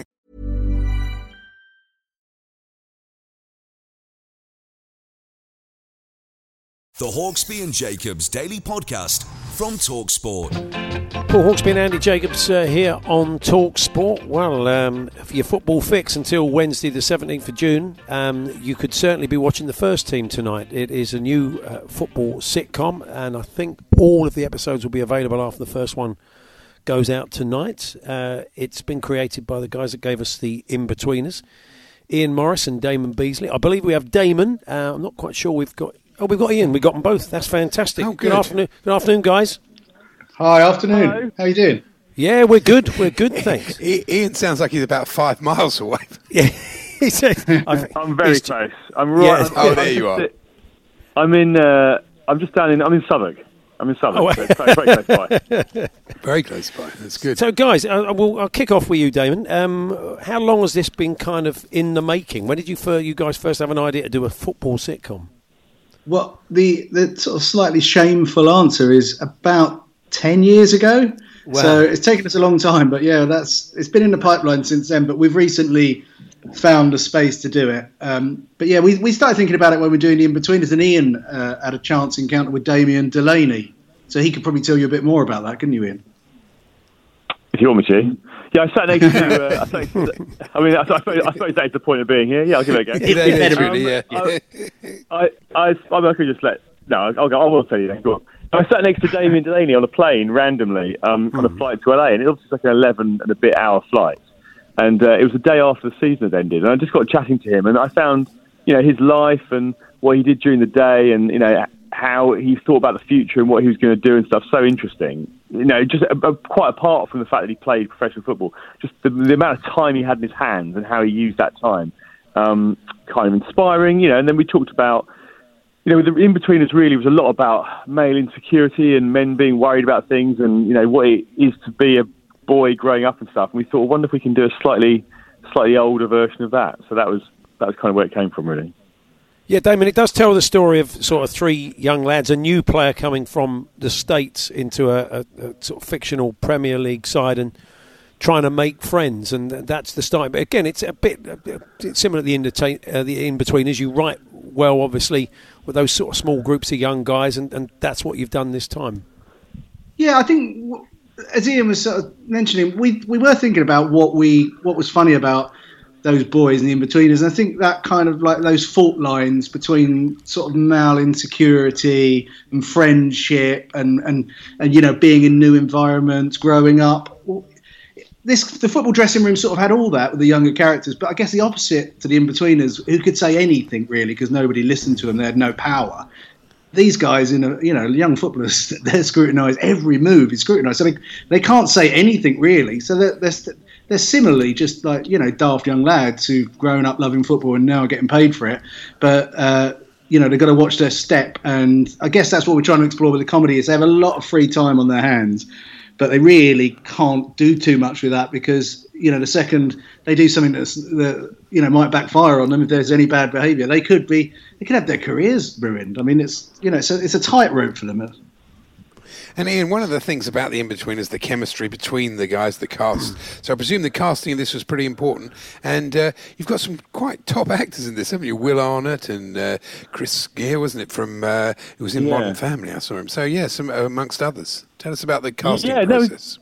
The 7.01 7.07
Hawksby 7.07 7.63
and 7.63 7.73
Jacobs 7.73 8.29
Daily 8.29 8.59
Podcast 8.59 9.25
from 9.57 9.73
Talksport. 9.73 10.51
Paul 11.29 11.41
Hawksby 11.45 11.71
and 11.71 11.79
Andy 11.79 11.97
Jacobs 11.97 12.47
uh, 12.47 12.65
here 12.65 12.99
on 13.05 13.39
Talk 13.39 13.79
Sport. 13.79 14.27
Well, 14.27 14.67
um, 14.67 15.09
for 15.23 15.33
your 15.33 15.43
football 15.43 15.81
fix 15.81 16.15
until 16.15 16.47
Wednesday, 16.47 16.91
the 16.91 16.99
17th 16.99 17.49
of 17.49 17.55
June, 17.55 17.97
um, 18.07 18.55
you 18.61 18.75
could 18.75 18.93
certainly 18.93 19.25
be 19.25 19.35
watching 19.35 19.65
the 19.65 19.73
first 19.73 20.07
team 20.07 20.29
tonight. 20.29 20.67
It 20.69 20.91
is 20.91 21.15
a 21.15 21.19
new 21.19 21.57
uh, 21.65 21.87
football 21.87 22.35
sitcom, 22.35 23.01
and 23.07 23.35
I 23.35 23.41
think 23.41 23.79
all 23.97 24.27
of 24.27 24.35
the 24.35 24.45
episodes 24.45 24.85
will 24.85 24.91
be 24.91 24.99
available 24.99 25.41
after 25.41 25.57
the 25.57 25.65
first 25.65 25.97
one 25.97 26.17
goes 26.85 27.09
out 27.09 27.31
tonight. 27.31 27.95
Uh, 28.05 28.43
it's 28.55 28.83
been 28.83 29.01
created 29.01 29.47
by 29.47 29.59
the 29.59 29.67
guys 29.67 29.93
that 29.93 30.01
gave 30.01 30.21
us 30.21 30.37
the 30.37 30.63
In 30.67 30.85
Betweeners. 30.85 31.41
Ian 32.11 32.35
Morris 32.35 32.67
and 32.67 32.81
Damon 32.81 33.13
Beesley. 33.13 33.49
I 33.49 33.57
believe 33.57 33.85
we 33.85 33.93
have 33.93 34.11
Damon. 34.11 34.59
Uh, 34.67 34.93
I'm 34.93 35.01
not 35.01 35.15
quite 35.15 35.35
sure 35.35 35.51
we've 35.51 35.75
got. 35.75 35.95
Oh, 36.21 36.27
we've 36.27 36.37
got 36.39 36.51
Ian. 36.51 36.71
We've 36.71 36.81
got 36.83 36.93
them 36.93 37.01
both. 37.01 37.31
That's 37.31 37.47
fantastic. 37.47 38.05
Oh, 38.05 38.11
good. 38.11 38.29
good. 38.29 38.31
afternoon. 38.33 38.69
Good 38.83 38.93
afternoon, 38.93 39.21
guys. 39.21 39.59
Hi, 40.37 40.61
afternoon. 40.61 41.31
How 41.37 41.45
you 41.45 41.53
doing? 41.55 41.83
Yeah, 42.15 42.43
we're 42.43 42.59
good. 42.59 42.95
We're 42.99 43.09
good. 43.09 43.33
Thanks. 43.37 43.79
I- 43.81 44.03
Ian 44.07 44.35
sounds 44.35 44.59
like 44.59 44.71
he's 44.71 44.83
about 44.83 45.07
five 45.07 45.41
miles 45.41 45.79
away. 45.79 45.97
Yeah, 46.29 46.43
he 46.43 47.09
says. 47.09 47.43
I'm 47.95 48.15
very 48.15 48.39
close. 48.39 48.71
I'm 48.95 49.09
right. 49.11 49.25
Yes. 49.25 49.49
I'm- 49.49 49.53
Oh, 49.57 49.69
I'm 49.69 49.75
there 49.75 49.85
just 49.85 49.97
you 49.97 50.07
are. 50.07 50.19
sit- 50.19 50.39
I'm 51.17 51.33
in. 51.33 51.57
Uh, 51.59 51.97
I'm 52.27 52.39
just 52.39 52.53
down 52.53 52.71
in. 52.71 52.81
I'm 52.81 52.93
in 52.93 53.01
Southwark. 53.09 53.37
I'm 53.79 53.89
in 53.89 53.95
Southwark. 53.99 54.37
Oh, 54.37 54.45
so 54.45 54.53
very, 54.53 54.75
very 54.75 55.03
close 55.03 55.17
by. 55.49 55.89
Very 56.21 56.43
close 56.43 56.69
by. 56.71 56.89
That's 56.99 57.17
good. 57.17 57.39
So, 57.39 57.51
guys, 57.51 57.83
uh, 57.83 58.13
we'll, 58.15 58.39
I'll 58.39 58.47
kick 58.47 58.71
off 58.71 58.89
with 58.89 58.99
you, 58.99 59.09
Damon. 59.09 59.49
Um, 59.51 60.17
how 60.21 60.39
long 60.39 60.61
has 60.61 60.73
this 60.73 60.87
been 60.87 61.15
kind 61.15 61.47
of 61.47 61.65
in 61.71 61.95
the 61.95 62.01
making? 62.03 62.45
When 62.45 62.57
did 62.57 62.69
you, 62.69 62.75
fir- 62.75 62.99
you 62.99 63.15
guys 63.15 63.37
first 63.37 63.59
have 63.59 63.71
an 63.71 63.79
idea 63.79 64.03
to 64.03 64.09
do 64.09 64.23
a 64.23 64.29
football 64.29 64.77
sitcom? 64.77 65.29
Well, 66.07 66.39
the 66.49 66.87
the 66.91 67.15
sort 67.15 67.35
of 67.35 67.43
slightly 67.43 67.79
shameful 67.79 68.49
answer 68.49 68.91
is 68.91 69.21
about 69.21 69.85
ten 70.09 70.43
years 70.43 70.73
ago. 70.73 71.11
Wow. 71.45 71.61
So 71.61 71.81
it's 71.81 72.01
taken 72.01 72.25
us 72.25 72.35
a 72.35 72.39
long 72.39 72.57
time, 72.57 72.89
but 72.89 73.03
yeah, 73.03 73.25
that's 73.25 73.73
it's 73.75 73.89
been 73.89 74.03
in 74.03 74.11
the 74.11 74.17
pipeline 74.17 74.63
since 74.63 74.89
then. 74.89 75.05
But 75.05 75.17
we've 75.17 75.35
recently 75.35 76.05
found 76.53 76.93
a 76.93 76.97
space 76.97 77.41
to 77.41 77.49
do 77.49 77.69
it. 77.69 77.85
Um, 78.01 78.47
but 78.57 78.67
yeah, 78.67 78.79
we 78.79 78.97
we 78.97 79.11
started 79.11 79.35
thinking 79.35 79.55
about 79.55 79.73
it 79.73 79.79
when 79.79 79.89
we 79.91 79.97
were 79.97 79.97
doing 79.97 80.17
the 80.17 80.25
in 80.25 80.33
betweeners, 80.33 80.71
and 80.71 80.81
Ian 80.81 81.15
uh, 81.17 81.63
had 81.63 81.73
a 81.73 81.79
chance 81.79 82.17
encounter 82.17 82.51
with 82.51 82.63
Damien 82.63 83.09
Delaney, 83.09 83.73
so 84.07 84.19
he 84.19 84.31
could 84.31 84.43
probably 84.43 84.61
tell 84.61 84.77
you 84.77 84.85
a 84.85 84.89
bit 84.89 85.03
more 85.03 85.23
about 85.23 85.43
that, 85.43 85.59
couldn't 85.59 85.73
you, 85.73 85.85
Ian? 85.85 86.03
If 87.53 87.61
you 87.61 87.67
want 87.67 87.89
me 87.89 88.01
to. 88.01 88.17
Yeah, 88.53 88.63
I 88.63 88.73
sat 88.73 88.87
next 88.87 89.11
to. 89.13 89.45
Uh, 89.45 89.61
I, 89.61 89.65
sat 89.65 89.73
next 89.73 89.93
to 89.93 90.27
I 90.53 90.59
mean, 90.59 90.75
I, 90.75 90.85
suppose, 90.85 91.21
I 91.25 91.31
suppose 91.33 91.55
that 91.55 91.65
is 91.67 91.71
the 91.71 91.79
point 91.79 92.01
of 92.01 92.07
being 92.07 92.27
here. 92.27 92.43
Yeah, 92.43 92.57
I'll 92.57 92.63
give 92.63 92.75
it 92.75 92.81
a 92.81 92.85
go. 92.85 92.91
It 92.93 93.03
is, 93.03 93.17
It 93.17 93.51
is, 93.53 93.59
really, 93.59 93.85
yeah. 93.85 94.01
I, 94.11 94.41
I, 95.09 95.29
I, 95.55 95.75
I, 95.91 96.09
I 96.09 96.13
could 96.13 96.27
just 96.27 96.43
let. 96.43 96.59
No, 96.87 97.13
I'll 97.17 97.29
go. 97.29 97.39
I 97.39 97.45
will 97.45 97.63
tell 97.63 97.79
you 97.79 97.87
then. 97.87 98.01
Go 98.01 98.15
on. 98.15 98.25
I 98.53 98.67
sat 98.67 98.83
next 98.83 98.99
to 99.01 99.07
Damien 99.07 99.43
Delaney 99.43 99.73
on 99.75 99.83
a 99.83 99.87
plane 99.87 100.29
randomly 100.29 100.97
um, 101.03 101.31
on 101.33 101.45
a 101.45 101.49
flight 101.49 101.81
to 101.83 101.91
LA, 101.91 102.07
and 102.07 102.21
it 102.21 102.29
was 102.29 102.39
like 102.51 102.63
an 102.65 102.71
11 102.71 103.19
and 103.21 103.31
a 103.31 103.35
bit 103.35 103.55
hour 103.57 103.81
flight. 103.89 104.19
And 104.77 105.01
uh, 105.01 105.17
it 105.17 105.23
was 105.23 105.31
the 105.31 105.39
day 105.39 105.59
after 105.59 105.89
the 105.89 105.95
season 106.01 106.29
had 106.29 106.33
ended, 106.33 106.63
and 106.63 106.71
I 106.71 106.75
just 106.75 106.91
got 106.91 107.07
chatting 107.07 107.39
to 107.39 107.49
him, 107.49 107.65
and 107.65 107.77
I 107.77 107.87
found, 107.87 108.29
you 108.65 108.73
know, 108.73 108.81
his 108.81 108.99
life 108.99 109.51
and 109.51 109.73
what 110.01 110.17
he 110.17 110.23
did 110.23 110.41
during 110.41 110.59
the 110.59 110.65
day, 110.65 111.11
and 111.11 111.31
you 111.31 111.39
know 111.39 111.65
how 111.93 112.33
he 112.33 112.57
thought 112.65 112.77
about 112.77 112.93
the 112.93 113.05
future 113.05 113.39
and 113.39 113.49
what 113.49 113.63
he 113.63 113.67
was 113.67 113.77
going 113.77 113.95
to 113.95 114.01
do 114.01 114.17
and 114.17 114.25
stuff. 114.25 114.43
So 114.51 114.63
interesting, 114.63 115.31
you 115.51 115.65
know, 115.65 115.83
just 115.83 116.03
uh, 116.03 116.15
uh, 116.27 116.33
quite 116.33 116.69
apart 116.69 117.09
from 117.09 117.19
the 117.19 117.25
fact 117.25 117.43
that 117.43 117.49
he 117.49 117.55
played 117.55 117.89
professional 117.89 118.23
football, 118.23 118.53
just 118.81 118.93
the, 119.03 119.09
the 119.09 119.33
amount 119.33 119.59
of 119.59 119.65
time 119.65 119.95
he 119.95 120.03
had 120.03 120.17
in 120.17 120.23
his 120.23 120.37
hands 120.37 120.75
and 120.75 120.85
how 120.85 121.03
he 121.03 121.11
used 121.11 121.37
that 121.37 121.53
time, 121.59 121.91
um, 122.35 122.77
kind 123.13 123.27
of 123.27 123.33
inspiring, 123.33 123.99
you 123.99 124.09
know. 124.09 124.17
And 124.17 124.27
then 124.27 124.37
we 124.37 124.45
talked 124.45 124.71
about 124.71 125.07
you 125.83 125.91
know, 125.91 126.01
the 126.03 126.15
in 126.15 126.33
betweeners 126.33 126.73
really 126.73 126.95
was 126.95 127.07
a 127.07 127.09
lot 127.09 127.29
about 127.29 127.87
male 127.87 128.15
insecurity 128.15 128.95
and 128.95 129.13
men 129.13 129.35
being 129.35 129.57
worried 129.57 129.83
about 129.83 130.07
things 130.07 130.39
and, 130.39 130.67
you 130.67 130.73
know, 130.73 130.87
what 130.87 131.07
it 131.07 131.25
is 131.37 131.53
to 131.65 131.71
be 131.71 131.97
a 131.97 132.03
boy 132.45 132.75
growing 132.75 133.03
up 133.03 133.19
and 133.19 133.29
stuff. 133.31 133.49
And 133.51 133.57
we 133.57 133.63
thought, 133.63 133.83
I 133.83 133.87
wonder 133.87 134.05
if 134.05 134.11
we 134.11 134.19
can 134.19 134.33
do 134.33 134.45
a 134.45 134.49
slightly, 134.61 135.03
slightly 135.53 135.77
older 135.77 136.07
version 136.07 136.43
of 136.43 136.51
that. 136.51 136.79
So 136.87 136.95
that 136.95 137.07
was, 137.07 137.21
that 137.59 137.65
was 137.65 137.75
kind 137.81 137.89
of 137.89 137.95
where 137.95 138.05
it 138.05 138.13
came 138.13 138.29
from, 138.29 138.47
really. 138.47 138.73
Yeah, 139.51 139.59
Damon, 139.59 139.89
it 139.89 139.95
does 139.95 140.13
tell 140.13 140.33
the 140.33 140.41
story 140.41 140.79
of 140.79 140.89
sort 141.03 141.25
of 141.25 141.29
three 141.29 141.75
young 141.77 142.05
lads, 142.05 142.29
a 142.29 142.37
new 142.37 142.63
player 142.63 142.93
coming 142.93 143.25
from 143.25 143.67
the 143.77 143.89
States 143.89 144.49
into 144.49 144.89
a, 144.89 145.19
a, 145.19 145.25
a 145.45 145.55
sort 145.59 145.83
of 145.83 145.89
fictional 145.89 146.31
Premier 146.39 146.79
League 146.79 147.05
side 147.05 147.37
and 147.37 147.57
trying 148.17 148.43
to 148.43 148.49
make 148.49 148.81
friends, 148.81 149.33
and 149.33 149.51
that's 149.51 149.93
the 149.93 150.01
start. 150.01 150.31
But 150.31 150.39
again, 150.39 150.65
it's 150.65 150.83
a 150.83 150.93
bit 150.93 151.19
it's 151.81 151.99
similar 151.99 152.21
to 152.21 152.25
the, 152.25 152.33
in 152.33 153.35
uh, 153.35 153.37
between, 153.37 153.67
as 153.67 153.77
you 153.77 153.91
write 153.91 154.19
well, 154.31 154.79
obviously, 154.79 155.29
with 155.65 155.75
those 155.75 155.91
sort 155.91 156.15
of 156.15 156.17
small 156.17 156.41
groups 156.41 156.71
of 156.71 156.77
young 156.77 157.03
guys, 157.03 157.35
and, 157.35 157.53
and 157.53 157.69
that's 157.81 158.05
what 158.05 158.17
you've 158.17 158.29
done 158.29 158.53
this 158.53 158.69
time. 158.69 159.03
Yeah, 159.97 160.17
I 160.17 160.23
think 160.23 160.87
as 161.33 161.49
Ian 161.49 161.67
was 161.67 161.81
sort 161.81 162.05
of 162.05 162.17
mentioning, 162.25 162.77
we 162.77 163.03
we 163.05 163.17
were 163.17 163.35
thinking 163.35 163.63
about 163.63 163.91
what 163.91 164.15
we 164.15 164.45
what 164.63 164.77
was 164.77 164.89
funny 164.89 165.11
about 165.11 165.51
those 166.03 166.23
boys 166.23 166.61
and 166.61 166.67
the 166.67 166.73
in-betweeners. 166.73 167.21
And 167.21 167.31
I 167.31 167.35
think 167.35 167.59
that 167.59 167.83
kind 167.83 168.09
of 168.09 168.21
like 168.21 168.39
those 168.39 168.65
fault 168.65 168.97
lines 168.97 169.47
between 169.47 170.23
sort 170.25 170.51
of 170.51 170.55
male 170.55 170.97
insecurity 170.97 172.29
and 172.51 172.65
friendship 172.65 173.71
and, 173.73 173.99
and, 174.01 174.31
and 174.59 174.73
you 174.73 174.81
know, 174.81 174.93
being 174.93 175.23
in 175.23 175.39
new 175.39 175.55
environments, 175.55 176.37
growing 176.37 176.81
up. 176.81 177.19
This 178.23 178.43
the 178.59 178.69
football 178.69 178.91
dressing 178.91 179.23
room 179.23 179.35
sort 179.35 179.53
of 179.53 179.57
had 179.57 179.71
all 179.71 179.89
that 179.91 180.11
with 180.11 180.19
the 180.19 180.27
younger 180.27 180.51
characters, 180.51 180.93
but 180.93 181.09
I 181.09 181.13
guess 181.13 181.31
the 181.31 181.39
opposite 181.39 181.99
to 182.01 182.07
the 182.07 182.15
in-betweeners, 182.17 182.85
who 182.85 182.99
could 182.99 183.17
say 183.17 183.35
anything 183.35 183.87
really 183.87 184.13
because 184.13 184.29
nobody 184.29 184.61
listened 184.61 184.99
to 184.99 185.07
them, 185.07 185.17
they 185.17 185.25
had 185.25 185.37
no 185.37 185.53
power. 185.53 186.07
These 186.73 186.97
guys, 186.97 187.31
in 187.31 187.43
a, 187.43 187.59
you 187.61 187.73
know, 187.73 187.87
young 187.87 188.15
footballers, 188.15 188.69
they're 188.83 189.03
scrutinised. 189.03 189.57
Every 189.59 189.97
move 189.97 190.31
is 190.31 190.41
scrutinised, 190.41 190.77
so 190.77 190.83
they, 190.83 190.97
they 191.29 191.39
can't 191.39 191.67
say 191.67 191.91
anything 191.91 192.39
really. 192.39 192.79
So 192.79 192.95
they're, 192.95 193.15
they're, 193.15 193.55
they're 193.91 193.97
similarly 193.97 194.53
just 194.53 194.85
like 194.85 195.05
you 195.09 195.19
know 195.19 195.29
daft 195.29 195.67
young 195.67 195.83
lads 195.83 196.25
who've 196.25 196.57
grown 196.57 196.85
up 196.85 196.97
loving 196.97 197.25
football 197.25 197.55
and 197.55 197.65
now 197.65 197.83
are 197.83 197.87
getting 197.87 198.07
paid 198.07 198.33
for 198.33 198.47
it. 198.47 198.61
But 199.01 199.37
uh, 199.37 199.73
you 200.07 200.17
know 200.17 200.29
they've 200.29 200.39
got 200.39 200.45
to 200.45 200.53
watch 200.53 200.77
their 200.77 200.89
step, 200.89 201.37
and 201.43 201.93
I 201.99 202.07
guess 202.07 202.31
that's 202.31 202.47
what 202.47 202.55
we're 202.55 202.61
trying 202.61 202.79
to 202.79 202.85
explore 202.85 203.11
with 203.11 203.19
the 203.19 203.25
comedy. 203.25 203.59
Is 203.59 203.67
they 203.67 203.73
have 203.73 203.81
a 203.81 203.85
lot 203.85 204.15
of 204.15 204.23
free 204.23 204.47
time 204.47 204.79
on 204.79 204.87
their 204.87 205.01
hands, 205.01 205.45
but 205.97 206.09
they 206.09 206.19
really 206.19 206.69
can't 206.85 207.35
do 207.35 207.53
too 207.53 207.77
much 207.77 208.01
with 208.01 208.13
that 208.13 208.31
because 208.31 208.87
you 208.93 209.11
know 209.11 209.19
the 209.19 209.27
second 209.27 209.75
they 210.05 210.15
do 210.15 210.29
something 210.29 210.53
that's 210.53 210.75
that 210.75 211.35
you 211.49 211.61
know 211.61 211.69
might 211.69 211.91
backfire 211.91 212.39
on 212.39 212.49
them 212.49 212.61
if 212.61 212.69
there's 212.69 212.93
any 212.93 213.05
bad 213.05 213.29
behaviour, 213.29 213.67
they 213.67 213.81
could 213.81 214.07
be 214.07 214.33
they 214.59 214.65
could 214.65 214.75
have 214.75 214.87
their 214.87 214.99
careers 214.99 215.59
ruined. 215.61 215.97
I 215.99 216.01
mean, 216.01 216.21
it's 216.21 216.49
you 216.61 216.71
know 216.71 216.77
it's 216.77 216.91
a, 216.91 217.03
it's 217.03 217.13
a 217.13 217.19
tightrope 217.19 217.77
for 217.77 217.87
them. 217.87 218.09
And 219.37 219.47
Ian, 219.47 219.69
one 219.69 219.83
of 219.83 219.89
the 219.89 219.99
things 219.99 220.27
about 220.27 220.51
the 220.51 220.59
in 220.59 220.67
between 220.67 220.99
is 220.99 221.09
the 221.09 221.19
chemistry 221.19 221.67
between 221.67 222.17
the 222.17 222.27
guys, 222.27 222.57
the 222.57 222.67
cast. 222.67 223.15
So 223.43 223.53
I 223.53 223.55
presume 223.55 223.81
the 223.81 223.89
casting 223.89 224.33
of 224.33 224.37
this 224.37 224.53
was 224.53 224.63
pretty 224.63 224.85
important. 224.85 225.31
And 225.63 225.95
uh, 225.95 226.11
you've 226.37 226.47
got 226.47 226.59
some 226.59 226.79
quite 226.93 227.25
top 227.25 227.49
actors 227.49 227.87
in 227.87 227.95
this, 227.95 228.11
haven't 228.11 228.27
you? 228.27 228.35
Will 228.35 228.59
Arnett 228.59 229.09
and 229.09 229.37
uh, 229.37 229.57
Chris 229.91 230.27
Geere, 230.27 230.59
wasn't 230.59 230.83
it? 230.83 230.91
From 230.91 231.23
uh, 231.23 231.53
who 231.77 231.83
was 231.83 231.95
in 231.95 232.05
Yeah. 232.07 232.17
Modern 232.17 232.35
Family. 232.35 232.71
I 232.71 232.79
saw 232.79 232.97
him. 232.97 233.07
So 233.07 233.23
yeah, 233.23 233.47
some 233.47 233.69
amongst 233.69 234.21
others. 234.21 234.65
Tell 234.77 234.91
us 234.91 235.03
about 235.03 235.23
the 235.23 235.31
casting 235.31 235.71
Yeah, 235.71 235.85
process. 235.85 236.39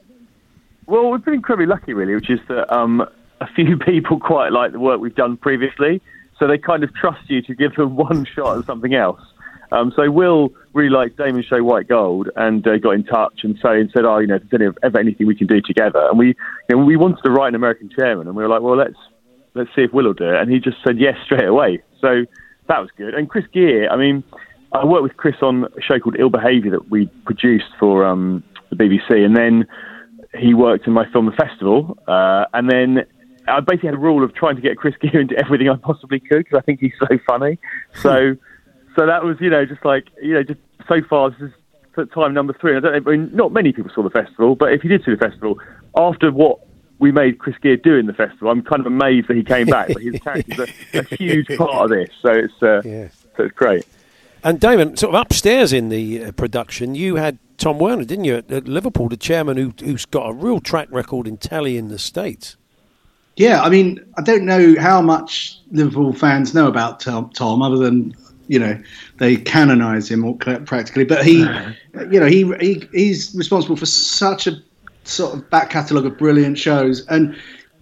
Well, 0.86 1.12
we've 1.12 1.24
been 1.24 1.36
incredibly 1.36 1.68
lucky, 1.68 1.94
really, 1.94 2.16
which 2.16 2.30
is 2.30 2.40
that 2.48 2.74
um, 2.76 3.08
a 3.42 3.48
few 3.54 3.78
people 3.86 4.20
quite 4.20 4.52
like 4.52 4.72
the 4.72 4.80
work 4.80 5.00
we've 5.00 5.16
done 5.16 5.38
previously, 5.38 6.02
so 6.40 6.48
they 6.48 6.58
kind 6.58 6.84
of 6.84 6.94
trust 6.96 7.30
you 7.30 7.42
to 7.44 7.54
give 7.54 7.76
them 7.76 7.96
one 7.96 8.26
shot 8.26 8.58
at 8.58 8.66
something 8.66 8.96
else. 8.96 9.22
Um, 9.72 9.94
so 9.96 10.10
Will 10.10 10.52
really 10.74 10.90
liked 10.90 11.18
Damon 11.18 11.44
Show 11.44 11.64
White 11.64 11.88
Gold 11.88 12.30
and 12.36 12.66
uh, 12.68 12.78
got 12.78 12.92
in 12.92 13.04
touch 13.04 13.40
and 13.44 13.58
so 13.62 13.72
and 13.72 13.90
said, 13.94 14.06
"Oh, 14.06 14.20
you 14.20 14.28
know, 14.28 14.36
if 14.36 14.44
there's 14.50 14.62
any, 14.62 14.78
ever 14.84 15.00
anything 15.00 15.28
we 15.28 15.36
can 15.36 15.48
do 15.48 15.62
together." 15.62 16.08
And 16.10 16.18
we, 16.18 16.28
you 16.70 16.76
know, 16.76 16.84
we 16.84 16.96
wanted 16.96 17.22
to 17.24 17.32
write 17.32 17.50
an 17.50 17.56
American 17.56 17.90
Chairman, 17.90 18.28
and 18.28 18.36
we 18.36 18.44
were 18.44 18.50
like, 18.50 18.62
"Well, 18.62 18.78
let's 18.78 18.98
let's 19.56 19.70
see 19.76 19.82
if 19.82 19.94
Will 19.94 20.06
will 20.06 20.14
do 20.14 20.30
it." 20.30 20.36
And 20.36 20.52
he 20.52 20.60
just 20.60 20.78
said 20.86 21.00
yes 21.00 21.16
straight 21.26 21.48
away. 21.48 21.82
So 22.02 22.26
that 22.68 22.80
was 22.80 22.90
good. 22.98 23.14
And 23.14 23.30
Chris 23.30 23.46
Geere, 23.54 23.90
I 23.90 23.98
mean, 23.98 24.24
I 24.72 24.86
worked 24.86 25.04
with 25.04 25.18
Chris 25.18 25.36
on 25.42 25.66
a 25.66 25.82
show 25.82 26.00
called 26.00 26.18
Ill 26.20 26.30
Behaviour 26.30 26.72
that 26.72 26.90
we 26.90 27.08
produced 27.26 27.72
for 27.80 28.06
um, 28.06 28.44
the 28.70 28.76
BBC, 28.76 29.26
and 29.26 29.36
then 29.36 29.66
he 30.38 30.54
worked 30.54 30.86
in 30.86 30.94
my 30.94 31.10
film 31.12 31.26
The 31.26 31.32
Festival, 31.32 31.98
uh, 32.08 32.46
and 32.54 32.70
then 32.70 33.06
I 33.48 33.60
basically 33.62 33.88
had 33.88 33.96
a 33.96 34.00
rule 34.00 34.24
of 34.24 34.36
trying 34.36 34.56
to 34.56 34.62
get 34.62 34.78
Chris 34.78 34.94
Geere 35.02 35.22
into 35.22 35.36
everything 35.38 35.70
I 35.70 35.76
possibly 35.76 36.20
could 36.20 36.46
because 36.46 36.58
I 36.58 36.62
think 36.62 36.80
he's 36.80 36.94
so 37.00 37.18
funny. 37.28 37.58
So, 37.96 38.36
so 39.00 39.06
that 39.06 39.24
was 39.24 39.40
you 39.40 39.50
know 39.50 39.66
just 39.66 39.86
like 39.86 40.08
you 40.22 40.34
know 40.34 40.44
just 40.44 40.60
so 40.88 41.02
far 41.10 41.30
this 41.30 41.42
is 41.42 41.52
time 42.14 42.34
number 42.34 42.54
three. 42.54 42.76
I 42.76 42.80
don't 42.80 43.06
know, 43.06 43.12
I 43.12 43.16
mean, 43.16 43.30
not 43.34 43.52
many 43.52 43.72
people 43.72 43.92
saw 43.94 44.04
the 44.04 44.10
festival, 44.10 44.56
but 44.56 44.74
if 44.74 44.84
you 44.84 44.90
did 44.90 45.04
see 45.04 45.12
the 45.12 45.18
festival, 45.18 45.60
after 45.96 46.32
what 46.32 46.60
we 47.00 47.12
made 47.12 47.40
Chris 47.40 47.56
Geere 47.62 47.78
do 47.82 47.96
in 47.96 48.06
the 48.06 48.14
festival, 48.14 48.50
I'm 48.50 48.62
kind 48.62 48.80
of 48.82 48.86
amazed 48.86 49.28
that 49.28 49.38
he 49.38 49.44
came 49.44 49.68
back. 49.68 49.88
but 49.88 50.02
his 50.02 50.20
character's 50.20 50.70
a, 50.94 51.00
a 51.00 51.04
huge 51.16 51.48
part 51.58 51.72
of 51.72 51.90
this, 51.90 52.10
so 52.22 52.32
it's 52.32 52.64
uh, 52.64 52.82
so 53.38 53.44
it's 53.44 53.56
great. 53.56 53.86
And 54.44 54.60
Damon, 54.60 54.96
sort 54.96 55.16
of 55.16 55.22
upstairs 55.22 55.74
in 55.74 55.90
the 55.90 56.26
uh, 56.26 56.32
production, 56.34 56.96
you 56.96 57.16
had 57.16 57.40
Tom 57.58 57.80
Werner, 57.80 58.06
didn't 58.06 58.26
you, 58.26 58.36
at, 58.36 58.52
at 58.52 58.68
Liverpool, 58.68 59.10
the 59.10 59.18
chairman 59.18 59.58
who, 59.58 59.74
who's 59.84 60.06
got 60.06 60.30
a 60.30 60.34
real 60.34 60.62
track 60.62 60.88
record 60.92 61.28
in 61.28 61.36
telly 61.36 61.78
in 61.78 61.90
the 61.90 62.00
States. 62.00 62.56
Yeah, 63.36 63.62
I 63.62 63.70
mean, 63.70 64.00
I 64.18 64.22
don't 64.22 64.46
know 64.46 64.76
how 64.80 65.02
much 65.02 65.60
Liverpool 65.72 66.14
fans 66.14 66.54
know 66.54 66.68
about 66.68 67.02
Tom, 67.02 67.30
Tom 67.32 67.62
other 67.62 67.78
than 67.78 68.14
you 68.50 68.60
know 68.60 68.78
they 69.18 69.38
canonise 69.38 70.10
him 70.10 70.26
all- 70.26 70.36
practically. 70.36 71.06
But 71.06 71.24
he, 71.24 71.40
you 72.12 72.20
know, 72.20 72.26
he, 72.26 72.52
he 72.60 72.88
he's 72.92 73.34
responsible 73.36 73.78
for 73.78 73.86
such 73.86 74.48
a 74.48 74.62
sort 75.06 75.36
of 75.36 75.50
back 75.50 75.70
catalogue 75.70 76.06
of 76.06 76.18
brilliant 76.18 76.58
shows, 76.58 77.06
and 77.08 77.36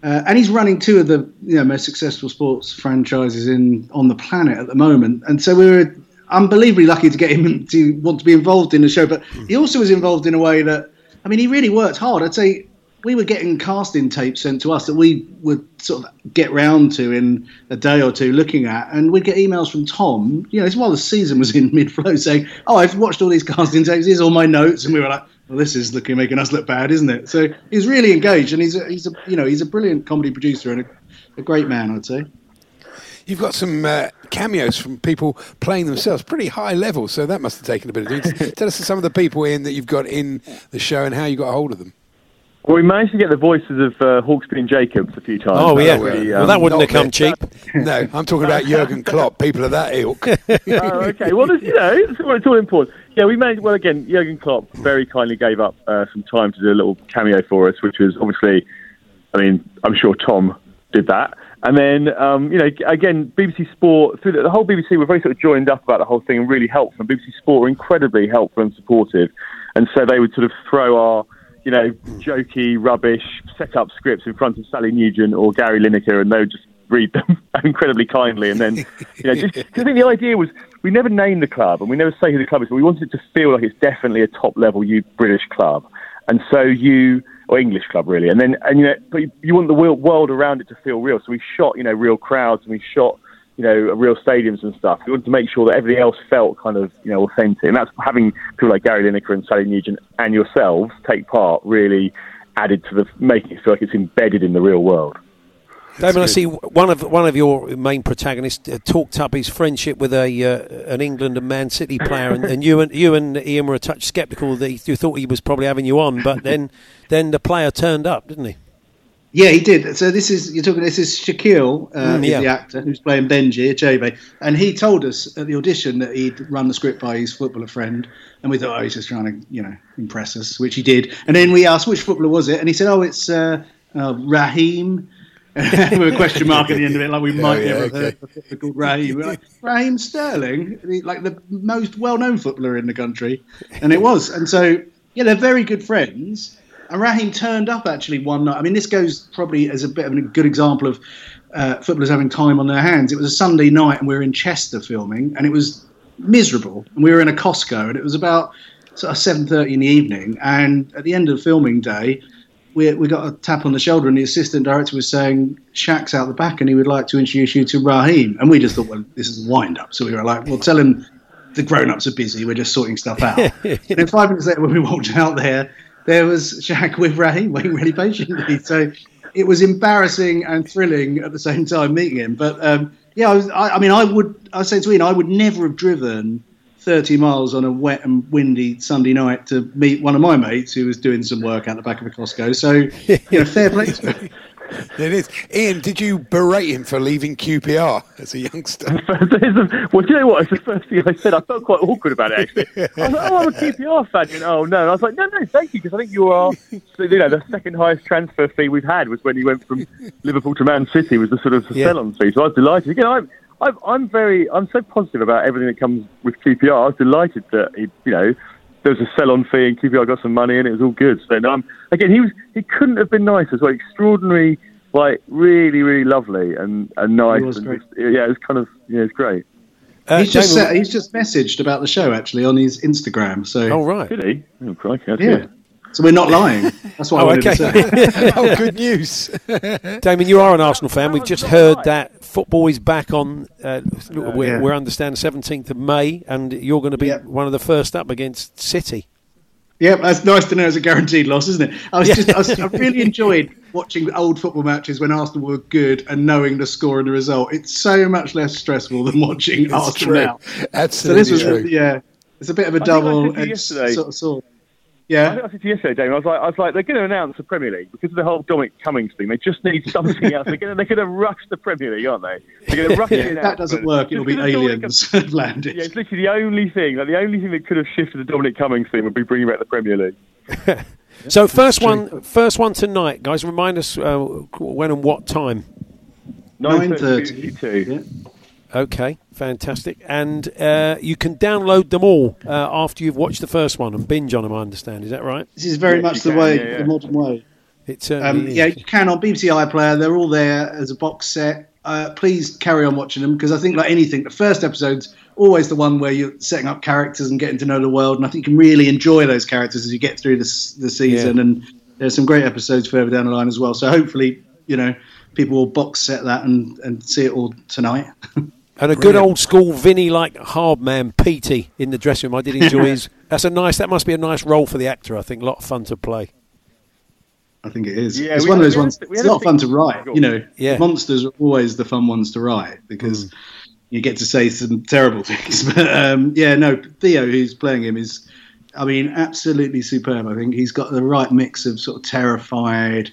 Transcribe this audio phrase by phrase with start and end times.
[0.03, 4.09] uh, and he's running two of the you know most successful sports franchises in on
[4.09, 5.23] the planet at the moment.
[5.27, 5.95] And so we were
[6.29, 9.07] unbelievably lucky to get him to want to be involved in the show.
[9.07, 10.91] But he also was involved in a way that
[11.25, 12.23] I mean, he really worked hard.
[12.23, 12.67] I'd say
[13.03, 16.91] we were getting casting tapes sent to us that we would sort of get round
[16.93, 20.45] to in a day or two looking at, and we'd get emails from Tom.
[20.49, 23.43] You know, it's while the season was in mid-flow, saying, "Oh, I've watched all these
[23.43, 24.05] casting tapes.
[24.05, 25.23] Here's all my notes," and we were like.
[25.47, 27.29] Well, this is looking making us look bad, isn't it?
[27.29, 30.29] So he's really engaged, and he's a, he's a you know he's a brilliant comedy
[30.29, 30.85] producer and a,
[31.37, 32.25] a great man, I'd say.
[33.27, 37.07] You've got some uh, cameos from people playing themselves, pretty high level.
[37.07, 38.51] So that must have taken a bit of doing.
[38.57, 40.41] Tell us some of the people in that you've got in
[40.71, 41.93] the show and how you got a hold of them.
[42.67, 45.57] Well, we managed to get the voices of uh, Hawksby and Jacobs a few times.
[45.57, 45.97] Oh, yeah.
[45.97, 47.35] We, Well, that wouldn't have come cheap.
[47.73, 50.27] No, I'm talking about Jurgen Klopp, people of that ilk.
[50.27, 51.31] oh, okay.
[51.31, 52.93] Well, you know, it's all, it's all important.
[53.15, 53.61] Yeah, we made.
[53.61, 56.95] Well, again, Jurgen Klopp very kindly gave up uh, some time to do a little
[57.07, 58.67] cameo for us, which was obviously,
[59.33, 60.59] I mean, I'm sure Tom
[60.91, 61.35] did that.
[61.63, 65.21] And then, um, you know, again, BBC Sport through the, the whole BBC were very
[65.21, 66.97] sort of joined up about the whole thing and really helpful.
[66.99, 69.29] And BBC Sport were incredibly helpful and supportive,
[69.75, 71.25] and so they would sort of throw our
[71.67, 76.21] you know, jokey, rubbish, set up scripts in front of Sally Nugent or Gary Lineker,
[76.21, 78.49] and they would just read them incredibly kindly.
[78.49, 80.47] And then, you know, just I think the idea was
[80.81, 82.83] we never name the club and we never say who the club is, but we
[82.83, 85.85] wanted it to feel like it's definitely a top level you British club.
[86.29, 89.67] And so you, or English club really, and then, and you know, but you, want
[89.67, 91.19] the world around it to feel real.
[91.19, 93.19] So we shot, you know, real crowds and we shot,
[93.57, 94.99] you know, real stadiums and stuff.
[95.05, 97.63] We wanted to make sure that everything else felt kind of, you know, authentic.
[97.63, 102.13] And that's having people like Gary Lineker and Sally Nugent and yourselves take part really
[102.55, 105.17] added to the making it feel like it's embedded in the real world.
[105.99, 109.97] Damon, I see one of one of your main protagonists uh, talked up his friendship
[109.97, 113.35] with a uh, an England and Man City player, and, and you and you and
[113.35, 116.21] Ian were a touch sceptical that he, you thought he was probably having you on,
[116.21, 116.69] but then
[117.09, 118.57] then the player turned up, didn't he?
[119.33, 119.97] Yeah, he did.
[119.97, 120.81] So this is you're talking.
[120.83, 122.39] This is Shaquille, uh, Mm, yeah.
[122.39, 126.39] the actor who's playing Benji Achebe, and he told us at the audition that he'd
[126.49, 128.07] run the script by his footballer friend,
[128.41, 131.13] and we thought, oh, he's just trying to, you know, impress us, which he did.
[131.27, 133.63] And then we asked which footballer was it, and he said, oh, it's uh,
[133.95, 135.09] uh, Raheem.
[135.57, 137.79] with a question mark at the end of it, like we Oh, might yeah, never
[137.81, 137.99] have okay.
[138.03, 139.15] heard of a called Raheem.
[139.15, 143.43] We're like, Raheem Sterling, like the most well-known footballer in the country,
[143.81, 144.29] and it was.
[144.29, 144.81] And so,
[145.15, 146.57] yeah, they're very good friends.
[146.89, 148.57] And Raheem turned up actually one night.
[148.57, 150.99] I mean, this goes probably as a bit of a good example of
[151.53, 153.11] uh, footballers having time on their hands.
[153.11, 155.85] It was a Sunday night, and we were in Chester filming, and it was
[156.19, 156.85] miserable.
[156.95, 158.51] And we were in a Costco, and it was about
[158.95, 160.37] sort of seven thirty in the evening.
[160.41, 162.21] And at the end of the filming day,
[162.73, 166.13] we we got a tap on the shoulder, and the assistant director was saying, "Shaq's
[166.13, 168.75] out the back, and he would like to introduce you to Raheem." And we just
[168.75, 169.93] thought, well, this is a wind up.
[169.93, 171.05] So we were like, "Well, tell him."
[171.53, 172.45] The grown-ups are busy.
[172.45, 173.39] We're just sorting stuff out.
[173.63, 175.73] and then five minutes later, when we walked out there,
[176.07, 178.59] there was Shaq with Raheem waiting really patiently.
[178.59, 178.91] So
[179.35, 182.35] it was embarrassing and thrilling at the same time meeting him.
[182.35, 185.11] But um, yeah, I, was, I, I mean, I would, I saying to Ian, I
[185.11, 186.41] would never have driven
[186.79, 190.71] 30 miles on a wet and windy Sunday night to meet one of my mates
[190.71, 192.55] who was doing some work out the back of a Costco.
[192.55, 192.71] So,
[193.29, 193.87] you know, fair play.
[194.99, 195.29] It is.
[195.53, 198.87] Ian, did you berate him for leaving QPR as a youngster?
[199.93, 200.41] well, do you know what?
[200.41, 201.33] It's the first thing I said.
[201.33, 202.67] I felt quite awkward about it, actually.
[202.97, 204.29] I was like, oh, I'm a QPR fan.
[204.29, 204.81] You know, oh, no.
[204.81, 206.81] And I was like, no, no, thank you, because I think you are, you
[207.19, 209.85] know, the second highest transfer fee we've had was when he went from
[210.23, 211.87] Liverpool to Man City was the sort of Yeah.
[211.87, 212.31] sell-on fee.
[212.33, 212.89] So I was delighted.
[212.89, 213.29] Again, I'm,
[213.61, 216.71] I'm, I'm very, I'm so positive about everything that comes with QPR.
[216.83, 218.35] I was delighted that he, you know,
[218.87, 221.19] there was a sell-on fee and QPR got some money and it was all good.
[221.27, 221.61] So um,
[221.91, 223.57] again, he was, he couldn't have been nicer.
[223.57, 224.57] So extraordinary,
[224.93, 227.41] like really, really lovely and, and nice.
[227.41, 227.79] was and great.
[227.81, 229.45] just- yeah, it was kind of, yeah, it's great.
[230.07, 233.45] he's just said, he's just messaged about the show actually on his Instagram.
[233.45, 234.07] So Oh, right.
[234.07, 234.43] Did he?
[234.65, 235.35] Oh, crikey, that's yeah.
[235.39, 235.53] good.
[235.97, 236.71] So we're not lying.
[236.99, 237.55] That's what I Oh, wanted okay.
[237.55, 238.31] to say.
[238.35, 239.29] oh, good news.
[240.01, 241.11] Damien, you are an Arsenal fan.
[241.11, 243.47] We've just heard that football is back on.
[243.63, 243.81] Uh,
[244.11, 244.61] we're, yeah.
[244.61, 248.11] we're understanding seventeenth of May, and you're going to be one of the first up
[248.11, 249.07] against City.
[249.79, 251.81] Yeah, that's nice to know it's a guaranteed loss, isn't it?
[251.91, 255.57] I was just, I, was, I really enjoyed watching old football matches when Arsenal were
[255.57, 257.51] good and knowing the score and the result.
[257.53, 260.25] It's so much less stressful than watching It's Arsenal true.
[260.25, 260.39] now.
[260.75, 261.67] Absolutely so this was, true.
[261.67, 262.01] yeah,
[262.39, 263.01] it's a bit of a I think I said
[263.33, 264.43] double yesterday- sort of sword.
[265.09, 266.13] I Yeah, think I said to you yesterday, Damien.
[266.13, 268.17] I was like, I was like, they're going to announce the Premier League because of
[268.17, 269.29] the whole Dominic Cummings thing.
[269.29, 270.45] They just need something else.
[270.47, 272.39] They're going to, they're going to rush the Premier League, aren't they?
[272.67, 273.57] They're going to rush Yeah, the if that announcement.
[273.57, 275.75] doesn't work, it'll be Just 'cause of Dominic aliens have landed.
[275.77, 276.97] Yeah, it's literally the only thing.
[276.97, 279.47] Like the only thing that could have shifted the Dominic Cummings thing would be bringing
[279.47, 280.15] back the Premier League.
[281.29, 283.43] So first one, first one tonight, guys.
[283.43, 284.19] Remind us uh,
[284.59, 285.65] when and what time.
[286.61, 287.97] 9:30.
[288.77, 289.97] Okay, fantastic.
[290.07, 294.07] And uh, you can download them all uh, after you've watched the first one and
[294.07, 294.53] binge on them.
[294.53, 295.03] I understand.
[295.03, 295.47] Is that right?
[295.55, 296.77] This is very Yes, much the can, way, yeah, yeah.
[296.79, 297.45] the modern way.
[297.87, 298.55] It certainly Um, is.
[298.55, 299.97] yeah, you can on BBC iPlayer.
[299.97, 301.71] They're all there as a box set.
[301.85, 305.69] Uh, please carry on watching them because I think, like anything, the first episode's always
[305.69, 308.29] the one where you're setting up characters and getting to know the world, and I
[308.29, 310.43] think you can really enjoy those characters as you get through the,
[310.79, 311.37] the season.
[311.37, 311.41] Yeah.
[311.41, 311.63] And
[311.97, 313.73] there's some great episodes further down the line as well.
[313.73, 314.93] So hopefully, you know,
[315.35, 318.05] people will box set that and, and see it all tonight.
[318.79, 322.37] And a good old school Vinnie like hard man Petey in the dressing room.
[322.37, 323.09] I did enjoy his.
[323.29, 323.77] That's a nice.
[323.77, 325.17] That must be a nice role for the actor.
[325.17, 326.29] I think a lot of fun to play.
[327.63, 328.19] I think it is.
[328.19, 328.99] Yeah, it's we one of those we had ones.
[329.01, 330.05] a- It's had a a lot of fun to write.
[330.13, 330.77] You know, Yeah.
[330.77, 333.33] monsters are always the fun ones to write because Mm.
[333.89, 335.63] you get to say some terrible things.
[335.75, 338.29] But um, yeah, no, Theo, who's playing him, is,
[338.75, 340.27] I mean, absolutely superb.
[340.27, 343.09] I think he's got the right mix of sort of terrified.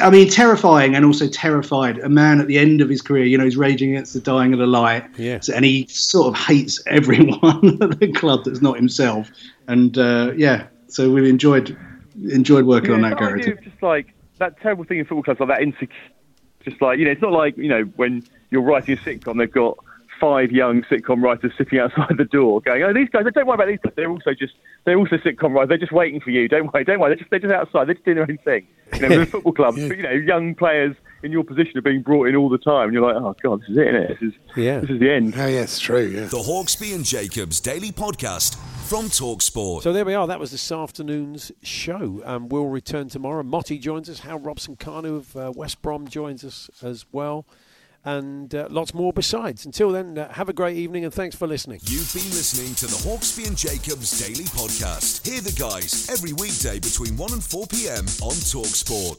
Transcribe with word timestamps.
I 0.00 0.10
mean, 0.10 0.28
terrifying 0.28 0.94
and 0.94 1.04
also 1.04 1.26
terrified. 1.28 1.98
A 1.98 2.08
man 2.08 2.40
at 2.40 2.46
the 2.46 2.58
end 2.58 2.80
of 2.80 2.88
his 2.88 3.02
career, 3.02 3.24
you 3.24 3.36
know, 3.38 3.44
he's 3.44 3.56
raging 3.56 3.90
against 3.92 4.14
the 4.14 4.20
dying 4.20 4.52
of 4.52 4.58
the 4.58 4.66
light. 4.66 5.04
Yeah. 5.18 5.40
And 5.54 5.64
he 5.64 5.86
sort 5.88 6.28
of 6.28 6.40
hates 6.40 6.82
everyone 6.86 7.78
at 7.82 7.98
the 8.00 8.12
club 8.14 8.44
that's 8.44 8.60
not 8.62 8.76
himself. 8.76 9.30
And 9.68 9.96
uh, 9.98 10.32
yeah, 10.36 10.66
so 10.88 11.10
we've 11.10 11.24
enjoyed 11.24 11.76
enjoyed 12.30 12.64
working 12.66 12.90
Yeah, 12.90 12.96
on 12.96 13.02
that 13.02 13.10
that 13.10 13.18
character. 13.18 13.54
just 13.56 13.82
like 13.82 14.14
that 14.38 14.60
terrible 14.60 14.84
thing 14.84 14.98
in 14.98 15.04
football 15.04 15.22
clubs, 15.22 15.40
like 15.40 15.48
that 15.48 15.62
insecure. 15.62 15.88
Just 16.64 16.80
like 16.80 16.98
you 16.98 17.04
know, 17.04 17.10
it's 17.10 17.22
not 17.22 17.32
like 17.32 17.56
you 17.56 17.68
know 17.68 17.82
when 17.96 18.22
you're 18.50 18.62
writing 18.62 18.96
a 18.96 19.00
sitcom, 19.00 19.36
they've 19.38 19.50
got 19.50 19.76
five 20.24 20.50
young 20.52 20.82
sitcom 20.84 21.22
writers 21.22 21.52
sitting 21.58 21.78
outside 21.78 22.16
the 22.16 22.24
door, 22.24 22.60
going, 22.62 22.82
"Oh, 22.82 22.92
these 22.94 23.08
guys, 23.10 23.24
don't 23.34 23.46
worry 23.46 23.54
about 23.56 23.68
these 23.68 23.78
guys. 23.82 23.92
They're 23.96 24.10
also 24.10 24.32
just 24.32 24.54
they're 24.84 24.98
also 24.98 25.16
sitcom 25.16 25.52
writers. 25.54 25.68
They're 25.68 25.78
just 25.78 25.92
waiting 25.92 26.20
for 26.20 26.30
you. 26.30 26.48
Don't 26.48 26.72
worry, 26.72 26.84
don't 26.84 26.98
worry. 27.00 27.10
They're 27.10 27.16
just 27.18 27.30
they're 27.30 27.38
just 27.40 27.52
outside. 27.52 27.86
They're 27.88 27.94
just 27.94 28.04
doing 28.06 28.16
their 28.16 28.26
own 28.30 28.38
thing." 28.44 28.66
You 28.94 29.00
know, 29.00 29.08
with 29.18 29.28
a 29.28 29.30
football 29.32 29.52
club, 29.52 29.76
you 29.76 30.02
know, 30.02 30.10
young 30.10 30.54
players 30.54 30.94
in 31.22 31.32
your 31.32 31.42
position 31.42 31.78
are 31.78 31.82
being 31.82 32.02
brought 32.02 32.28
in 32.28 32.36
all 32.36 32.48
the 32.48 32.58
time, 32.58 32.84
and 32.84 32.92
you're 32.94 33.02
like, 33.02 33.16
"Oh 33.16 33.34
God, 33.42 33.60
this 33.62 33.70
is 33.70 33.76
it, 33.76 33.86
isn't 33.88 34.02
it? 34.02 34.08
This 34.20 34.28
is 34.28 34.34
Yeah. 34.56 34.80
this 34.80 34.90
is 34.90 35.00
the 35.00 35.10
end." 35.10 35.34
Oh, 35.36 35.46
yeah, 35.46 35.60
it's 35.62 35.80
true. 35.80 36.06
Yeah. 36.06 36.26
The 36.26 36.38
Hawksbee 36.38 36.94
and 36.94 37.04
Jacobs 37.04 37.60
Daily 37.60 37.92
Podcast 37.92 38.56
from 38.88 39.06
Talksport. 39.06 39.82
So 39.82 39.92
there 39.92 40.04
we 40.04 40.14
are. 40.14 40.26
That 40.26 40.38
was 40.40 40.50
this 40.52 40.70
afternoon's 40.72 41.50
show. 41.62 42.22
Um, 42.24 42.48
we'll 42.48 42.66
return 42.68 43.08
tomorrow. 43.08 43.42
Motti 43.42 43.80
joins 43.80 44.08
us. 44.10 44.20
Hal 44.20 44.38
Robson 44.38 44.76
Kanu 44.76 45.16
of 45.16 45.36
uh, 45.36 45.52
West 45.56 45.80
Brom 45.82 46.06
joins 46.06 46.44
us 46.44 46.70
as 46.82 47.04
well. 47.12 47.46
And 48.04 48.54
uh, 48.54 48.68
lots 48.70 48.92
more 48.92 49.12
besides. 49.12 49.64
Until 49.64 49.90
then, 49.90 50.18
uh, 50.18 50.32
have 50.32 50.48
a 50.48 50.52
great 50.52 50.76
evening 50.76 51.04
and 51.04 51.14
thanks 51.14 51.34
for 51.34 51.46
listening. 51.46 51.80
You've 51.84 52.12
been 52.12 52.30
listening 52.30 52.74
to 52.76 52.86
the 52.86 52.96
Hawksbee 53.08 53.46
and 53.48 53.56
Jacobs 53.56 54.18
Daily 54.20 54.44
Podcast. 54.44 55.26
Hear 55.26 55.40
the 55.40 55.52
guys 55.52 56.08
every 56.10 56.32
weekday 56.34 56.78
between 56.78 57.16
1 57.16 57.32
and 57.32 57.42
4 57.42 57.66
p.m. 57.66 58.04
on 58.20 58.34
Talksport. 58.44 59.18